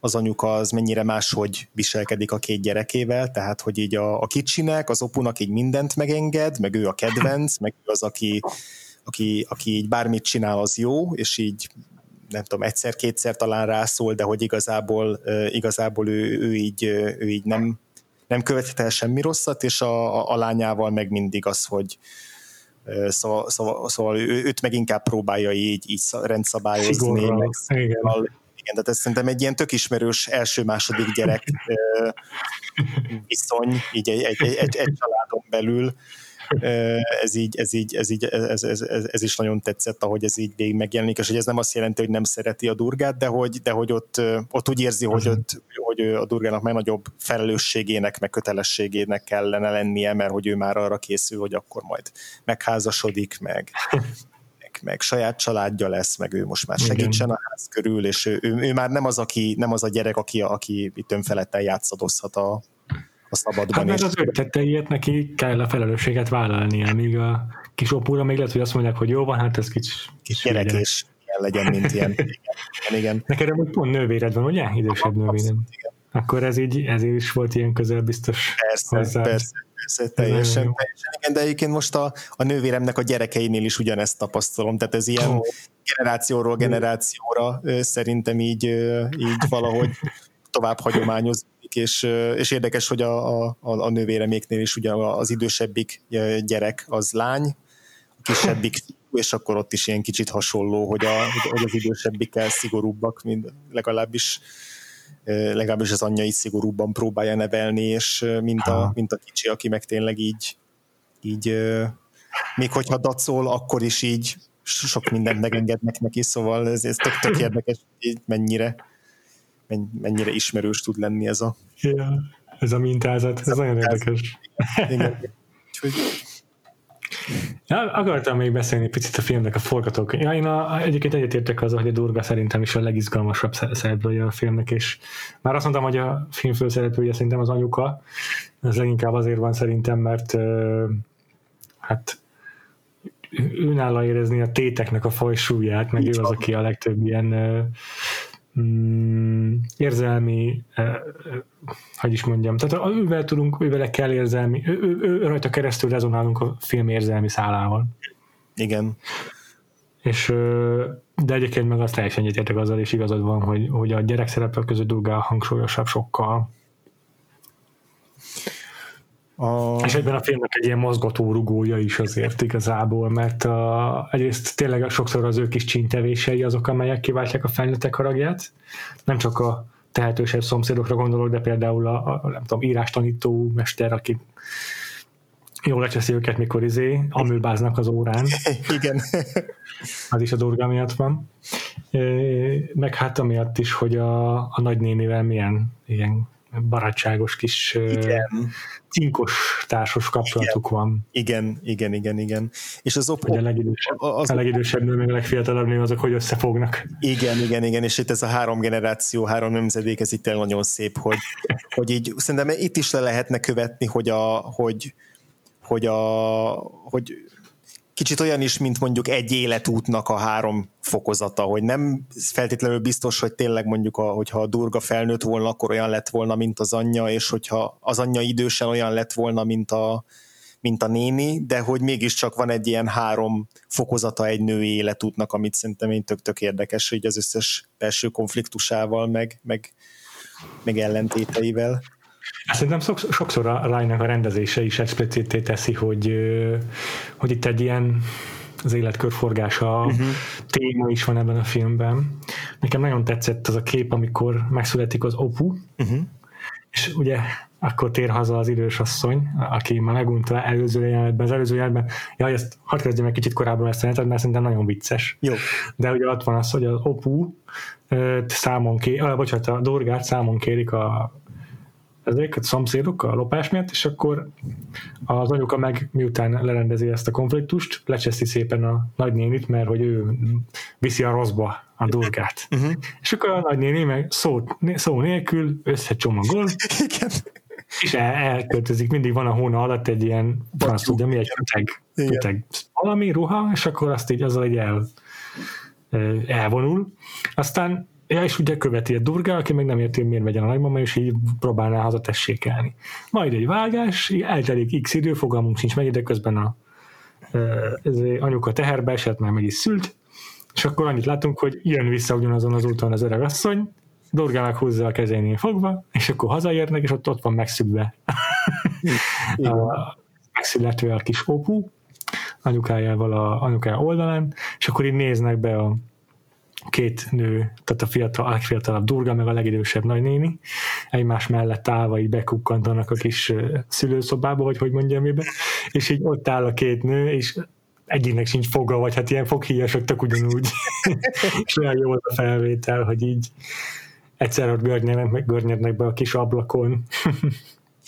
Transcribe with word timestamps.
az 0.00 0.14
anyuka 0.14 0.54
az 0.54 0.70
mennyire 0.70 1.02
máshogy 1.02 1.68
viselkedik 1.72 2.32
a 2.32 2.38
két 2.38 2.60
gyerekével, 2.60 3.30
tehát 3.30 3.60
hogy 3.60 3.78
így 3.78 3.96
a, 3.96 4.20
a 4.20 4.26
kicsinek, 4.26 4.90
az 4.90 5.02
opunak 5.02 5.38
így 5.38 5.50
mindent 5.50 5.96
megenged, 5.96 6.58
meg 6.58 6.74
ő 6.74 6.86
a 6.86 6.92
kedvenc, 6.92 7.58
meg 7.58 7.74
ő 7.84 7.90
az, 7.90 8.02
aki, 8.02 8.40
aki, 9.04 9.46
aki 9.48 9.76
így 9.76 9.88
bármit 9.88 10.24
csinál, 10.24 10.58
az 10.58 10.76
jó, 10.76 11.14
és 11.14 11.38
így 11.38 11.68
nem 12.28 12.42
tudom, 12.42 12.62
egyszer-kétszer 12.62 13.36
talán 13.36 13.66
rászól, 13.66 14.14
de 14.14 14.22
hogy 14.22 14.42
igazából, 14.42 15.20
igazából 15.48 16.08
ő, 16.08 16.38
ő, 16.38 16.54
így, 16.54 16.84
ő 17.18 17.28
így 17.28 17.44
nem, 17.44 17.78
nem 18.28 18.42
követhet 18.42 18.80
el 18.80 18.90
semmi 18.90 19.20
rosszat, 19.20 19.62
és 19.62 19.80
a, 19.80 20.14
a, 20.14 20.32
a 20.32 20.36
lányával 20.36 20.90
meg 20.90 21.10
mindig 21.10 21.46
az, 21.46 21.64
hogy, 21.64 21.98
Szóval, 23.08 23.50
szóval, 23.50 23.88
szóval 23.88 24.18
ő, 24.18 24.44
őt 24.44 24.62
meg 24.62 24.72
inkább 24.72 25.02
próbálja 25.02 25.52
így, 25.52 25.90
így 25.90 26.02
rendszabályozni. 26.22 27.30
Meg, 27.30 27.48
igen. 27.68 27.98
Szóval, 28.02 28.30
igen, 28.56 28.74
tehát 28.74 28.88
ez 28.88 28.98
szerintem 28.98 29.28
egy 29.28 29.40
ilyen 29.40 29.56
tök 29.56 29.72
ismerős 29.72 30.26
első-második 30.26 31.12
gyerek 31.14 31.42
viszony, 33.26 33.80
így 33.92 34.10
egy, 34.10 34.22
egy, 34.22 34.36
egy, 34.38 34.54
egy, 34.54 34.76
egy 34.76 34.92
családon 34.98 35.44
belül. 35.50 35.94
Ez 37.22 37.34
így, 37.34 37.56
ez 37.56 37.72
így, 37.72 37.94
ez 37.94 38.10
így, 38.10 38.24
ez, 38.24 38.62
ez, 38.62 38.80
ez, 38.80 39.04
ez 39.10 39.22
is 39.22 39.36
nagyon 39.36 39.60
tetszett, 39.60 40.02
ahogy 40.02 40.24
ez 40.24 40.38
így 40.38 40.52
végig 40.56 40.74
megjelenik, 40.74 41.18
és 41.18 41.26
hogy 41.26 41.36
ez 41.36 41.46
nem 41.46 41.56
azt 41.56 41.74
jelenti, 41.74 42.00
hogy 42.00 42.10
nem 42.10 42.24
szereti 42.24 42.68
a 42.68 42.74
durgát, 42.74 43.16
de 43.16 43.26
hogy, 43.26 43.60
de 43.62 43.70
hogy 43.70 43.92
ott, 43.92 44.20
ott 44.50 44.68
úgy 44.68 44.80
érzi, 44.80 45.04
hogy, 45.04 45.28
ott, 45.28 45.62
hogy 45.74 46.00
a 46.00 46.26
durgának 46.26 46.62
meg 46.62 46.74
nagyobb 46.74 47.04
felelősségének, 47.18 48.18
meg 48.18 48.30
kötelességének 48.30 49.24
kellene 49.24 49.70
lennie, 49.70 50.14
mert 50.14 50.30
hogy 50.30 50.46
ő 50.46 50.56
már 50.56 50.76
arra 50.76 50.98
készül, 50.98 51.38
hogy 51.38 51.54
akkor 51.54 51.82
majd 51.82 52.10
megházasodik, 52.44 53.38
meg, 53.40 53.70
meg, 54.58 54.80
meg 54.82 55.00
saját 55.00 55.38
családja 55.38 55.88
lesz, 55.88 56.16
meg 56.16 56.32
ő 56.32 56.46
most 56.46 56.66
már 56.66 56.78
segítsen 56.78 57.30
a 57.30 57.38
ház 57.50 57.66
körül, 57.68 58.06
és 58.06 58.26
ő, 58.26 58.38
ő, 58.42 58.54
ő 58.56 58.72
már 58.72 58.90
nem 58.90 59.04
az, 59.04 59.18
aki, 59.18 59.54
nem 59.58 59.72
az 59.72 59.82
a 59.82 59.88
gyerek, 59.88 60.16
aki, 60.16 60.40
aki 60.40 60.92
itt 60.94 61.12
önfelettel 61.12 61.62
játszadozhat 61.62 62.36
a, 62.36 62.62
a 63.28 63.36
szabadban. 63.36 63.76
Hát 63.76 63.84
meg 63.84 64.02
az 64.02 64.14
ő 64.18 64.30
tette 64.30 64.62
ilyet, 64.62 64.88
neki 64.88 65.34
kell 65.36 65.60
a 65.60 65.68
felelősséget 65.68 66.28
vállalnia, 66.28 66.94
míg 66.94 67.18
a 67.18 67.46
kis 67.74 67.92
opúra 67.92 68.24
még 68.24 68.36
lehet, 68.36 68.52
hogy 68.52 68.60
azt 68.60 68.74
mondják, 68.74 68.96
hogy 68.96 69.08
jó 69.08 69.24
van, 69.24 69.38
hát 69.38 69.58
ez 69.58 69.68
kicsi, 69.68 69.92
kis 70.22 70.42
gyerek, 70.42 70.72
és 70.72 71.04
ilyen 71.26 71.38
legyen, 71.40 71.80
mint 71.80 71.92
ilyen. 71.92 72.10
Igen, 72.88 72.98
igen. 72.98 73.22
Neked 73.26 73.48
amúgy 73.48 73.70
pont 73.70 73.90
nővéred 73.90 74.34
van, 74.34 74.44
ugye? 74.44 74.68
Idősebb 74.74 75.16
nővérem. 75.16 75.64
Akkor 76.12 76.44
ez 76.44 76.56
így, 76.56 76.80
ezért 76.80 77.14
is 77.14 77.32
volt 77.32 77.54
ilyen 77.54 77.72
közel 77.72 78.00
biztos 78.00 78.54
Persze, 78.68 78.96
hozzá. 78.96 79.22
persze, 79.22 79.52
persze, 79.74 80.14
teljesen, 80.14 80.62
teljesen. 80.62 80.74
Igen, 81.18 81.32
de 81.32 81.40
egyébként 81.40 81.70
most 81.70 81.94
a, 81.94 82.12
a 82.30 82.42
nővéremnek 82.42 82.98
a 82.98 83.02
gyerekeinél 83.02 83.64
is 83.64 83.78
ugyanezt 83.78 84.18
tapasztalom, 84.18 84.78
tehát 84.78 84.94
ez 84.94 85.08
ilyen 85.08 85.30
oh. 85.30 85.40
generációról 85.96 86.56
generációra 86.56 87.60
szerintem 87.80 88.40
így, 88.40 88.64
így 89.18 89.48
valahogy 89.48 89.90
tovább 90.50 90.80
hagyományozódik, 90.80 91.55
és, 91.76 92.02
és 92.36 92.50
érdekes, 92.50 92.88
hogy 92.88 93.02
a, 93.02 93.44
a, 93.44 93.56
a 93.60 93.90
nővéreméknél 93.90 94.60
is 94.60 94.76
ugye 94.76 94.92
az 94.92 95.30
idősebbik 95.30 96.02
gyerek 96.40 96.84
az 96.88 97.12
lány, 97.12 97.56
a 98.18 98.22
kisebbik 98.22 98.84
és 99.12 99.32
akkor 99.32 99.56
ott 99.56 99.72
is 99.72 99.86
ilyen 99.86 100.02
kicsit 100.02 100.28
hasonló, 100.28 100.88
hogy, 100.88 101.04
a, 101.04 101.14
hogy 101.50 101.64
az 101.64 101.74
idősebbikkel 101.74 102.48
szigorúbbak, 102.48 103.22
mint 103.22 103.52
legalábbis 103.70 104.40
legalábbis 105.24 105.90
az 105.90 106.02
anyja 106.02 106.24
is 106.24 106.34
szigorúbban 106.34 106.92
próbálja 106.92 107.34
nevelni, 107.34 107.82
és 107.82 108.26
mint 108.42 108.62
a, 108.62 108.90
mint 108.94 109.12
a 109.12 109.16
kicsi, 109.16 109.48
aki 109.48 109.68
meg 109.68 109.84
tényleg 109.84 110.18
így, 110.18 110.56
így 111.20 111.56
még 112.56 112.72
hogyha 112.72 112.96
dacol, 112.96 113.48
akkor 113.48 113.82
is 113.82 114.02
így 114.02 114.36
sok 114.62 115.10
mindent 115.10 115.40
megengednek 115.40 116.00
neki, 116.00 116.22
szóval 116.22 116.68
ez, 116.68 116.84
ez 116.84 116.96
tök, 116.96 117.18
tök 117.20 117.38
érdekes, 117.46 117.78
hogy 118.00 118.18
mennyire, 118.24 118.76
mennyire 120.00 120.30
ismerős 120.30 120.80
tud 120.80 120.98
lenni 120.98 121.26
ez 121.26 121.40
a... 121.40 121.56
Ja, 121.80 122.22
ez 122.58 122.72
a 122.72 122.78
mintázat, 122.78 123.40
ez, 123.40 123.48
ez 123.48 123.56
nagyon 123.56 123.76
érdekes. 123.76 124.38
Igen. 124.88 125.18
Úgyhogy 125.82 125.92
Ja, 127.66 127.92
akartam 127.92 128.36
még 128.36 128.52
beszélni 128.52 128.88
picit 128.88 129.16
a 129.16 129.20
filmnek 129.20 129.54
a 129.54 129.58
forgatókönyv. 129.58 130.22
Ja, 130.22 130.34
én 130.34 130.44
a, 130.44 130.80
egyébként 130.80 131.14
egyetértek 131.14 131.62
azzal, 131.62 131.80
hogy 131.80 131.88
a 131.88 131.92
Durga 131.92 132.22
szerintem 132.22 132.62
is 132.62 132.76
a 132.76 132.80
legizgalmasabb 132.80 133.54
szereplője 133.54 134.24
a 134.24 134.30
filmnek, 134.30 134.70
és 134.70 134.98
már 135.40 135.54
azt 135.54 135.64
mondtam, 135.64 135.84
hogy 135.84 135.96
a 135.96 136.26
film 136.30 136.54
főszereplője 136.54 137.12
szerintem 137.12 137.40
az 137.40 137.48
anyuka. 137.48 138.02
Ez 138.62 138.76
leginkább 138.76 139.12
azért 139.12 139.38
van 139.38 139.52
szerintem, 139.52 139.98
mert 139.98 140.36
hát 141.78 142.18
őnála 143.54 144.04
érezni 144.04 144.40
a 144.40 144.52
téteknek 144.52 145.04
a 145.04 145.10
fajsúlyát, 145.10 145.92
meg 145.92 146.06
ő 146.06 146.10
az, 146.10 146.30
aki 146.30 146.54
a 146.54 146.60
legtöbb 146.60 147.06
ilyen 147.06 147.34
mm, 148.60 149.54
érzelmi, 149.76 150.62
eh, 150.74 150.94
hogy 151.96 152.12
is 152.12 152.24
mondjam, 152.24 152.56
tehát 152.56 152.86
ővel 152.94 153.24
tudunk, 153.24 153.60
ővel 153.60 153.90
kell 153.90 154.12
érzelmi, 154.12 154.62
ő, 154.66 154.78
ő, 154.82 154.98
ő, 155.00 155.26
rajta 155.26 155.50
keresztül 155.50 155.90
rezonálunk 155.90 156.40
a 156.40 156.56
film 156.60 156.88
érzelmi 156.88 157.28
szálával. 157.28 157.84
Igen. 158.54 158.96
És 160.02 160.26
de 161.14 161.34
egyébként 161.34 161.68
meg 161.68 161.80
azt 161.80 161.94
teljesen 161.94 162.24
egyetértek 162.24 162.56
azzal, 162.56 162.78
és 162.78 162.92
igazad 162.92 163.20
van, 163.20 163.42
hogy, 163.42 163.68
hogy 163.70 163.92
a 163.92 164.00
gyerek 164.00 164.28
szerepek 164.28 164.64
között 164.64 164.86
Durgál 164.86 165.18
hangsúlyosabb 165.18 165.86
sokkal. 165.86 166.50
A... 169.36 169.80
És 169.84 169.94
egyben 169.94 170.14
a 170.14 170.22
filmnek 170.22 170.54
egy 170.54 170.64
ilyen 170.64 170.78
mozgató 170.78 171.32
rugója 171.32 171.78
is 171.78 171.98
azért 171.98 172.42
igazából, 172.42 173.10
mert 173.10 173.44
a, 173.44 174.08
egyrészt 174.10 174.56
tényleg 174.56 174.90
sokszor 174.90 175.24
az 175.24 175.36
ő 175.36 175.48
kis 175.48 175.64
csíntevései 175.64 176.42
azok, 176.42 176.66
amelyek 176.66 177.00
kiváltják 177.00 177.44
a 177.44 177.48
felnőttek 177.48 177.94
haragját. 177.94 178.52
Nem 179.04 179.18
csak 179.18 179.38
a 179.38 179.66
tehetősebb 179.92 180.42
szomszédokra 180.42 180.94
gondolok, 180.94 181.28
de 181.28 181.40
például 181.40 181.86
a, 181.86 182.20
a 182.22 182.28
nem 182.28 182.42
tudom, 182.44 182.62
írástanító 182.62 183.50
mester, 183.54 183.92
aki 183.92 184.18
jól 185.64 185.80
lecseszi 185.80 186.12
őket, 186.12 186.38
mikor 186.38 186.64
izé, 186.64 187.00
amőbáznak 187.10 187.78
az 187.78 187.86
órán. 187.86 188.26
Igen. 188.76 189.00
Az 190.10 190.20
is 190.20 190.32
a 190.32 190.36
durga 190.36 190.66
miatt 190.66 190.92
van. 190.92 191.30
Meg 192.74 192.94
hát 192.94 193.18
amiatt 193.18 193.58
is, 193.58 193.72
hogy 193.72 193.96
a, 193.96 194.36
a 194.40 194.60
nagynénivel 194.60 195.22
milyen 195.22 195.72
ilyen 195.86 196.28
barátságos 196.62 197.36
kis 197.36 197.74
igen. 197.74 198.50
cinkos 198.88 199.64
társas 199.68 200.10
kapcsolatuk 200.10 200.66
igen. 200.66 200.78
van. 200.78 201.06
Igen, 201.10 201.58
igen, 201.62 201.92
igen, 201.92 202.18
igen. 202.18 202.50
És 202.82 202.96
az 202.96 203.10
op- 203.10 203.24
a 203.24 203.40
legidősebb, 203.40 204.00
az 204.00 204.30
a 204.30 204.34
legidősebb 204.34 204.82
nő, 204.82 204.94
meg 204.94 205.08
a 205.08 205.12
legfiatalabb 205.12 205.66
nő, 205.66 205.80
azok 205.80 205.98
hogy 205.98 206.12
összefognak. 206.12 206.86
Igen, 207.00 207.38
igen, 207.38 207.64
igen, 207.64 207.82
és 207.82 207.98
itt 207.98 208.10
ez 208.10 208.22
a 208.22 208.26
három 208.26 208.60
generáció, 208.60 209.24
három 209.24 209.52
nemzedék, 209.52 210.00
ez 210.00 210.12
itt 210.12 210.24
nagyon 210.24 210.62
szép, 210.62 210.98
hogy, 210.98 211.18
hogy 211.74 211.90
így 211.90 212.12
szerintem 212.16 212.54
itt 212.58 212.76
is 212.76 212.90
le 212.90 213.00
lehetne 213.00 213.38
követni, 213.38 213.86
hogy 213.86 214.08
a, 214.08 214.36
hogy, 214.36 214.94
hogy 215.62 215.86
a, 215.86 215.98
hogy 216.84 217.14
kicsit 217.96 218.20
olyan 218.20 218.40
is, 218.40 218.58
mint 218.58 218.80
mondjuk 218.80 219.08
egy 219.08 219.32
életútnak 219.32 220.08
a 220.08 220.16
három 220.16 220.70
fokozata, 220.80 221.42
hogy 221.42 221.62
nem 221.62 222.06
feltétlenül 222.32 222.78
biztos, 222.78 223.20
hogy 223.20 223.34
tényleg 223.34 223.66
mondjuk, 223.66 223.96
a, 223.96 224.10
hogyha 224.10 224.40
a 224.40 224.46
durga 224.46 224.80
felnőtt 224.80 225.22
volna, 225.22 225.48
akkor 225.48 225.70
olyan 225.70 225.88
lett 225.88 226.08
volna, 226.08 226.34
mint 226.34 226.60
az 226.60 226.72
anyja, 226.72 227.08
és 227.08 227.28
hogyha 227.28 227.76
az 227.80 227.98
anyja 227.98 228.20
idősen 228.20 228.68
olyan 228.68 228.92
lett 228.92 229.12
volna, 229.12 229.44
mint 229.44 229.70
a, 229.70 230.04
mint 230.60 230.82
a 230.82 230.86
néni, 230.86 231.46
de 231.46 231.58
hogy 231.58 231.80
mégiscsak 231.80 232.34
van 232.34 232.50
egy 232.50 232.66
ilyen 232.66 232.88
három 232.88 233.48
fokozata 233.68 234.26
egy 234.26 234.40
női 234.40 234.74
életútnak, 234.74 235.32
amit 235.32 235.54
szerintem 235.54 235.90
én 235.90 236.04
tök-tök 236.04 236.40
érdekes, 236.40 236.88
hogy 236.88 237.06
az 237.06 237.16
összes 237.16 237.68
belső 237.78 238.08
konfliktusával, 238.08 239.06
meg, 239.06 239.40
meg, 239.42 239.72
meg 240.62 240.78
ellentéteivel. 240.78 241.82
Szerintem 242.52 242.94
sokszor 243.10 243.46
a 243.46 243.66
Ryan 243.66 243.90
a 243.90 244.06
rendezése 244.06 244.62
is 244.62 244.78
explicité 244.78 245.40
teszi, 245.40 245.72
hogy, 245.72 246.12
hogy 247.16 247.30
itt 247.30 247.44
egy 247.44 247.60
ilyen 247.60 248.02
az 248.64 248.72
életkörforgása 248.72 249.84
uh-huh. 249.84 250.06
téma 250.46 250.88
is 250.88 251.04
van 251.04 251.16
ebben 251.16 251.36
a 251.36 251.44
filmben. 251.44 252.18
Nekem 252.60 252.80
nagyon 252.80 253.04
tetszett 253.04 253.46
az 253.46 253.54
a 253.54 253.62
kép, 253.62 253.92
amikor 253.92 254.46
megszületik 254.50 255.04
az 255.04 255.14
Opu, 255.14 255.54
uh-huh. 255.78 255.98
és 256.70 256.92
ugye 256.94 257.18
akkor 257.58 257.90
tér 257.90 258.10
haza 258.10 258.38
az 258.38 258.48
idős 258.48 258.80
asszony, 258.80 259.28
aki 259.50 259.80
már 259.80 259.94
megunta 259.94 260.42
előző 260.42 260.86
jelenetben, 260.86 261.26
az 261.26 261.32
előző 261.32 261.54
jelenetben, 261.54 261.90
jaj, 262.16 262.32
ezt 262.32 262.58
hadd 262.62 262.80
kezdjem 262.80 263.06
egy 263.06 263.12
kicsit 263.12 263.32
korábban 263.32 263.66
ezt 263.66 263.78
a 263.78 263.86
jelentet, 263.86 264.08
mert 264.08 264.20
szerintem 264.20 264.44
nagyon 264.44 264.66
vicces. 264.66 265.16
Jó. 265.20 265.34
De 265.76 265.92
ugye 265.92 266.08
ott 266.08 266.22
van 266.22 266.34
az, 266.34 266.50
hogy 266.50 266.64
az 266.64 266.80
Opu 266.82 267.34
számon 268.26 268.78
kér, 268.78 269.02
ah, 269.02 269.16
bocsánat, 269.16 269.46
a 269.46 269.60
Dorgát 269.60 270.04
számon 270.04 270.38
kérik 270.38 270.72
a 270.72 271.14
ezek 272.06 272.36
a 272.36 272.42
szomszédok 272.42 273.02
a 273.02 273.14
lopás 273.14 273.50
miatt, 273.50 273.70
és 273.70 273.84
akkor 273.84 274.28
az 275.04 275.30
anyuka 275.30 275.56
meg 275.56 275.88
miután 275.92 276.44
lerendezi 276.44 276.88
ezt 276.88 277.08
a 277.08 277.10
konfliktust, 277.10 277.82
lecseszi 277.86 278.24
szépen 278.24 278.64
a 278.64 278.86
nagynénit, 278.96 279.48
mert 279.48 279.66
hogy 279.66 279.80
ő 279.80 280.04
viszi 280.78 281.02
a 281.02 281.10
rosszba 281.10 281.56
a 281.76 281.88
dolgát. 281.88 282.48
Uh-huh. 282.50 282.72
És 283.00 283.12
akkor 283.12 283.30
a 283.30 283.40
nagynéni 283.40 283.84
meg 283.84 284.06
szó, 284.10 284.44
szó 284.74 285.00
nélkül 285.00 285.60
összecsomagol, 285.62 286.48
Igen. 286.88 287.10
és 287.80 287.94
el, 287.94 288.14
elköltözik, 288.14 288.90
mindig 288.90 289.12
van 289.12 289.26
a 289.26 289.32
hóna 289.32 289.62
alatt 289.62 289.88
egy 289.88 290.02
ilyen, 290.02 290.48
franc 290.58 290.82
tudja 290.82 291.06
mi, 291.06 291.16
egy 291.16 291.32
köteg, 291.34 291.82
köteg 291.94 292.44
valami 292.72 293.10
ruha, 293.10 293.50
és 293.52 293.66
akkor 293.66 293.90
azt 293.90 294.10
így 294.10 294.22
azzal 294.22 294.44
egy 294.44 294.56
el, 294.56 294.86
elvonul. 296.26 296.92
Aztán 297.34 297.88
Ja, 298.06 298.24
és 298.24 298.38
ugye 298.38 298.56
követi 298.56 298.94
a 298.94 298.98
durga, 298.98 299.36
aki 299.36 299.52
meg 299.52 299.64
nem 299.64 299.78
érti, 299.78 300.02
miért 300.02 300.24
megyen 300.24 300.42
a 300.42 300.46
nagymama, 300.46 300.80
és 300.80 300.96
így 300.96 301.14
próbálná 301.40 301.80
hazatessékelni. 301.80 302.74
Majd 303.10 303.32
egy 303.32 303.46
vágás, 303.46 304.10
eltelik 304.10 304.82
x 304.82 304.94
idő, 304.94 305.12
fogalmunk 305.12 305.58
sincs 305.58 305.76
meg, 305.76 305.90
de 305.90 306.02
közben 306.02 306.36
a 306.36 306.56
ez 307.82 307.98
anyuka 308.20 308.52
teherbe 308.52 308.92
esett, 308.92 309.18
mert 309.18 309.32
meg 309.32 309.42
is 309.42 309.54
szült, 309.54 309.96
és 310.54 310.64
akkor 310.64 310.86
annyit 310.86 311.04
látunk, 311.04 311.38
hogy 311.38 311.60
jön 311.62 311.88
vissza 311.88 312.14
ugyanazon 312.14 312.54
az 312.54 312.64
úton 312.64 312.92
az 312.92 313.02
öreg 313.02 313.22
asszony, 313.22 313.72
Durgának 314.10 314.56
húzza 314.56 314.86
a 314.86 314.92
kezénél 314.92 315.36
fogva, 315.36 315.84
és 315.92 316.08
akkor 316.08 316.28
hazaérnek, 316.28 316.82
és 316.82 316.90
ott, 316.90 317.08
ott 317.08 317.22
van 317.22 317.32
megszülve. 317.32 317.94
megszületve 320.32 320.94
a 320.94 320.98
kis 320.98 321.28
opú, 321.28 321.70
anyukájával 322.42 323.12
a 323.12 323.42
anyukája 323.42 323.78
oldalán, 323.78 324.34
és 324.58 324.68
akkor 324.68 324.84
így 324.84 324.92
néznek 324.92 325.38
be 325.38 325.58
a 325.58 325.76
két 326.70 327.06
nő, 327.10 327.52
tehát 327.64 327.82
a, 327.82 327.86
fiatal, 327.86 328.26
a 328.26 328.30
legfiatalabb 328.30 328.84
Durga, 328.84 329.14
meg 329.14 329.26
a 329.26 329.32
legidősebb 329.32 329.84
nagynéni, 329.84 330.38
egymás 330.90 331.26
mellett 331.26 331.68
állva 331.68 331.98
így 331.98 332.08
bekukkantanak 332.08 332.90
a 332.90 332.94
kis 332.94 333.32
szülőszobába, 333.68 334.44
vagy 334.44 334.58
hogy 334.58 334.70
mondjam 334.70 335.02
mibe, 335.02 335.24
és 335.70 335.88
így 335.88 336.00
ott 336.02 336.28
áll 336.28 336.44
a 336.44 336.52
két 336.52 336.82
nő, 336.82 337.10
és 337.10 337.38
egyiknek 337.86 338.26
sincs 338.26 338.48
foga, 338.48 338.76
vagy 338.76 338.94
hát 338.94 339.10
ilyen 339.10 339.24
foghíjasok 339.24 339.84
tök 339.84 340.02
ugyanúgy. 340.02 340.48
és 341.44 341.56
olyan 341.56 341.78
jó 341.78 341.92
az 341.92 342.00
a 342.02 342.14
felvétel, 342.14 342.82
hogy 342.82 343.02
így 343.02 343.28
egyszer 344.16 344.50
ott 344.50 344.62
görnyednek, 344.62 345.26
görnyednek 345.26 345.76
be 345.76 345.86
a 345.86 345.92
kis 345.92 346.14
ablakon. 346.14 346.82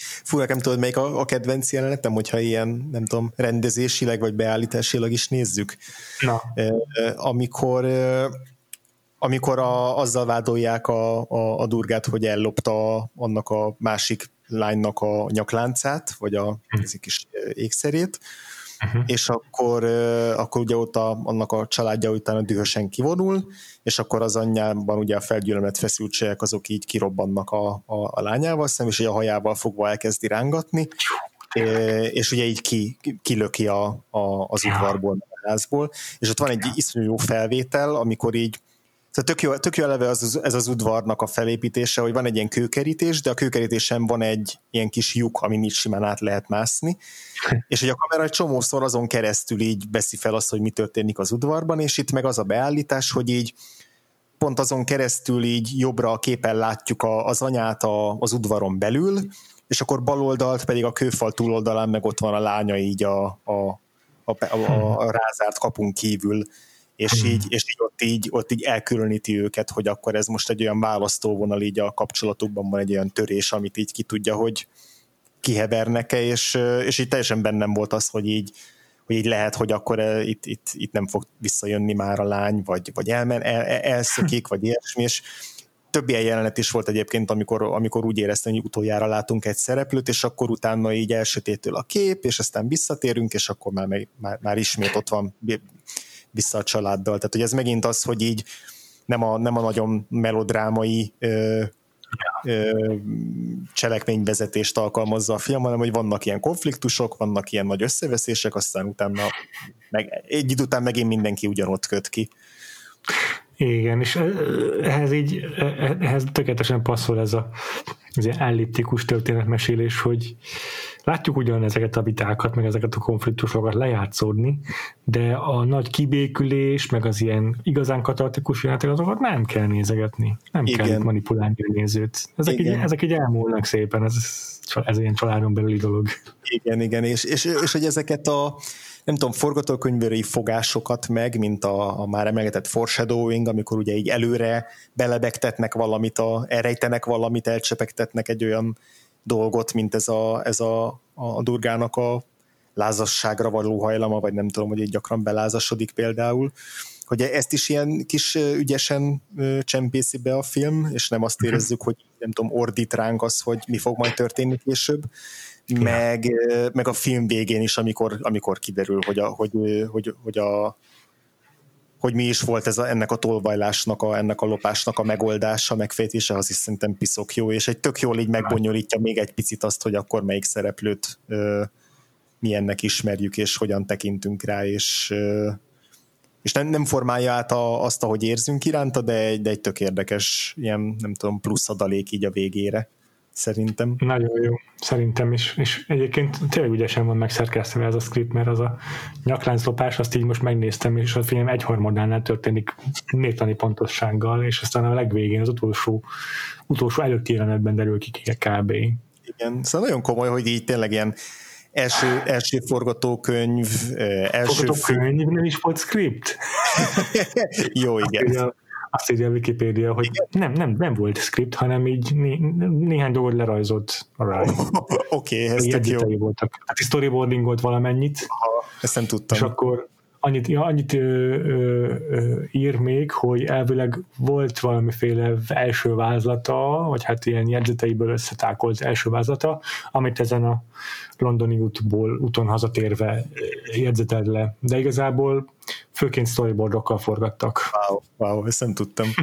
Fú, 0.01 0.39
nekem 0.39 0.59
tudod, 0.59 0.79
melyik 0.79 0.97
a, 0.97 1.21
a 1.21 1.25
kedvenc 1.25 1.73
jelenetem, 1.73 2.13
hogyha 2.13 2.39
ilyen, 2.39 2.89
nem 2.93 3.05
tudom, 3.05 3.33
rendezésileg 3.37 4.21
vagy 4.21 4.35
beállításilag 4.35 5.11
is 5.11 5.29
nézzük. 5.29 5.77
Na. 6.21 6.43
amikor 7.17 7.85
amikor 9.19 9.59
a, 9.59 9.99
azzal 9.99 10.27
vádolják 10.27 10.87
a, 10.87 11.31
a, 11.31 11.59
a 11.59 11.67
durgát, 11.67 12.07
hogy 12.07 12.25
ellopta 12.25 12.97
annak 13.17 13.49
a 13.49 13.75
másik 13.79 14.31
lánynak 14.47 14.99
a 14.99 15.27
nyakláncát, 15.31 16.15
vagy 16.19 16.35
a 16.35 16.59
hm. 16.69 16.83
ez 16.83 16.93
kis 17.01 17.27
ékszerét, 17.53 18.19
uh-huh. 18.85 19.03
és 19.07 19.29
akkor, 19.29 19.85
akkor 20.37 20.61
ugye 20.61 20.77
ott 20.77 20.97
a, 20.97 21.21
annak 21.25 21.53
a 21.53 21.67
családja 21.67 22.11
utána 22.11 22.43
dühösen 22.43 22.89
kivonul, 22.89 23.47
és 23.83 23.99
akkor 23.99 24.23
az 24.23 24.37
anyjában 24.37 24.99
ugye 24.99 25.17
a 25.17 25.21
felgyűlömet 25.21 25.79
feszültségek 25.79 26.43
azok 26.43 26.69
így 26.69 26.87
kirobbannak 26.87 27.51
a, 27.51 27.69
a, 27.87 28.11
a 28.11 28.21
lányával 28.21 28.67
szemben, 28.67 28.95
és 28.95 29.01
ugye 29.01 29.09
a 29.09 29.13
hajával 29.13 29.55
fogva 29.55 29.89
elkezdi 29.89 30.27
rángatni, 30.27 30.89
és 32.11 32.33
ugye 32.33 32.45
így 32.45 32.61
ki, 32.61 32.97
kilöki 33.23 33.67
a, 33.67 33.87
a, 34.11 34.45
az 34.49 34.65
udvarból, 34.65 35.17
a 35.29 35.49
házból, 35.49 35.91
és 36.19 36.31
ott 36.31 36.39
van 36.39 36.51
egy 36.51 36.67
iszonyú 36.75 37.07
jó 37.07 37.17
felvétel, 37.17 37.95
amikor 37.95 38.35
így 38.35 38.61
tehát 39.19 39.33
tök 39.33 39.43
jó, 39.43 39.57
tök 39.57 39.77
jó 39.77 39.85
eleve 39.85 40.09
az, 40.09 40.41
ez 40.43 40.55
az 40.55 40.67
udvarnak 40.67 41.23
a 41.23 41.27
felépítése, 41.27 42.01
hogy 42.01 42.13
van 42.13 42.27
egy 42.27 42.35
ilyen 42.35 42.49
kőkerítés, 42.49 43.23
de 43.23 43.31
a 43.31 43.35
kőkerítésen 43.35 44.07
van 44.07 44.23
egy 44.23 44.59
ilyen 44.71 44.89
kis 44.89 45.15
lyuk, 45.15 45.41
ami 45.41 45.57
így 45.57 45.71
simán 45.71 46.03
át 46.03 46.21
lehet 46.21 46.49
mászni, 46.49 46.97
és 47.69 47.81
hogy 47.81 47.89
a 47.89 47.95
kamera 47.95 48.25
egy 48.25 48.31
csomószor 48.31 48.83
azon 48.83 49.07
keresztül 49.07 49.61
így 49.61 49.89
beszi 49.89 50.17
fel 50.17 50.35
azt, 50.35 50.51
hogy 50.51 50.61
mi 50.61 50.71
történik 50.71 51.19
az 51.19 51.33
udvarban, 51.33 51.81
és 51.81 51.99
itt 51.99 52.13
meg 52.13 52.25
az 52.25 52.39
a 52.39 52.43
beállítás, 52.43 53.11
hogy 53.11 53.29
így 53.29 53.55
pont 54.39 54.59
azon 54.59 54.85
keresztül 54.85 55.45
így 55.45 55.79
jobbra 55.79 56.13
a 56.13 56.19
képen 56.19 56.57
látjuk 56.57 57.03
a, 57.03 57.25
az 57.27 57.43
anyát 57.43 57.83
a, 57.83 58.17
az 58.19 58.33
udvaron 58.33 58.79
belül, 58.79 59.21
és 59.67 59.81
akkor 59.81 60.03
baloldalt 60.03 60.65
pedig 60.65 60.85
a 60.85 60.93
kőfal 60.93 61.33
túloldalán 61.33 61.89
meg 61.89 62.05
ott 62.05 62.21
van 62.21 62.35
a 62.35 62.41
lánya 62.41 62.77
így 62.77 63.03
a, 63.03 63.25
a, 63.27 63.81
a, 64.25 64.45
a, 64.45 64.99
a 64.99 65.11
rázárt 65.11 65.59
kapunk 65.59 65.95
kívül 65.95 66.43
és 66.99 67.25
így, 67.25 67.45
és 67.49 67.65
így 67.69 67.77
ott 67.79 68.03
így, 68.03 68.29
ott 68.31 68.53
így 68.53 68.63
elkülöníti 68.63 69.41
őket, 69.41 69.71
hogy 69.71 69.89
akkor 69.89 70.15
ez 70.15 70.27
most 70.27 70.51
egy 70.51 70.63
olyan 70.63 70.81
választóvonal 70.81 71.63
így 71.63 71.79
a 71.79 71.93
kapcsolatukban 71.93 72.71
van 72.71 72.81
egy 72.81 72.91
olyan 72.91 73.13
törés, 73.13 73.53
amit 73.53 73.77
így 73.77 73.93
ki 73.93 74.03
tudja, 74.03 74.35
hogy 74.35 74.67
kihevernek-e, 75.41 76.21
és, 76.21 76.59
és 76.85 76.99
így 76.99 77.09
teljesen 77.09 77.43
bennem 77.43 77.75
volt 77.75 77.93
az, 77.93 78.09
hogy 78.09 78.27
így, 78.27 78.53
hogy 79.07 79.17
így 79.17 79.27
lehet, 79.27 79.55
hogy 79.55 79.73
akkor 79.73 79.99
itt, 80.25 80.47
itt, 80.47 80.67
itt 80.73 80.93
nem 80.93 81.07
fog 81.07 81.27
visszajönni 81.39 81.93
már 81.93 82.21
a 82.21 82.25
lány, 82.25 82.63
vagy, 82.65 82.91
vagy 82.95 83.09
elmen, 83.11 83.43
el, 83.43 83.63
elszökik, 83.67 84.49
vagy 84.49 84.65
ilyesmi, 84.65 85.03
és 85.03 85.23
több 85.91 86.09
ilyen 86.09 86.23
jelenet 86.23 86.59
is 86.59 86.71
volt 86.71 86.89
egyébként, 86.89 87.31
amikor, 87.31 87.63
amikor 87.63 88.05
úgy 88.05 88.19
éreztem, 88.19 88.53
hogy 88.53 88.65
utoljára 88.65 89.07
látunk 89.07 89.45
egy 89.45 89.57
szereplőt, 89.57 90.09
és 90.09 90.25
akkor 90.25 90.51
utána 90.51 90.93
így 90.93 91.13
elsötétől 91.13 91.75
a 91.75 91.83
kép, 91.83 92.25
és 92.25 92.39
aztán 92.39 92.69
visszatérünk, 92.69 93.33
és 93.33 93.49
akkor 93.49 93.73
már, 93.73 94.07
már, 94.17 94.39
már 94.43 94.59
ismét 94.59 94.97
ott 94.97 95.09
van 95.09 95.35
vissza 96.31 96.59
a 96.59 96.63
családdal. 96.63 97.17
Tehát, 97.17 97.33
hogy 97.33 97.43
ez 97.43 97.53
megint 97.53 97.85
az, 97.85 98.03
hogy 98.03 98.23
így 98.23 98.45
nem 99.07 99.23
a, 99.23 99.39
nem 99.39 99.57
a 99.57 99.61
nagyon 99.61 100.07
melodrámai 100.11 101.13
ö, 101.19 101.63
ö, 102.43 102.95
cselekményvezetést 103.73 104.79
alkalmazza 104.79 105.35
a 105.35 105.39
film, 105.39 105.63
hanem 105.63 105.79
hogy 105.79 105.93
vannak 105.93 106.25
ilyen 106.25 106.41
konfliktusok, 106.41 107.17
vannak 107.17 107.53
ilyen 107.53 107.67
nagy 107.67 107.83
összeveszések, 107.83 108.55
aztán 108.55 108.87
utána 108.87 109.23
meg, 109.91 110.25
egy 110.27 110.51
idő 110.51 110.63
után 110.63 110.83
megint 110.83 111.09
mindenki 111.09 111.47
ugyanott 111.47 111.87
köt 111.87 112.09
ki. 112.09 112.29
Igen, 113.61 114.01
és 114.01 114.17
ehhez 114.83 115.13
így, 115.13 115.45
ehhez 116.01 116.25
tökéletesen 116.33 116.83
passzol 116.83 117.21
ez 117.21 117.33
a 117.33 117.51
ez 118.15 118.25
ilyen 118.25 118.39
elliptikus 118.39 119.05
történetmesélés, 119.05 120.01
hogy 120.01 120.37
látjuk 121.05 121.37
ugyan 121.37 121.65
ezeket 121.65 121.97
a 121.97 122.03
vitákat, 122.03 122.55
meg 122.55 122.65
ezeket 122.65 122.95
a 122.95 122.99
konfliktusokat 122.99 123.75
lejátszódni, 123.75 124.59
de 125.05 125.35
a 125.35 125.65
nagy 125.65 125.91
kibékülés, 125.91 126.91
meg 126.91 127.05
az 127.05 127.21
ilyen 127.21 127.57
igazán 127.63 128.03
katartikus 128.03 128.63
jelenetek, 128.63 128.91
azokat 128.91 129.19
nem 129.19 129.45
kell 129.45 129.67
nézegetni. 129.67 130.37
Nem 130.53 130.67
Igen. 130.67 130.87
kell 130.87 130.99
manipulálni 130.99 131.55
a 131.57 131.73
nézőt. 131.73 132.29
Ezek, 132.37 132.59
így, 132.59 132.67
ezek 132.67 133.03
így 133.03 133.13
elmúlnak 133.13 133.65
szépen, 133.65 134.05
ez, 134.05 134.15
ez 134.85 134.99
ilyen 134.99 135.15
családon 135.15 135.55
belüli 135.55 135.77
dolog. 135.77 136.07
Igen, 136.43 136.81
igen, 136.81 137.05
és, 137.05 137.25
és, 137.25 137.45
és 137.63 137.73
hogy 137.73 137.85
ezeket 137.85 138.27
a 138.27 138.57
nem 139.09 139.17
tudom, 139.17 139.33
forgatókönyvőri 139.33 140.23
fogásokat 140.23 141.09
meg, 141.09 141.39
mint 141.39 141.65
a, 141.65 142.01
a 142.01 142.07
már 142.07 142.27
emlegetett 142.27 142.67
foreshadowing, 142.67 143.49
amikor 143.49 143.79
ugye 143.79 143.95
így 143.95 144.09
előre 144.09 144.67
belebegtetnek 144.93 145.75
valamit, 145.75 146.19
a, 146.19 146.45
elrejtenek 146.49 147.05
valamit, 147.05 147.47
elcsepegtetnek 147.47 148.29
egy 148.29 148.45
olyan 148.45 148.79
dolgot, 149.23 149.73
mint 149.73 149.95
ez 149.95 150.09
a, 150.09 150.47
ez 150.47 150.61
a, 150.61 151.01
a 151.15 151.43
durgának 151.43 151.97
a 151.97 152.23
lázasságra 152.75 153.51
való 153.51 153.83
hajlama, 153.83 154.21
vagy 154.21 154.33
nem 154.33 154.49
tudom, 154.49 154.69
hogy 154.69 154.79
így 154.79 154.91
gyakran 154.91 155.23
belázasodik 155.23 155.91
például, 155.91 156.53
hogy 157.07 157.23
ezt 157.23 157.53
is 157.53 157.69
ilyen 157.69 158.07
kis 158.07 158.35
ügyesen 158.35 159.23
csempészi 159.61 160.19
be 160.19 160.35
a 160.35 160.43
film, 160.43 160.89
és 160.93 161.09
nem 161.09 161.23
azt 161.23 161.41
mhm. 161.41 161.49
érezzük, 161.49 161.83
hogy 161.83 161.97
nem 162.19 162.31
tudom, 162.31 162.53
ordít 162.53 162.95
ránk 162.95 163.23
az, 163.23 163.41
hogy 163.41 163.59
mi 163.67 163.79
fog 163.79 163.99
majd 163.99 164.15
történni 164.15 164.59
később, 164.65 165.03
meg, 165.75 166.33
meg 166.73 166.89
a 166.89 166.93
film 166.93 167.27
végén 167.27 167.63
is, 167.63 167.77
amikor, 167.77 168.19
amikor 168.21 168.59
kiderül, 168.59 168.99
hogy, 169.07 169.19
a, 169.19 169.29
hogy, 169.29 169.53
hogy, 169.91 170.15
hogy, 170.23 170.39
a, 170.39 170.79
hogy 171.99 172.15
mi 172.15 172.25
is 172.25 172.41
volt 172.41 172.67
ez 172.67 172.79
a, 172.79 172.89
ennek 172.89 173.11
a 173.11 173.17
tolvajlásnak, 173.17 174.03
a, 174.03 174.17
ennek 174.17 174.41
a 174.41 174.47
lopásnak 174.47 174.99
a 174.99 175.03
megoldása, 175.03 175.77
megfejtése, 175.77 176.37
az 176.37 176.51
is 176.51 176.57
szerintem 176.57 176.95
piszok 176.95 177.35
jó, 177.35 177.53
és 177.53 177.69
egy 177.69 177.79
tök 177.79 178.01
jól 178.01 178.19
így 178.19 178.29
megbonyolítja 178.29 178.99
még 178.99 179.19
egy 179.19 179.33
picit 179.33 179.65
azt, 179.65 179.83
hogy 179.83 179.95
akkor 179.95 180.23
melyik 180.23 180.45
szereplőt 180.45 181.19
ö, 181.29 181.63
milyennek 182.39 182.83
ismerjük, 182.83 183.37
és 183.37 183.57
hogyan 183.57 183.87
tekintünk 183.87 184.43
rá, 184.43 184.67
és 184.67 185.11
ö, 185.11 185.51
és 186.43 186.53
nem, 186.53 186.67
nem 186.67 186.85
formálja 186.85 187.33
át 187.33 187.53
a, 187.53 187.85
azt, 187.85 188.03
ahogy 188.03 188.23
érzünk 188.23 188.65
iránta, 188.65 189.01
de 189.01 189.13
egy, 189.13 189.41
de 189.41 189.51
egy 189.51 189.61
tök 189.61 189.81
érdekes 189.81 190.55
ilyen, 190.57 190.97
nem 190.99 191.15
tudom, 191.15 191.41
plusz 191.41 191.69
adalék 191.69 192.11
így 192.11 192.25
a 192.25 192.31
végére 192.31 192.89
szerintem. 193.39 193.95
Nagyon 193.99 194.43
jó, 194.43 194.55
szerintem 194.77 195.33
is. 195.33 195.57
És 195.57 195.85
egyébként 195.89 196.39
tényleg 196.51 196.73
ügyesen 196.73 197.07
van 197.07 197.17
megszerkesztve 197.17 197.85
ez 197.85 197.95
a 197.95 198.01
script, 198.01 198.33
mert 198.33 198.47
az 198.47 198.61
a 198.61 198.77
nyaklánclopás, 199.25 199.99
azt 199.99 200.15
így 200.15 200.23
most 200.23 200.43
megnéztem, 200.43 200.97
és 200.97 201.15
a 201.15 201.23
film 201.23 201.49
egyharmadánál 201.49 202.23
történik 202.23 202.75
mértani 203.17 203.55
pontossággal, 203.55 204.45
és 204.45 204.61
aztán 204.61 204.85
a 204.85 204.95
legvégén, 204.95 205.41
az 205.41 205.49
utolsó, 205.49 206.05
utolsó 206.67 207.03
előtti 207.03 207.33
jelenetben 207.33 207.75
derül 207.75 207.99
ki 207.99 208.11
kb. 208.39 208.71
Igen, 209.25 209.63
szóval 209.63 209.87
nagyon 209.89 210.03
komoly, 210.03 210.29
hogy 210.29 210.47
így 210.47 210.65
tényleg 210.65 210.93
ilyen 210.93 211.15
első, 211.73 212.23
első 212.25 212.59
forgatókönyv, 212.67 213.69
első 214.31 214.53
forgatókönyv, 214.53 215.27
nem 215.27 215.45
is 215.45 215.57
volt 215.57 215.79
script. 215.79 216.37
Jó, 217.83 217.99
igen 217.99 218.55
azt 218.91 219.11
írja 219.11 219.29
a 219.29 219.31
Wikipédia, 219.31 219.93
hogy 219.93 220.11
nem, 220.31 220.53
nem, 220.53 220.75
nem 220.79 220.95
volt 220.95 221.19
script, 221.19 221.55
hanem 221.55 221.87
így 221.87 222.15
né, 222.15 222.37
néhány 222.69 223.13
dolgot 223.13 223.33
lerajzott 223.33 224.07
rá. 224.17 224.41
Oké, 225.09 225.45
okay, 225.45 225.57
ez 225.57 225.65
tök 225.65 225.87
jó. 225.87 226.19
Voltak. 226.19 226.63
Hát 226.67 226.77
storyboarding 226.77 227.45
volt 227.45 227.61
valamennyit. 227.61 228.27
Aha, 228.29 228.65
ezt 228.81 228.95
nem 228.95 229.07
tudtam. 229.07 229.37
És 229.37 229.43
akkor 229.43 229.89
annyit, 230.21 230.47
ja, 230.47 230.65
annyit 230.65 230.93
ö, 230.93 230.99
ö, 230.99 231.95
ö, 232.11 232.43
ír 232.51 232.77
még, 232.77 233.11
hogy 233.11 233.45
elvileg 233.45 233.99
volt 234.17 234.59
valamiféle 234.59 235.35
első 235.49 235.95
vázlata, 235.95 236.85
vagy 236.89 237.05
hát 237.05 237.27
ilyen 237.27 237.49
jegyzeteiből 237.49 238.09
összetákolt 238.09 238.81
első 238.81 239.11
vázlata, 239.11 239.61
amit 239.91 240.21
ezen 240.21 240.45
a 240.45 240.63
londoni 241.19 241.59
útból 241.59 242.19
úton 242.19 242.47
hazatérve 242.47 243.25
jegyzeted 243.77 244.27
le. 244.27 244.57
De 244.61 244.79
igazából 244.79 245.53
főként 245.93 246.29
storyboardokkal 246.29 246.99
forgattak. 246.99 247.61
Wow, 247.89 248.01
wow, 248.17 248.47
ezt 248.47 248.61
nem 248.61 248.75
tudtam. 248.75 249.07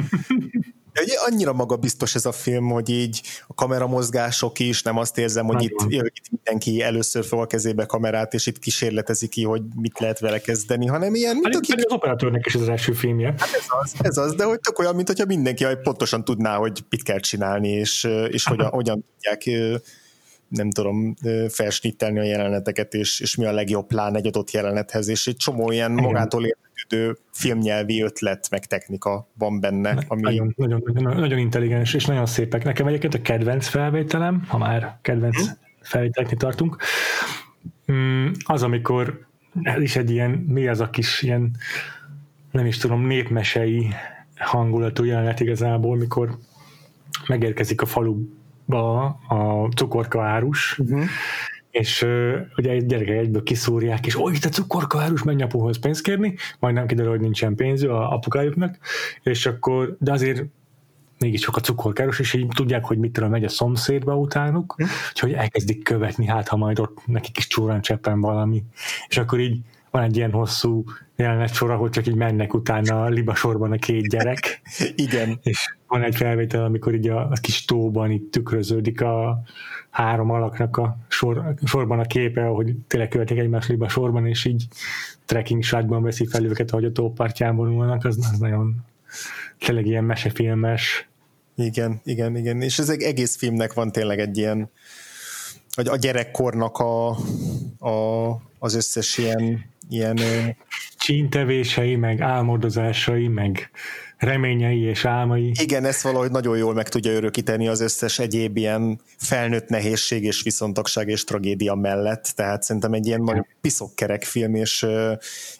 De 0.96 1.02
ugye 1.02 1.14
annyira 1.30 1.52
magabiztos 1.52 2.14
ez 2.14 2.26
a 2.26 2.32
film, 2.32 2.68
hogy 2.68 2.88
így 2.88 3.22
a 3.46 3.54
kameramozgások 3.54 4.58
is, 4.58 4.82
nem 4.82 4.96
azt 4.98 5.18
érzem, 5.18 5.46
hogy 5.46 5.62
itt, 5.62 5.84
itt 5.88 6.30
mindenki 6.30 6.82
először 6.82 7.24
fel 7.24 7.38
a 7.38 7.46
kezébe 7.46 7.86
kamerát, 7.86 8.34
és 8.34 8.46
itt 8.46 8.58
kísérletezi 8.58 9.28
ki, 9.28 9.44
hogy 9.44 9.62
mit 9.74 9.98
lehet 9.98 10.18
vele 10.18 10.40
kezdeni, 10.40 10.86
hanem 10.86 11.14
ilyen... 11.14 11.36
Mint 11.36 11.56
aki... 11.56 11.72
az 11.72 11.84
operatőrnek 11.88 12.46
is 12.46 12.54
az 12.54 12.68
első 12.68 12.92
filmje. 12.92 13.34
Hát 13.38 13.48
ez 13.54 13.64
az, 13.82 13.94
ez 13.98 14.16
az, 14.16 14.34
de 14.34 14.44
hogy 14.44 14.60
tök 14.60 14.78
olyan, 14.78 14.94
mint 14.94 15.06
hogyha 15.06 15.24
mindenki 15.24 15.64
pontosan 15.82 16.24
tudná, 16.24 16.56
hogy 16.56 16.84
mit 16.90 17.02
kell 17.02 17.18
csinálni, 17.18 17.68
és, 17.68 18.08
és 18.28 18.46
hogyan, 18.50 18.68
hogyan 18.68 19.04
tudják 19.12 19.42
nem 20.48 20.70
tudom, 20.70 21.14
felsnittelni 21.48 22.18
a 22.18 22.22
jeleneteket, 22.22 22.94
és, 22.94 23.20
és 23.20 23.36
mi 23.36 23.44
a 23.44 23.52
legjobb 23.52 23.86
plán 23.86 24.16
egy 24.16 24.26
adott 24.26 24.50
jelenethez, 24.50 25.08
és 25.08 25.26
egy 25.26 25.36
csomó 25.36 25.70
ilyen 25.70 25.92
magától 25.92 26.44
értetődő 26.76 27.18
filmnyelvi 27.32 28.02
ötlet, 28.02 28.50
meg 28.50 28.64
technika 28.64 29.28
van 29.38 29.60
benne. 29.60 30.04
Ami... 30.08 30.20
Nagyon, 30.20 30.54
nagyon, 30.56 30.82
nagyon, 30.84 31.16
nagyon 31.16 31.38
intelligens, 31.38 31.94
és 31.94 32.04
nagyon 32.04 32.26
szépek. 32.26 32.64
Nekem 32.64 32.86
egyébként 32.86 33.14
a 33.14 33.22
kedvenc 33.22 33.66
felvételem, 33.66 34.44
ha 34.48 34.58
már 34.58 34.98
kedvenc 35.02 35.36
hmm. 35.36 35.58
felvételeknél 35.80 36.38
tartunk, 36.38 36.76
mm, 37.92 38.30
az, 38.44 38.62
amikor 38.62 39.26
ez 39.62 39.80
is 39.80 39.96
egy 39.96 40.10
ilyen, 40.10 40.30
mi 40.30 40.68
az 40.68 40.80
a 40.80 40.90
kis 40.90 41.22
ilyen, 41.22 41.56
nem 42.50 42.66
is 42.66 42.76
tudom, 42.76 43.06
népmesei 43.06 43.88
hangulatú 44.36 45.04
jelenet 45.04 45.40
igazából, 45.40 45.96
mikor 45.96 46.38
megérkezik 47.26 47.82
a 47.82 47.86
falu 47.86 48.16
a 49.28 49.68
cukorka 49.76 50.22
árus, 50.22 50.78
uh-huh. 50.78 51.04
És 51.78 52.02
uh, 52.02 52.34
ugye 52.56 52.70
egy 52.70 52.86
gyerekek 52.86 53.16
egyből 53.16 53.42
kiszúrják, 53.42 54.06
és 54.06 54.20
oly, 54.20 54.32
te 54.40 54.48
cukorka 54.48 55.00
árus, 55.00 55.22
menj 55.22 55.42
apuhoz 55.42 55.78
pénzt 55.78 56.02
kérni, 56.02 56.34
majd 56.58 56.74
nem 56.74 56.86
kiderül, 56.86 57.10
hogy 57.10 57.20
nincsen 57.20 57.54
pénzű 57.54 57.86
a 57.86 58.12
apukájuknak, 58.12 58.78
és 59.22 59.46
akkor, 59.46 59.96
de 60.00 60.12
azért 60.12 60.44
mégiscsak 61.18 61.56
a 61.56 61.60
cukorkáros, 61.60 62.18
és 62.18 62.34
így 62.34 62.48
tudják, 62.54 62.84
hogy 62.84 62.98
mit 62.98 63.12
tudom, 63.12 63.30
megy 63.30 63.44
a 63.44 63.48
szomszédba 63.48 64.16
utánuk, 64.16 64.74
hm? 64.76 64.84
úgyhogy 65.10 65.32
elkezdik 65.32 65.82
követni, 65.82 66.26
hát 66.26 66.48
ha 66.48 66.56
majd 66.56 66.78
ott 66.78 67.06
nekik 67.06 67.38
is 67.38 67.46
csúran 67.46 67.80
cseppen 67.80 68.20
valami, 68.20 68.64
és 69.08 69.16
akkor 69.16 69.40
így 69.40 69.58
van 69.90 70.02
egy 70.02 70.16
ilyen 70.16 70.32
hosszú 70.32 70.84
jelenet 71.16 71.54
sor, 71.54 71.70
ahol 71.70 71.90
csak 71.90 72.06
így 72.06 72.14
mennek 72.14 72.54
utána 72.54 73.02
a 73.02 73.08
liba 73.08 73.34
sorban 73.34 73.72
a 73.72 73.76
két 73.76 74.08
gyerek. 74.08 74.62
Igen. 75.06 75.38
És 75.42 75.76
van 75.86 76.02
egy 76.02 76.16
felvétel, 76.16 76.64
amikor 76.64 76.94
így 76.94 77.08
a, 77.08 77.20
a 77.20 77.36
kis 77.40 77.64
tóban 77.64 78.10
itt 78.10 78.30
tükröződik 78.30 79.00
a 79.00 79.42
három 79.96 80.30
alaknak 80.30 80.76
a 80.76 80.98
sor, 81.08 81.54
sorban 81.64 81.98
a 81.98 82.04
képe, 82.04 82.46
ahogy 82.46 82.74
tényleg 82.86 83.08
követik 83.08 83.38
egymás 83.38 83.66
liba 83.66 83.88
sorban, 83.88 84.26
és 84.26 84.44
így 84.44 84.66
trekking 85.24 85.62
shotban 85.62 86.02
veszi 86.02 86.26
fel 86.26 86.44
őket, 86.44 86.70
ahogy 86.70 86.84
a 86.84 86.92
tópartján 86.92 87.56
vonulnak, 87.56 88.04
az, 88.04 88.18
az 88.32 88.38
nagyon 88.38 88.76
tényleg 89.58 89.86
ilyen 89.86 90.04
mesefilmes. 90.04 91.08
Igen, 91.54 92.00
igen, 92.04 92.36
igen. 92.36 92.62
És 92.62 92.78
ez 92.78 92.88
egy 92.88 93.02
egész 93.02 93.36
filmnek 93.36 93.72
van 93.72 93.92
tényleg 93.92 94.18
egy 94.18 94.36
ilyen 94.36 94.70
a 95.84 95.96
gyerekkornak 95.96 96.78
a, 96.78 97.08
a, 97.78 98.28
az 98.58 98.74
összes 98.74 99.18
ilyen, 99.18 99.64
ilyen 99.88 100.18
csíntevései, 100.96 101.96
meg 101.96 102.20
álmodozásai, 102.20 103.28
meg 103.28 103.70
reményei 104.16 104.80
és 104.80 105.04
álmai. 105.04 105.52
Igen, 105.60 105.84
ezt 105.84 106.02
valahogy 106.02 106.30
nagyon 106.30 106.56
jól 106.56 106.74
meg 106.74 106.88
tudja 106.88 107.12
örökíteni 107.12 107.68
az 107.68 107.80
összes 107.80 108.18
egyéb 108.18 108.56
ilyen 108.56 109.00
felnőtt 109.16 109.68
nehézség 109.68 110.24
és 110.24 110.42
viszontagság 110.42 111.08
és 111.08 111.24
tragédia 111.24 111.74
mellett, 111.74 112.32
tehát 112.34 112.62
szerintem 112.62 112.92
egy 112.92 113.06
ilyen 113.06 113.22
nagyon 113.22 113.46
piszokkerek 113.60 114.24
film, 114.24 114.54
és, 114.54 114.86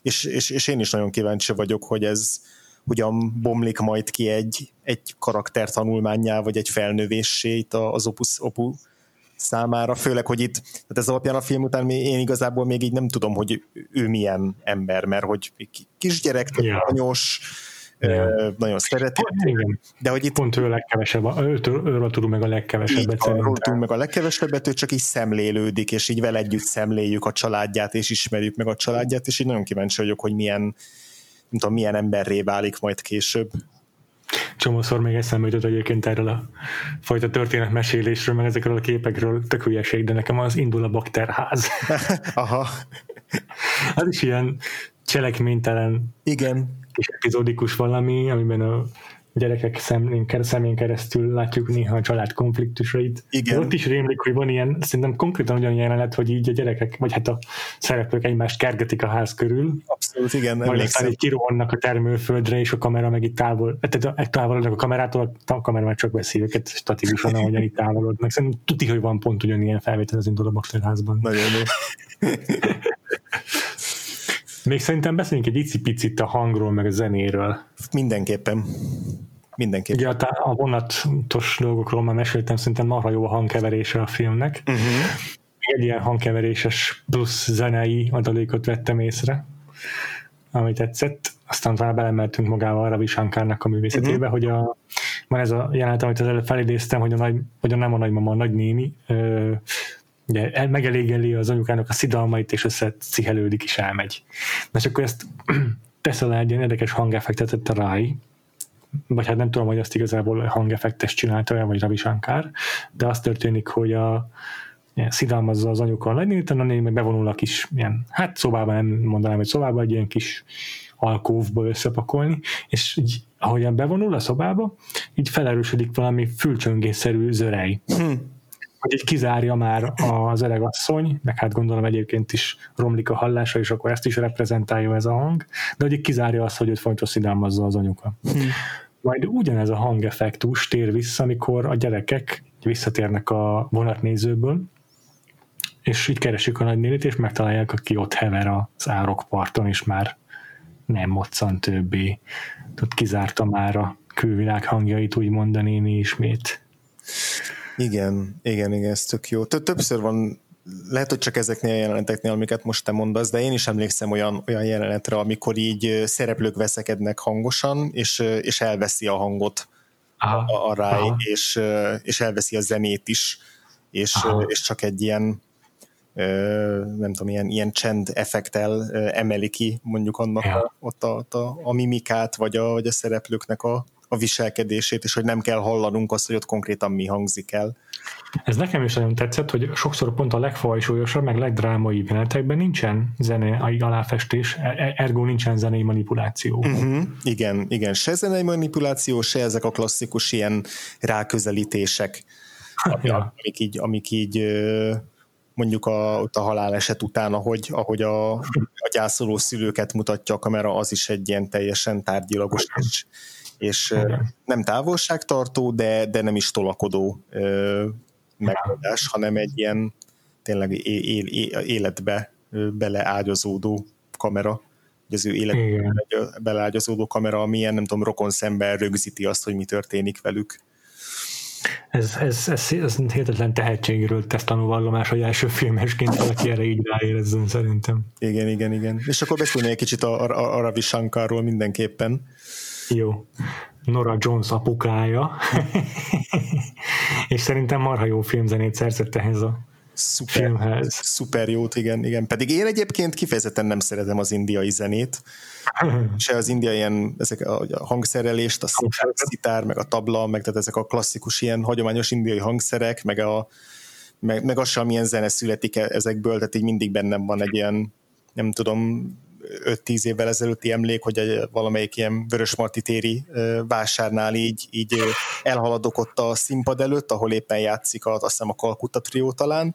és, 0.02 0.24
és, 0.24 0.50
és 0.50 0.68
én 0.68 0.80
is 0.80 0.90
nagyon 0.90 1.10
kíváncsi 1.10 1.52
vagyok, 1.52 1.84
hogy 1.84 2.04
ez 2.04 2.40
hogyan 2.86 3.40
bomlik 3.40 3.78
majd 3.78 4.10
ki 4.10 4.28
egy, 4.28 4.72
egy 4.82 5.14
karakter 5.18 5.70
tanulmányá, 5.70 6.40
vagy 6.40 6.56
egy 6.56 6.68
felnövéssé 6.68 7.56
itt 7.56 7.74
az 7.74 8.06
opus, 8.06 8.36
opus 8.42 8.76
számára, 9.36 9.94
főleg, 9.94 10.26
hogy 10.26 10.40
itt, 10.40 10.54
tehát 10.62 10.96
ez 10.96 11.08
alapján 11.08 11.34
a 11.34 11.40
film 11.40 11.62
után 11.62 11.90
én 11.90 12.18
igazából 12.18 12.64
még 12.64 12.82
így 12.82 12.92
nem 12.92 13.08
tudom, 13.08 13.34
hogy 13.34 13.62
ő 13.90 14.08
milyen 14.08 14.56
ember, 14.64 15.04
mert 15.04 15.24
hogy 15.24 15.52
kisgyerek, 15.98 16.48
yeah. 16.56 16.80
anyos, 16.86 17.40
Yeah. 17.98 18.54
nagyon 18.58 18.78
szereti. 18.78 19.22
Igen. 19.44 19.80
De 20.00 20.10
hogy 20.10 20.24
itt 20.24 20.32
pont 20.32 20.56
ő 20.56 20.64
a 20.64 20.68
legkevesebb, 20.68 21.40
őtől, 21.40 21.86
őről 21.86 22.10
tudunk 22.10 22.32
meg 22.32 22.42
a 22.42 22.46
legkevesebbet. 22.46 23.26
Őről 23.28 23.52
tudunk 23.52 23.80
meg 23.80 23.90
a 23.90 23.96
legkevesebbet, 23.96 24.66
ő 24.66 24.72
csak 24.72 24.92
így 24.92 24.98
szemlélődik, 24.98 25.92
és 25.92 26.08
így 26.08 26.20
vele 26.20 26.38
együtt 26.38 26.60
szemléljük 26.60 27.24
a 27.24 27.32
családját, 27.32 27.94
és 27.94 28.10
ismerjük 28.10 28.56
meg 28.56 28.66
a 28.66 28.74
családját, 28.74 29.26
és 29.26 29.38
így 29.38 29.46
nagyon 29.46 29.64
kíváncsi 29.64 30.00
vagyok, 30.00 30.20
hogy 30.20 30.34
milyen, 30.34 30.60
nem 30.60 31.60
tudom, 31.60 31.72
milyen 31.74 31.94
emberré 31.94 32.42
válik 32.42 32.80
majd 32.80 33.00
később 33.00 33.50
csomószor 34.56 35.00
még 35.00 35.14
eszembe 35.14 35.46
jutott 35.46 35.64
egyébként 35.64 36.06
erről 36.06 36.28
a 36.28 36.48
fajta 37.00 37.30
történetmesélésről, 37.30 38.34
meg 38.34 38.46
ezekről 38.46 38.76
a 38.76 38.80
képekről, 38.80 39.46
tök 39.46 39.62
hülyeség, 39.62 40.04
de 40.04 40.12
nekem 40.12 40.38
az 40.38 40.56
indul 40.56 40.84
a 40.84 40.88
bakterház. 40.88 41.68
Aha. 42.34 42.68
az 43.94 44.06
is 44.08 44.22
ilyen 44.22 44.56
cselekménytelen 45.04 46.14
Igen. 46.22 46.78
kis 46.92 47.06
epizódikus 47.06 47.76
valami, 47.76 48.30
amiben 48.30 48.60
a 48.60 48.82
gyerekek 49.38 49.78
szemén, 49.78 50.26
szemén 50.40 50.74
keresztül 50.74 51.32
látjuk 51.32 51.68
néha 51.68 51.96
a 51.96 52.00
család 52.00 52.32
konfliktusait. 52.32 53.24
Igen. 53.30 53.58
Ott 53.58 53.72
is 53.72 53.86
rémlik, 53.86 54.20
hogy 54.20 54.32
van 54.32 54.48
ilyen, 54.48 54.76
szerintem 54.80 55.16
konkrétan 55.16 55.56
olyan 55.56 55.74
jelenet, 55.74 56.14
hogy 56.14 56.30
így 56.30 56.48
a 56.48 56.52
gyerekek, 56.52 56.96
vagy 56.98 57.12
hát 57.12 57.28
a 57.28 57.38
szereplők 57.78 58.24
egymást 58.24 58.58
kergetik 58.58 59.02
a 59.02 59.06
ház 59.06 59.34
körül. 59.34 59.74
Abszolút, 59.86 60.32
igen. 60.32 60.56
Majd 60.56 60.80
aztán 60.80 61.08
így 61.08 61.16
kirohannak 61.16 61.72
a 61.72 61.76
termőföldre, 61.76 62.58
és 62.58 62.72
a 62.72 62.78
kamera 62.78 63.10
meg 63.10 63.22
itt 63.22 63.36
távol, 63.36 63.78
tehát 63.80 64.30
távolodnak 64.30 64.72
a 64.72 64.76
kamerától, 64.76 65.32
a 65.46 65.60
kamera 65.60 65.84
már 65.84 65.94
csak 65.94 66.12
veszi 66.12 66.42
őket 66.42 66.68
statikusan, 66.68 67.34
ahogyan 67.34 67.62
itt 67.62 67.74
távolodnak. 67.74 68.30
Szerintem 68.30 68.60
tuti, 68.64 68.86
hogy 68.86 69.00
van 69.00 69.18
pont 69.18 69.42
ugyanilyen 69.42 69.80
felvétel 69.80 70.18
az 70.18 70.26
indul 70.26 70.60
a 70.72 70.78
házban. 70.82 71.18
Nagyon 71.20 71.40
jó. 71.40 71.62
Még 74.64 74.80
szerintem 74.80 75.16
beszéljünk 75.16 75.48
egy 75.48 75.56
icipicit 75.56 76.20
a 76.20 76.26
hangról, 76.26 76.72
meg 76.72 76.86
a 76.86 76.90
zenéről. 76.90 77.56
Mindenképpen. 77.92 78.64
Mindenképpen. 79.56 80.06
Ugye 80.06 80.24
a, 80.26 80.50
a 80.50 80.54
vonatos 80.54 81.58
dolgokról 81.60 82.02
már 82.02 82.14
meséltem, 82.14 82.56
szerintem 82.56 82.86
marha 82.86 83.10
jó 83.10 83.24
a 83.24 83.28
hangkeverése 83.28 84.00
a 84.00 84.06
filmnek. 84.06 84.62
Uh-huh. 84.66 84.82
Egy 85.58 85.82
ilyen 85.82 86.00
hangkeveréses 86.00 87.04
plusz 87.10 87.50
zenei 87.50 88.08
adalékot 88.12 88.64
vettem 88.64 89.00
észre, 89.00 89.44
ami 90.50 90.72
tetszett. 90.72 91.32
Aztán 91.46 91.74
talán 91.74 91.94
belemeltünk 91.94 92.48
magával 92.48 92.88
Ravi 92.88 93.06
Shankárnak 93.06 93.64
a 93.64 93.68
művészetébe, 93.68 94.16
uh-huh. 94.16 94.30
hogy 94.30 94.44
a, 94.44 94.76
van 95.28 95.40
ez 95.40 95.50
a 95.50 95.68
jelenet, 95.72 96.02
amit 96.02 96.20
az 96.20 96.26
előbb 96.26 96.46
felidéztem, 96.46 97.00
hogy 97.00 97.12
a, 97.12 97.16
nagy, 97.16 97.40
hogy 97.60 97.72
a 97.72 97.76
nem 97.76 97.94
a 97.94 97.98
nagymama, 97.98 98.30
a 98.30 98.34
nagynéni 98.34 98.94
ö, 99.06 99.52
ugye 100.26 100.66
megelégeli 100.66 101.34
az 101.34 101.50
anyukának 101.50 101.88
a 101.88 101.92
szidalmait, 101.92 102.52
és 102.52 102.64
összecihelődik, 102.64 103.62
és 103.62 103.78
elmegy. 103.78 104.22
Na 104.70 104.78
és 104.78 104.86
akkor 104.86 105.04
ezt 105.04 105.26
tesz 106.00 106.22
alá 106.22 106.38
egy 106.38 106.50
ilyen 106.50 106.62
érdekes 106.62 106.90
hangeffektet 106.90 107.68
a 107.68 107.74
Rai, 107.74 108.16
vagy 109.06 109.26
hát 109.26 109.36
nem 109.36 109.50
tudom, 109.50 109.66
hogy 109.66 109.78
azt 109.78 109.94
igazából 109.94 110.44
hangeffektes 110.44 111.14
csinálta 111.14 111.66
vagy 111.66 111.80
Ravi 111.80 111.96
Shankar, 111.96 112.50
de 112.92 113.06
az 113.06 113.20
történik, 113.20 113.68
hogy 113.68 113.92
a 113.92 114.28
szidalmazza 115.08 115.70
az 115.70 115.80
anyuka 115.80 116.10
a 116.10 116.12
nagynénit, 116.12 116.50
a 116.50 116.54
néni 116.54 116.80
meg 116.80 116.92
bevonul 116.92 117.28
a 117.28 117.34
kis 117.34 117.68
ilyen, 117.76 118.06
hát 118.08 118.36
szobában 118.36 118.74
nem 118.74 118.86
mondanám, 118.86 119.36
hogy 119.36 119.46
szobában, 119.46 119.82
egy 119.82 119.90
ilyen 119.90 120.06
kis 120.06 120.44
alkóvba 120.96 121.66
összepakolni, 121.66 122.40
és 122.68 122.96
így, 122.96 123.20
ahogyan 123.38 123.76
bevonul 123.76 124.14
a 124.14 124.18
szobába, 124.18 124.74
így 125.14 125.28
felerősödik 125.28 125.96
valami 125.96 126.26
fülcsöngésszerű 126.26 127.30
zörej. 127.32 127.80
Hmm 127.86 128.34
hogy 128.86 128.98
így 128.98 129.04
kizárja 129.04 129.54
már 129.54 129.92
az 130.24 130.42
öreg 130.42 130.62
asszony, 130.62 131.20
meg 131.22 131.38
hát 131.38 131.52
gondolom 131.52 131.84
egyébként 131.84 132.32
is 132.32 132.56
romlik 132.76 133.10
a 133.10 133.16
hallása, 133.16 133.58
és 133.58 133.70
akkor 133.70 133.90
ezt 133.90 134.06
is 134.06 134.16
reprezentálja 134.16 134.94
ez 134.94 135.04
a 135.04 135.12
hang, 135.12 135.44
de 135.76 135.84
hogy 135.84 135.92
így 135.92 136.00
kizárja 136.00 136.44
azt, 136.44 136.56
hogy 136.56 136.68
őt 136.68 136.78
fontos 136.78 137.08
szidalmazza 137.08 137.64
az 137.64 137.76
anyuka. 137.76 138.12
Hmm. 138.22 138.48
Majd 139.00 139.26
ugyanez 139.26 139.68
a 139.68 139.76
hangeffektus 139.76 140.68
tér 140.68 140.92
vissza, 140.92 141.22
amikor 141.22 141.66
a 141.66 141.74
gyerekek 141.74 142.42
visszatérnek 142.62 143.30
a 143.30 143.68
vonatnézőből, 143.70 144.62
és 145.82 146.08
így 146.08 146.18
keresik 146.18 146.60
a 146.60 146.64
nagynénit, 146.64 147.04
és 147.04 147.16
megtalálják, 147.16 147.72
aki 147.72 147.96
ott 147.96 148.14
hever 148.14 148.46
az 148.46 148.88
árokparton, 148.88 149.66
és 149.66 149.84
már 149.84 150.16
nem 150.86 151.10
moccan 151.10 151.60
többé. 151.60 152.18
Tehát 152.74 152.94
kizárta 152.94 153.44
már 153.44 153.76
a 153.76 153.96
külvilág 154.14 154.64
hangjait, 154.64 155.16
úgy 155.16 155.28
mondani 155.28 155.98
ismét. 155.98 156.64
Igen, 157.76 158.40
igen, 158.42 158.72
igen, 158.72 158.90
ez 158.90 159.04
tök 159.04 159.28
jó. 159.28 159.44
Többször 159.44 160.00
van, 160.00 160.40
lehet, 160.88 161.10
hogy 161.10 161.18
csak 161.18 161.36
ezeknél 161.36 161.72
a 161.72 161.76
jeleneteknél, 161.76 162.32
amiket 162.32 162.64
most 162.64 162.84
te 162.84 162.92
mondasz, 162.92 163.30
de 163.30 163.40
én 163.40 163.52
is 163.52 163.66
emlékszem 163.66 164.10
olyan, 164.10 164.42
olyan 164.46 164.64
jelenetre, 164.64 165.16
amikor 165.18 165.56
így 165.56 166.02
szereplők 166.04 166.56
veszekednek 166.56 167.18
hangosan, 167.18 167.90
és, 167.92 168.18
és 168.18 168.60
elveszi 168.60 169.06
a 169.06 169.16
hangot 169.16 169.68
aha, 170.18 170.36
a, 170.36 170.68
a 170.68 170.74
ráj, 170.74 171.00
aha. 171.00 171.16
és, 171.18 171.60
és 172.02 172.20
elveszi 172.20 172.56
a 172.56 172.60
zenét 172.60 173.08
is, 173.08 173.38
és, 173.90 174.14
és 174.46 174.60
csak 174.60 174.82
egy 174.82 175.02
ilyen 175.02 175.44
nem 176.96 177.12
tudom, 177.12 177.28
ilyen, 177.28 177.46
ilyen 177.46 177.72
csend 177.72 178.10
effektel 178.14 178.90
emeli 179.10 179.48
ki 179.48 179.80
mondjuk 179.82 180.16
annak 180.18 180.44
ja. 180.44 180.56
a, 180.56 180.74
ott 180.80 181.04
a, 181.04 181.26
a, 181.30 181.58
a 181.62 181.72
mimikát, 181.72 182.36
vagy 182.36 182.56
a, 182.56 182.64
vagy 182.64 182.86
a 182.86 182.92
szereplőknek 182.92 183.62
a, 183.62 183.84
a 184.08 184.16
viselkedését, 184.16 185.04
és 185.04 185.14
hogy 185.14 185.24
nem 185.24 185.40
kell 185.40 185.58
hallanunk 185.58 186.12
azt, 186.12 186.26
hogy 186.26 186.36
ott 186.36 186.44
konkrétan 186.44 186.92
mi 186.92 187.06
hangzik 187.06 187.52
el. 187.52 187.76
Ez 188.44 188.56
nekem 188.56 188.82
is 188.82 188.94
nagyon 188.94 189.14
tetszett, 189.14 189.50
hogy 189.50 189.70
sokszor 189.74 190.14
pont 190.14 190.32
a 190.32 190.38
legfajsúlyosabb, 190.38 191.22
meg 191.22 191.36
legdrámai 191.36 192.04
jelenetekben 192.06 192.56
nincsen 192.56 193.14
zenei 193.18 193.78
aláfestés, 193.78 194.54
e- 194.54 194.74
e- 194.76 194.94
ergo 194.96 195.24
nincsen 195.24 195.56
zenei 195.56 195.82
manipuláció. 195.82 196.56
Uh-huh. 196.56 197.02
Igen, 197.22 197.66
igen, 197.68 197.94
se 197.94 198.14
zenei 198.14 198.42
manipuláció, 198.42 199.20
se 199.20 199.40
ezek 199.40 199.64
a 199.64 199.70
klasszikus 199.70 200.32
ilyen 200.32 200.64
ráközelítések, 201.00 202.24
ja. 203.02 203.34
amik 203.36 203.58
így, 203.58 203.78
amik 203.78 204.10
így 204.10 204.44
mondjuk 205.54 205.86
a, 205.86 206.20
ott 206.20 206.36
a 206.36 206.40
haláleset 206.40 207.02
után, 207.02 207.34
ahogy, 207.34 207.68
ahogy 207.72 208.02
a, 208.02 208.32
a 208.32 208.88
gyászoló 208.92 209.36
szülőket 209.36 209.92
mutatja 209.92 210.34
a 210.34 210.38
kamera, 210.38 210.74
az 210.74 210.92
is 210.92 211.08
egy 211.08 211.28
ilyen 211.28 211.50
teljesen 211.50 212.04
tárgyilagos 212.04 212.66
és 212.74 213.06
és 213.58 213.90
Igen. 213.90 214.34
nem 214.44 214.62
távolságtartó, 214.62 215.70
de, 215.70 216.06
de 216.06 216.22
nem 216.22 216.36
is 216.36 216.50
tolakodó 216.50 217.24
megoldás, 218.36 219.08
hanem 219.08 219.36
egy 219.36 219.52
ilyen 219.54 219.94
tényleg 220.42 220.72
é- 220.72 221.28
é- 221.30 221.50
életbe 221.66 222.32
beleágyazódó 222.72 223.86
kamera, 224.18 224.50
hogy 225.06 225.14
az 225.14 225.26
ő 225.26 225.34
életbe 225.34 225.92
beleágyazódó 226.42 227.06
kamera, 227.06 227.42
amilyen, 227.42 227.74
nem 227.74 227.84
tudom, 227.84 228.04
rokon 228.04 228.30
szemben 228.30 228.76
rögzíti 228.76 229.24
azt, 229.24 229.44
hogy 229.44 229.54
mi 229.54 229.64
történik 229.64 230.20
velük. 230.20 230.58
Ez, 231.90 232.16
ez, 232.20 232.48
ez, 232.48 232.72
ez 232.72 232.96
hihetetlen 232.96 233.54
tehetségről 233.54 234.26
tesz 234.26 234.44
tanulvallomás, 234.44 235.08
hogy 235.08 235.20
első 235.20 235.46
filmesként 235.46 236.16
valaki 236.16 236.50
erre 236.50 236.62
így 236.62 236.80
ráérezzen 236.86 237.48
szerintem. 237.48 238.00
Igen, 238.18 238.48
igen, 238.48 238.72
igen. 238.72 239.00
És 239.06 239.22
akkor 239.22 239.38
beszélni 239.38 239.68
egy 239.68 239.76
kicsit 239.76 240.02
a, 240.02 240.20
a, 240.20 240.56
a 240.56 240.60
Ravi 240.60 240.80
Shankarról 240.80 241.42
mindenképpen. 241.42 242.22
Jó. 242.88 243.26
Nora 243.84 244.16
Jones 244.18 244.50
apukája, 244.50 245.30
és 247.28 247.40
szerintem 247.40 247.80
marha 247.80 248.04
jó 248.04 248.20
filmzenét 248.20 248.74
szerzett 248.74 249.14
ehhez 249.14 249.40
a 249.40 249.58
szuper, 249.92 250.34
filmhez. 250.34 250.98
Szuper 251.02 251.48
jót, 251.48 251.74
igen, 251.74 252.04
igen. 252.04 252.26
Pedig 252.26 252.50
én 252.50 252.66
egyébként 252.66 253.14
kifejezetten 253.14 253.66
nem 253.66 253.80
szeretem 253.80 254.18
az 254.18 254.32
indiai 254.32 254.70
zenét, 254.70 255.22
se 256.16 256.36
az 256.36 256.48
indiai 256.48 256.76
ilyen, 256.76 257.14
ezek 257.18 257.40
a 257.40 257.84
hangszerelést, 257.84 258.62
a 258.62 258.68
szitár, 259.14 259.64
meg 259.64 259.78
a 259.78 259.84
tabla, 259.84 260.26
meg 260.26 260.40
tehát 260.40 260.58
ezek 260.58 260.76
a 260.76 260.84
klasszikus 260.84 261.40
ilyen 261.40 261.62
hagyományos 261.62 262.10
indiai 262.10 262.38
hangszerek, 262.38 263.04
meg 263.04 263.18
a 263.18 263.46
meg, 264.18 264.44
meg 264.44 264.58
az 264.58 264.68
sem, 264.68 264.86
milyen 264.86 265.04
zene 265.04 265.28
születik 265.28 265.76
e- 265.76 265.88
ezekből, 265.90 266.34
tehát 266.34 266.54
így 266.54 266.62
mindig 266.62 266.90
bennem 266.90 267.26
van 267.26 267.42
egy 267.42 267.54
ilyen, 267.54 267.92
nem 268.32 268.52
tudom, 268.52 269.10
5-10 269.64 270.04
évvel 270.04 270.28
ezelőtti 270.28 270.72
emlék, 270.72 271.02
hogy 271.02 271.40
valamelyik 271.50 271.96
ilyen 271.96 272.28
Vörösmarty 272.28 272.80
téri 272.80 273.24
vásárnál 273.68 274.34
így, 274.34 274.66
így 274.70 274.94
elhaladok 275.42 275.98
ott 275.98 276.18
a 276.18 276.34
színpad 276.34 276.80
előtt, 276.80 277.10
ahol 277.10 277.32
éppen 277.32 277.58
játszik 277.58 278.04
a, 278.04 278.12
azt 278.12 278.22
hiszem 278.22 278.48
a 278.48 278.54
Kalkutta 278.54 279.00
trió 279.00 279.32
talán, 279.32 279.74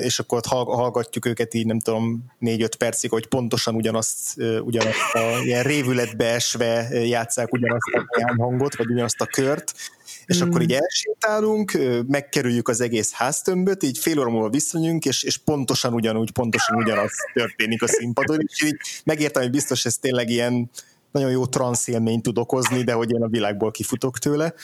és 0.00 0.18
akkor 0.18 0.38
ott 0.38 0.46
hallgatjuk 0.46 1.26
őket 1.26 1.54
így 1.54 1.66
nem 1.66 1.78
tudom 1.78 2.24
négy-öt 2.38 2.76
percig, 2.76 3.10
hogy 3.10 3.26
pontosan 3.26 3.74
ugyanazt, 3.74 4.42
ugyanazt 4.60 5.14
a 5.14 5.38
ilyen 5.44 5.62
révületbe 5.62 6.32
esve 6.34 6.88
játszák 7.04 7.52
ugyanazt 7.52 7.90
a 7.94 8.34
hangot, 8.36 8.76
vagy 8.76 8.90
ugyanazt 8.90 9.20
a 9.20 9.26
kört, 9.26 9.74
és 10.26 10.42
mm. 10.42 10.48
akkor 10.48 10.62
így 10.62 10.72
elsétálunk, 10.72 11.78
megkerüljük 12.06 12.68
az 12.68 12.80
egész 12.80 13.12
háztömböt, 13.12 13.82
így 13.82 13.98
fél 13.98 14.18
óra 14.18 14.30
múlva 14.30 14.48
visszanyünk, 14.48 15.04
és, 15.04 15.22
és 15.22 15.36
pontosan 15.36 15.92
ugyanúgy, 15.92 16.30
pontosan 16.30 16.76
ugyanaz 16.76 17.12
történik 17.32 17.82
a 17.82 17.88
színpadon, 17.88 18.40
és 18.46 18.62
így 18.62 18.76
megértem, 19.04 19.42
hogy 19.42 19.50
biztos 19.50 19.84
ez 19.84 19.96
tényleg 19.96 20.30
ilyen 20.30 20.70
nagyon 21.14 21.30
jó 21.30 21.46
transzélményt 21.46 22.22
tud 22.22 22.38
okozni, 22.38 22.82
de 22.82 22.92
hogy 22.92 23.12
én 23.12 23.22
a 23.22 23.28
világból 23.28 23.70
kifutok 23.70 24.18
tőle. 24.18 24.54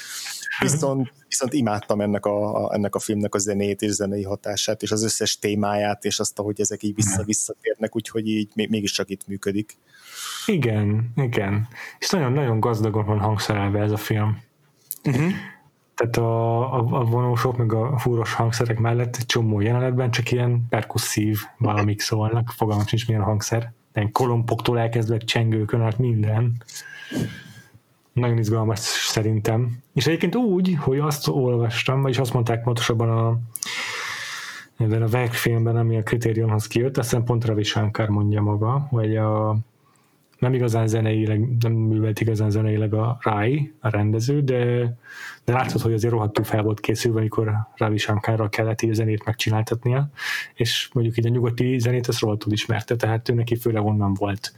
Viszont, 0.60 1.12
viszont 1.28 1.52
imádtam 1.52 2.01
ennek 2.01 2.27
a, 2.27 2.64
a, 2.64 2.74
ennek 2.74 2.94
a 2.94 2.98
filmnek 2.98 3.35
a 3.35 3.39
zenét 3.39 3.82
és 3.82 3.90
zenei 3.90 4.22
hatását, 4.22 4.82
és 4.82 4.90
az 4.90 5.05
összes 5.05 5.39
témáját, 5.39 6.05
és 6.05 6.18
azt, 6.18 6.39
hogy 6.39 6.60
ezek 6.60 6.82
így 6.82 6.94
vissza-visszatérnek, 6.94 7.97
úgyhogy 7.97 8.28
így 8.28 8.48
mégiscsak 8.55 9.10
itt 9.10 9.27
működik. 9.27 9.77
Igen, 10.47 11.12
igen. 11.16 11.68
És 11.98 12.10
nagyon-nagyon 12.10 12.60
gazdagon 12.60 13.05
van 13.06 13.18
hangszerelve 13.18 13.81
ez 13.81 13.93
a 13.93 13.97
film. 13.97 14.39
Uh-huh. 15.05 15.32
Tehát 15.94 16.16
a, 16.16 16.74
a, 16.74 17.01
a 17.01 17.05
vonósok, 17.05 17.56
meg 17.56 17.72
a 17.72 17.98
fúros 17.98 18.35
hangszerek 18.35 18.78
mellett 18.78 19.16
egy 19.16 19.27
csomó 19.27 19.60
jelenetben 19.60 20.10
csak 20.10 20.31
ilyen 20.31 20.66
perkusszív 20.68 21.39
valamik 21.59 22.01
szólnak, 22.01 22.52
fogalmam 22.56 22.86
sincs 22.86 23.06
milyen 23.06 23.22
hangszer, 23.22 23.72
kolompoktól 24.12 24.78
elkezdve 24.78 25.18
csengőkön 25.18 25.80
át 25.80 25.98
minden. 25.98 26.62
Nagyon 28.12 28.38
izgalmas 28.38 28.78
szerintem. 28.78 29.78
És 29.94 30.06
egyébként 30.06 30.36
úgy, 30.36 30.76
hogy 30.80 30.98
azt 30.98 31.28
olvastam, 31.28 32.02
vagyis 32.02 32.18
azt 32.18 32.32
mondták 32.32 32.62
pontosabban 32.62 33.10
a 33.10 33.38
ebben 34.76 35.02
a 35.02 35.08
Veg 35.08 35.30
ami 35.76 35.96
a 35.96 36.02
kritériumhoz 36.02 36.66
kijött, 36.66 36.98
azt 36.98 37.08
hiszem 37.08 37.24
pont 37.24 37.44
Ravi 37.44 37.62
Shankar 37.62 38.08
mondja 38.08 38.42
maga, 38.42 38.86
hogy 38.90 39.16
a, 39.16 39.56
nem 40.40 40.54
igazán 40.54 40.86
zeneileg, 40.86 41.56
nem 41.58 41.72
művelt 41.72 42.20
igazán 42.20 42.50
zeneileg 42.50 42.94
a 42.94 43.18
Rai, 43.20 43.72
a 43.80 43.88
rendező, 43.88 44.42
de, 44.42 44.92
de 45.44 45.52
látszott, 45.52 45.82
hogy 45.82 45.92
azért 45.92 46.12
rohadtul 46.12 46.44
fel 46.44 46.62
volt 46.62 46.80
készülve, 46.80 47.18
amikor 47.18 47.52
Ravi 47.76 47.96
Shankarra 47.96 48.48
kellett 48.48 48.82
így 48.82 48.90
a 48.90 48.94
zenét 48.94 49.24
megcsináltatnia, 49.24 50.10
és 50.54 50.90
mondjuk 50.92 51.16
így 51.16 51.26
a 51.26 51.28
nyugati 51.28 51.78
zenét 51.78 52.08
ezt 52.08 52.20
rohadtul 52.20 52.52
ismerte, 52.52 52.96
tehát 52.96 53.28
ő 53.28 53.34
neki 53.34 53.56
főleg 53.56 53.84
onnan 53.84 54.14
volt 54.14 54.52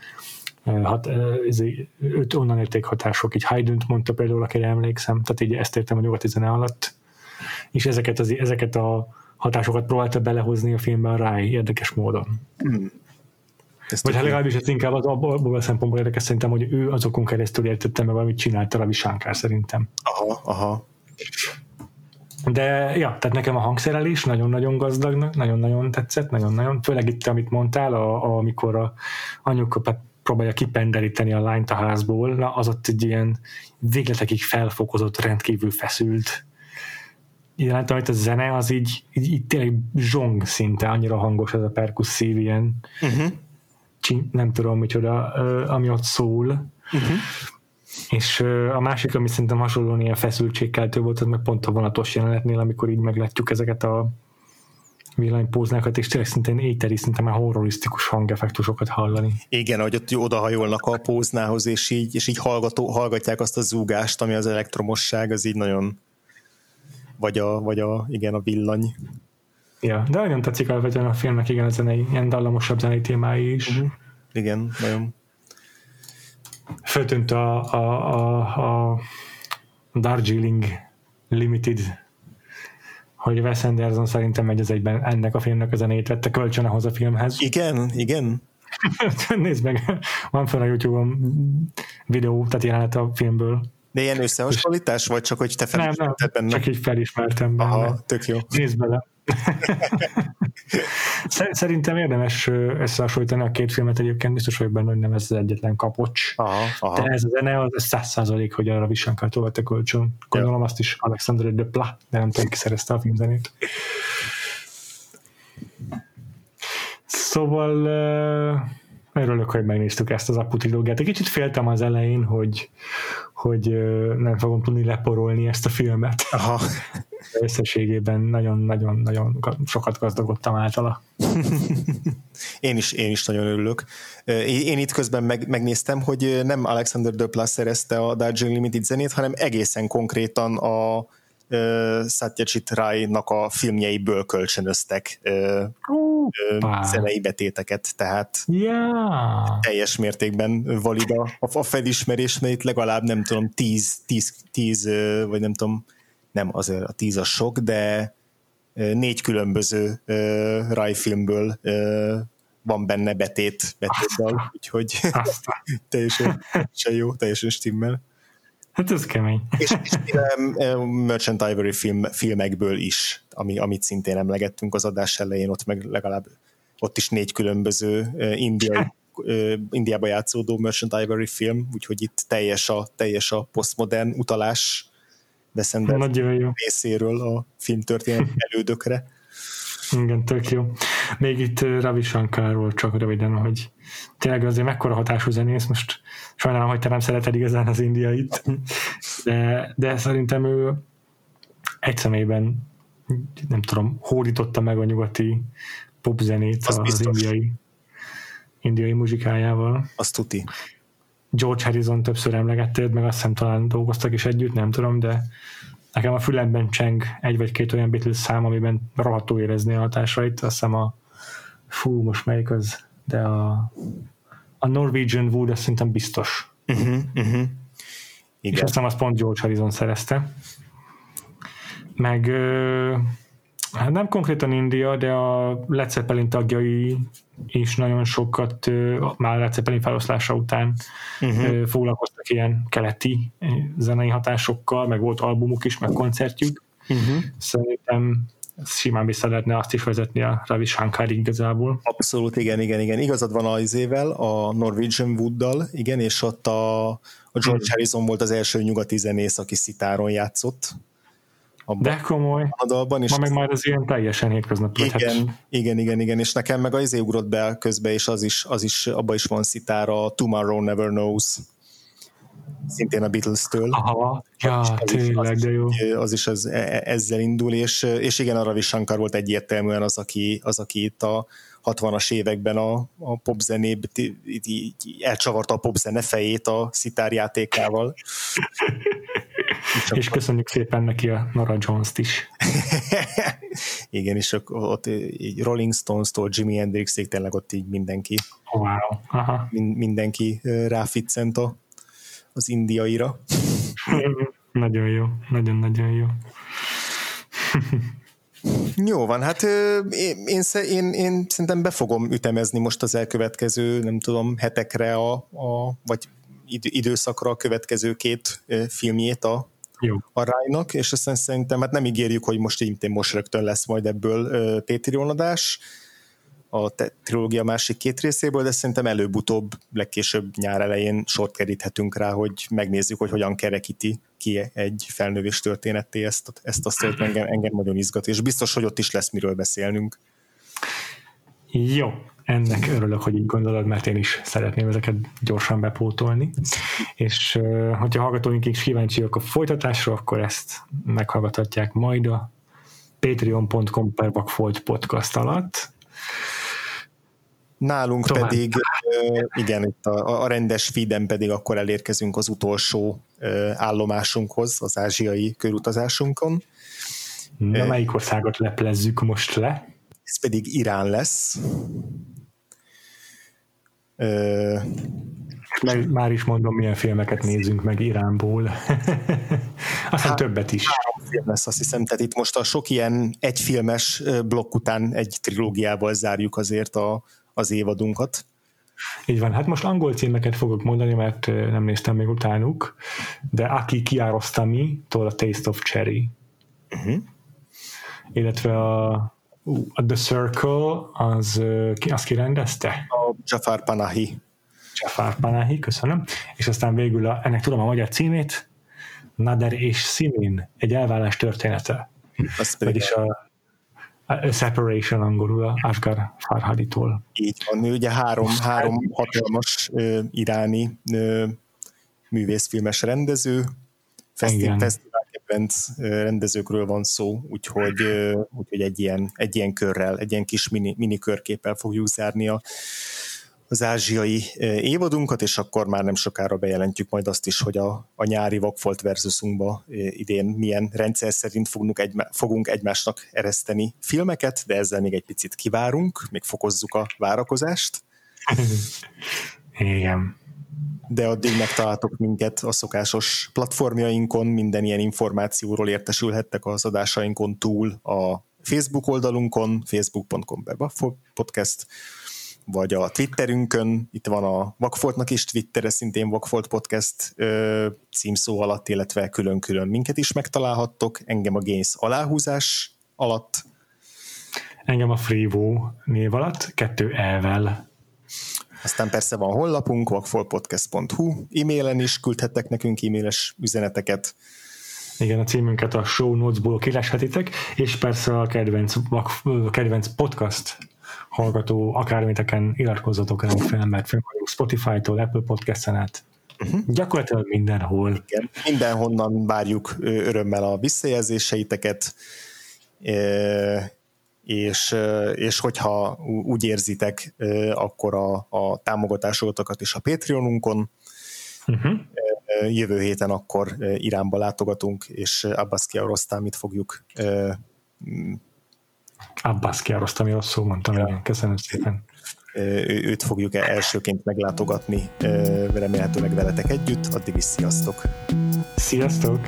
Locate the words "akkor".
349.93-350.21, 361.31-361.59, 435.39-435.67, 507.55-507.95, 513.11-513.57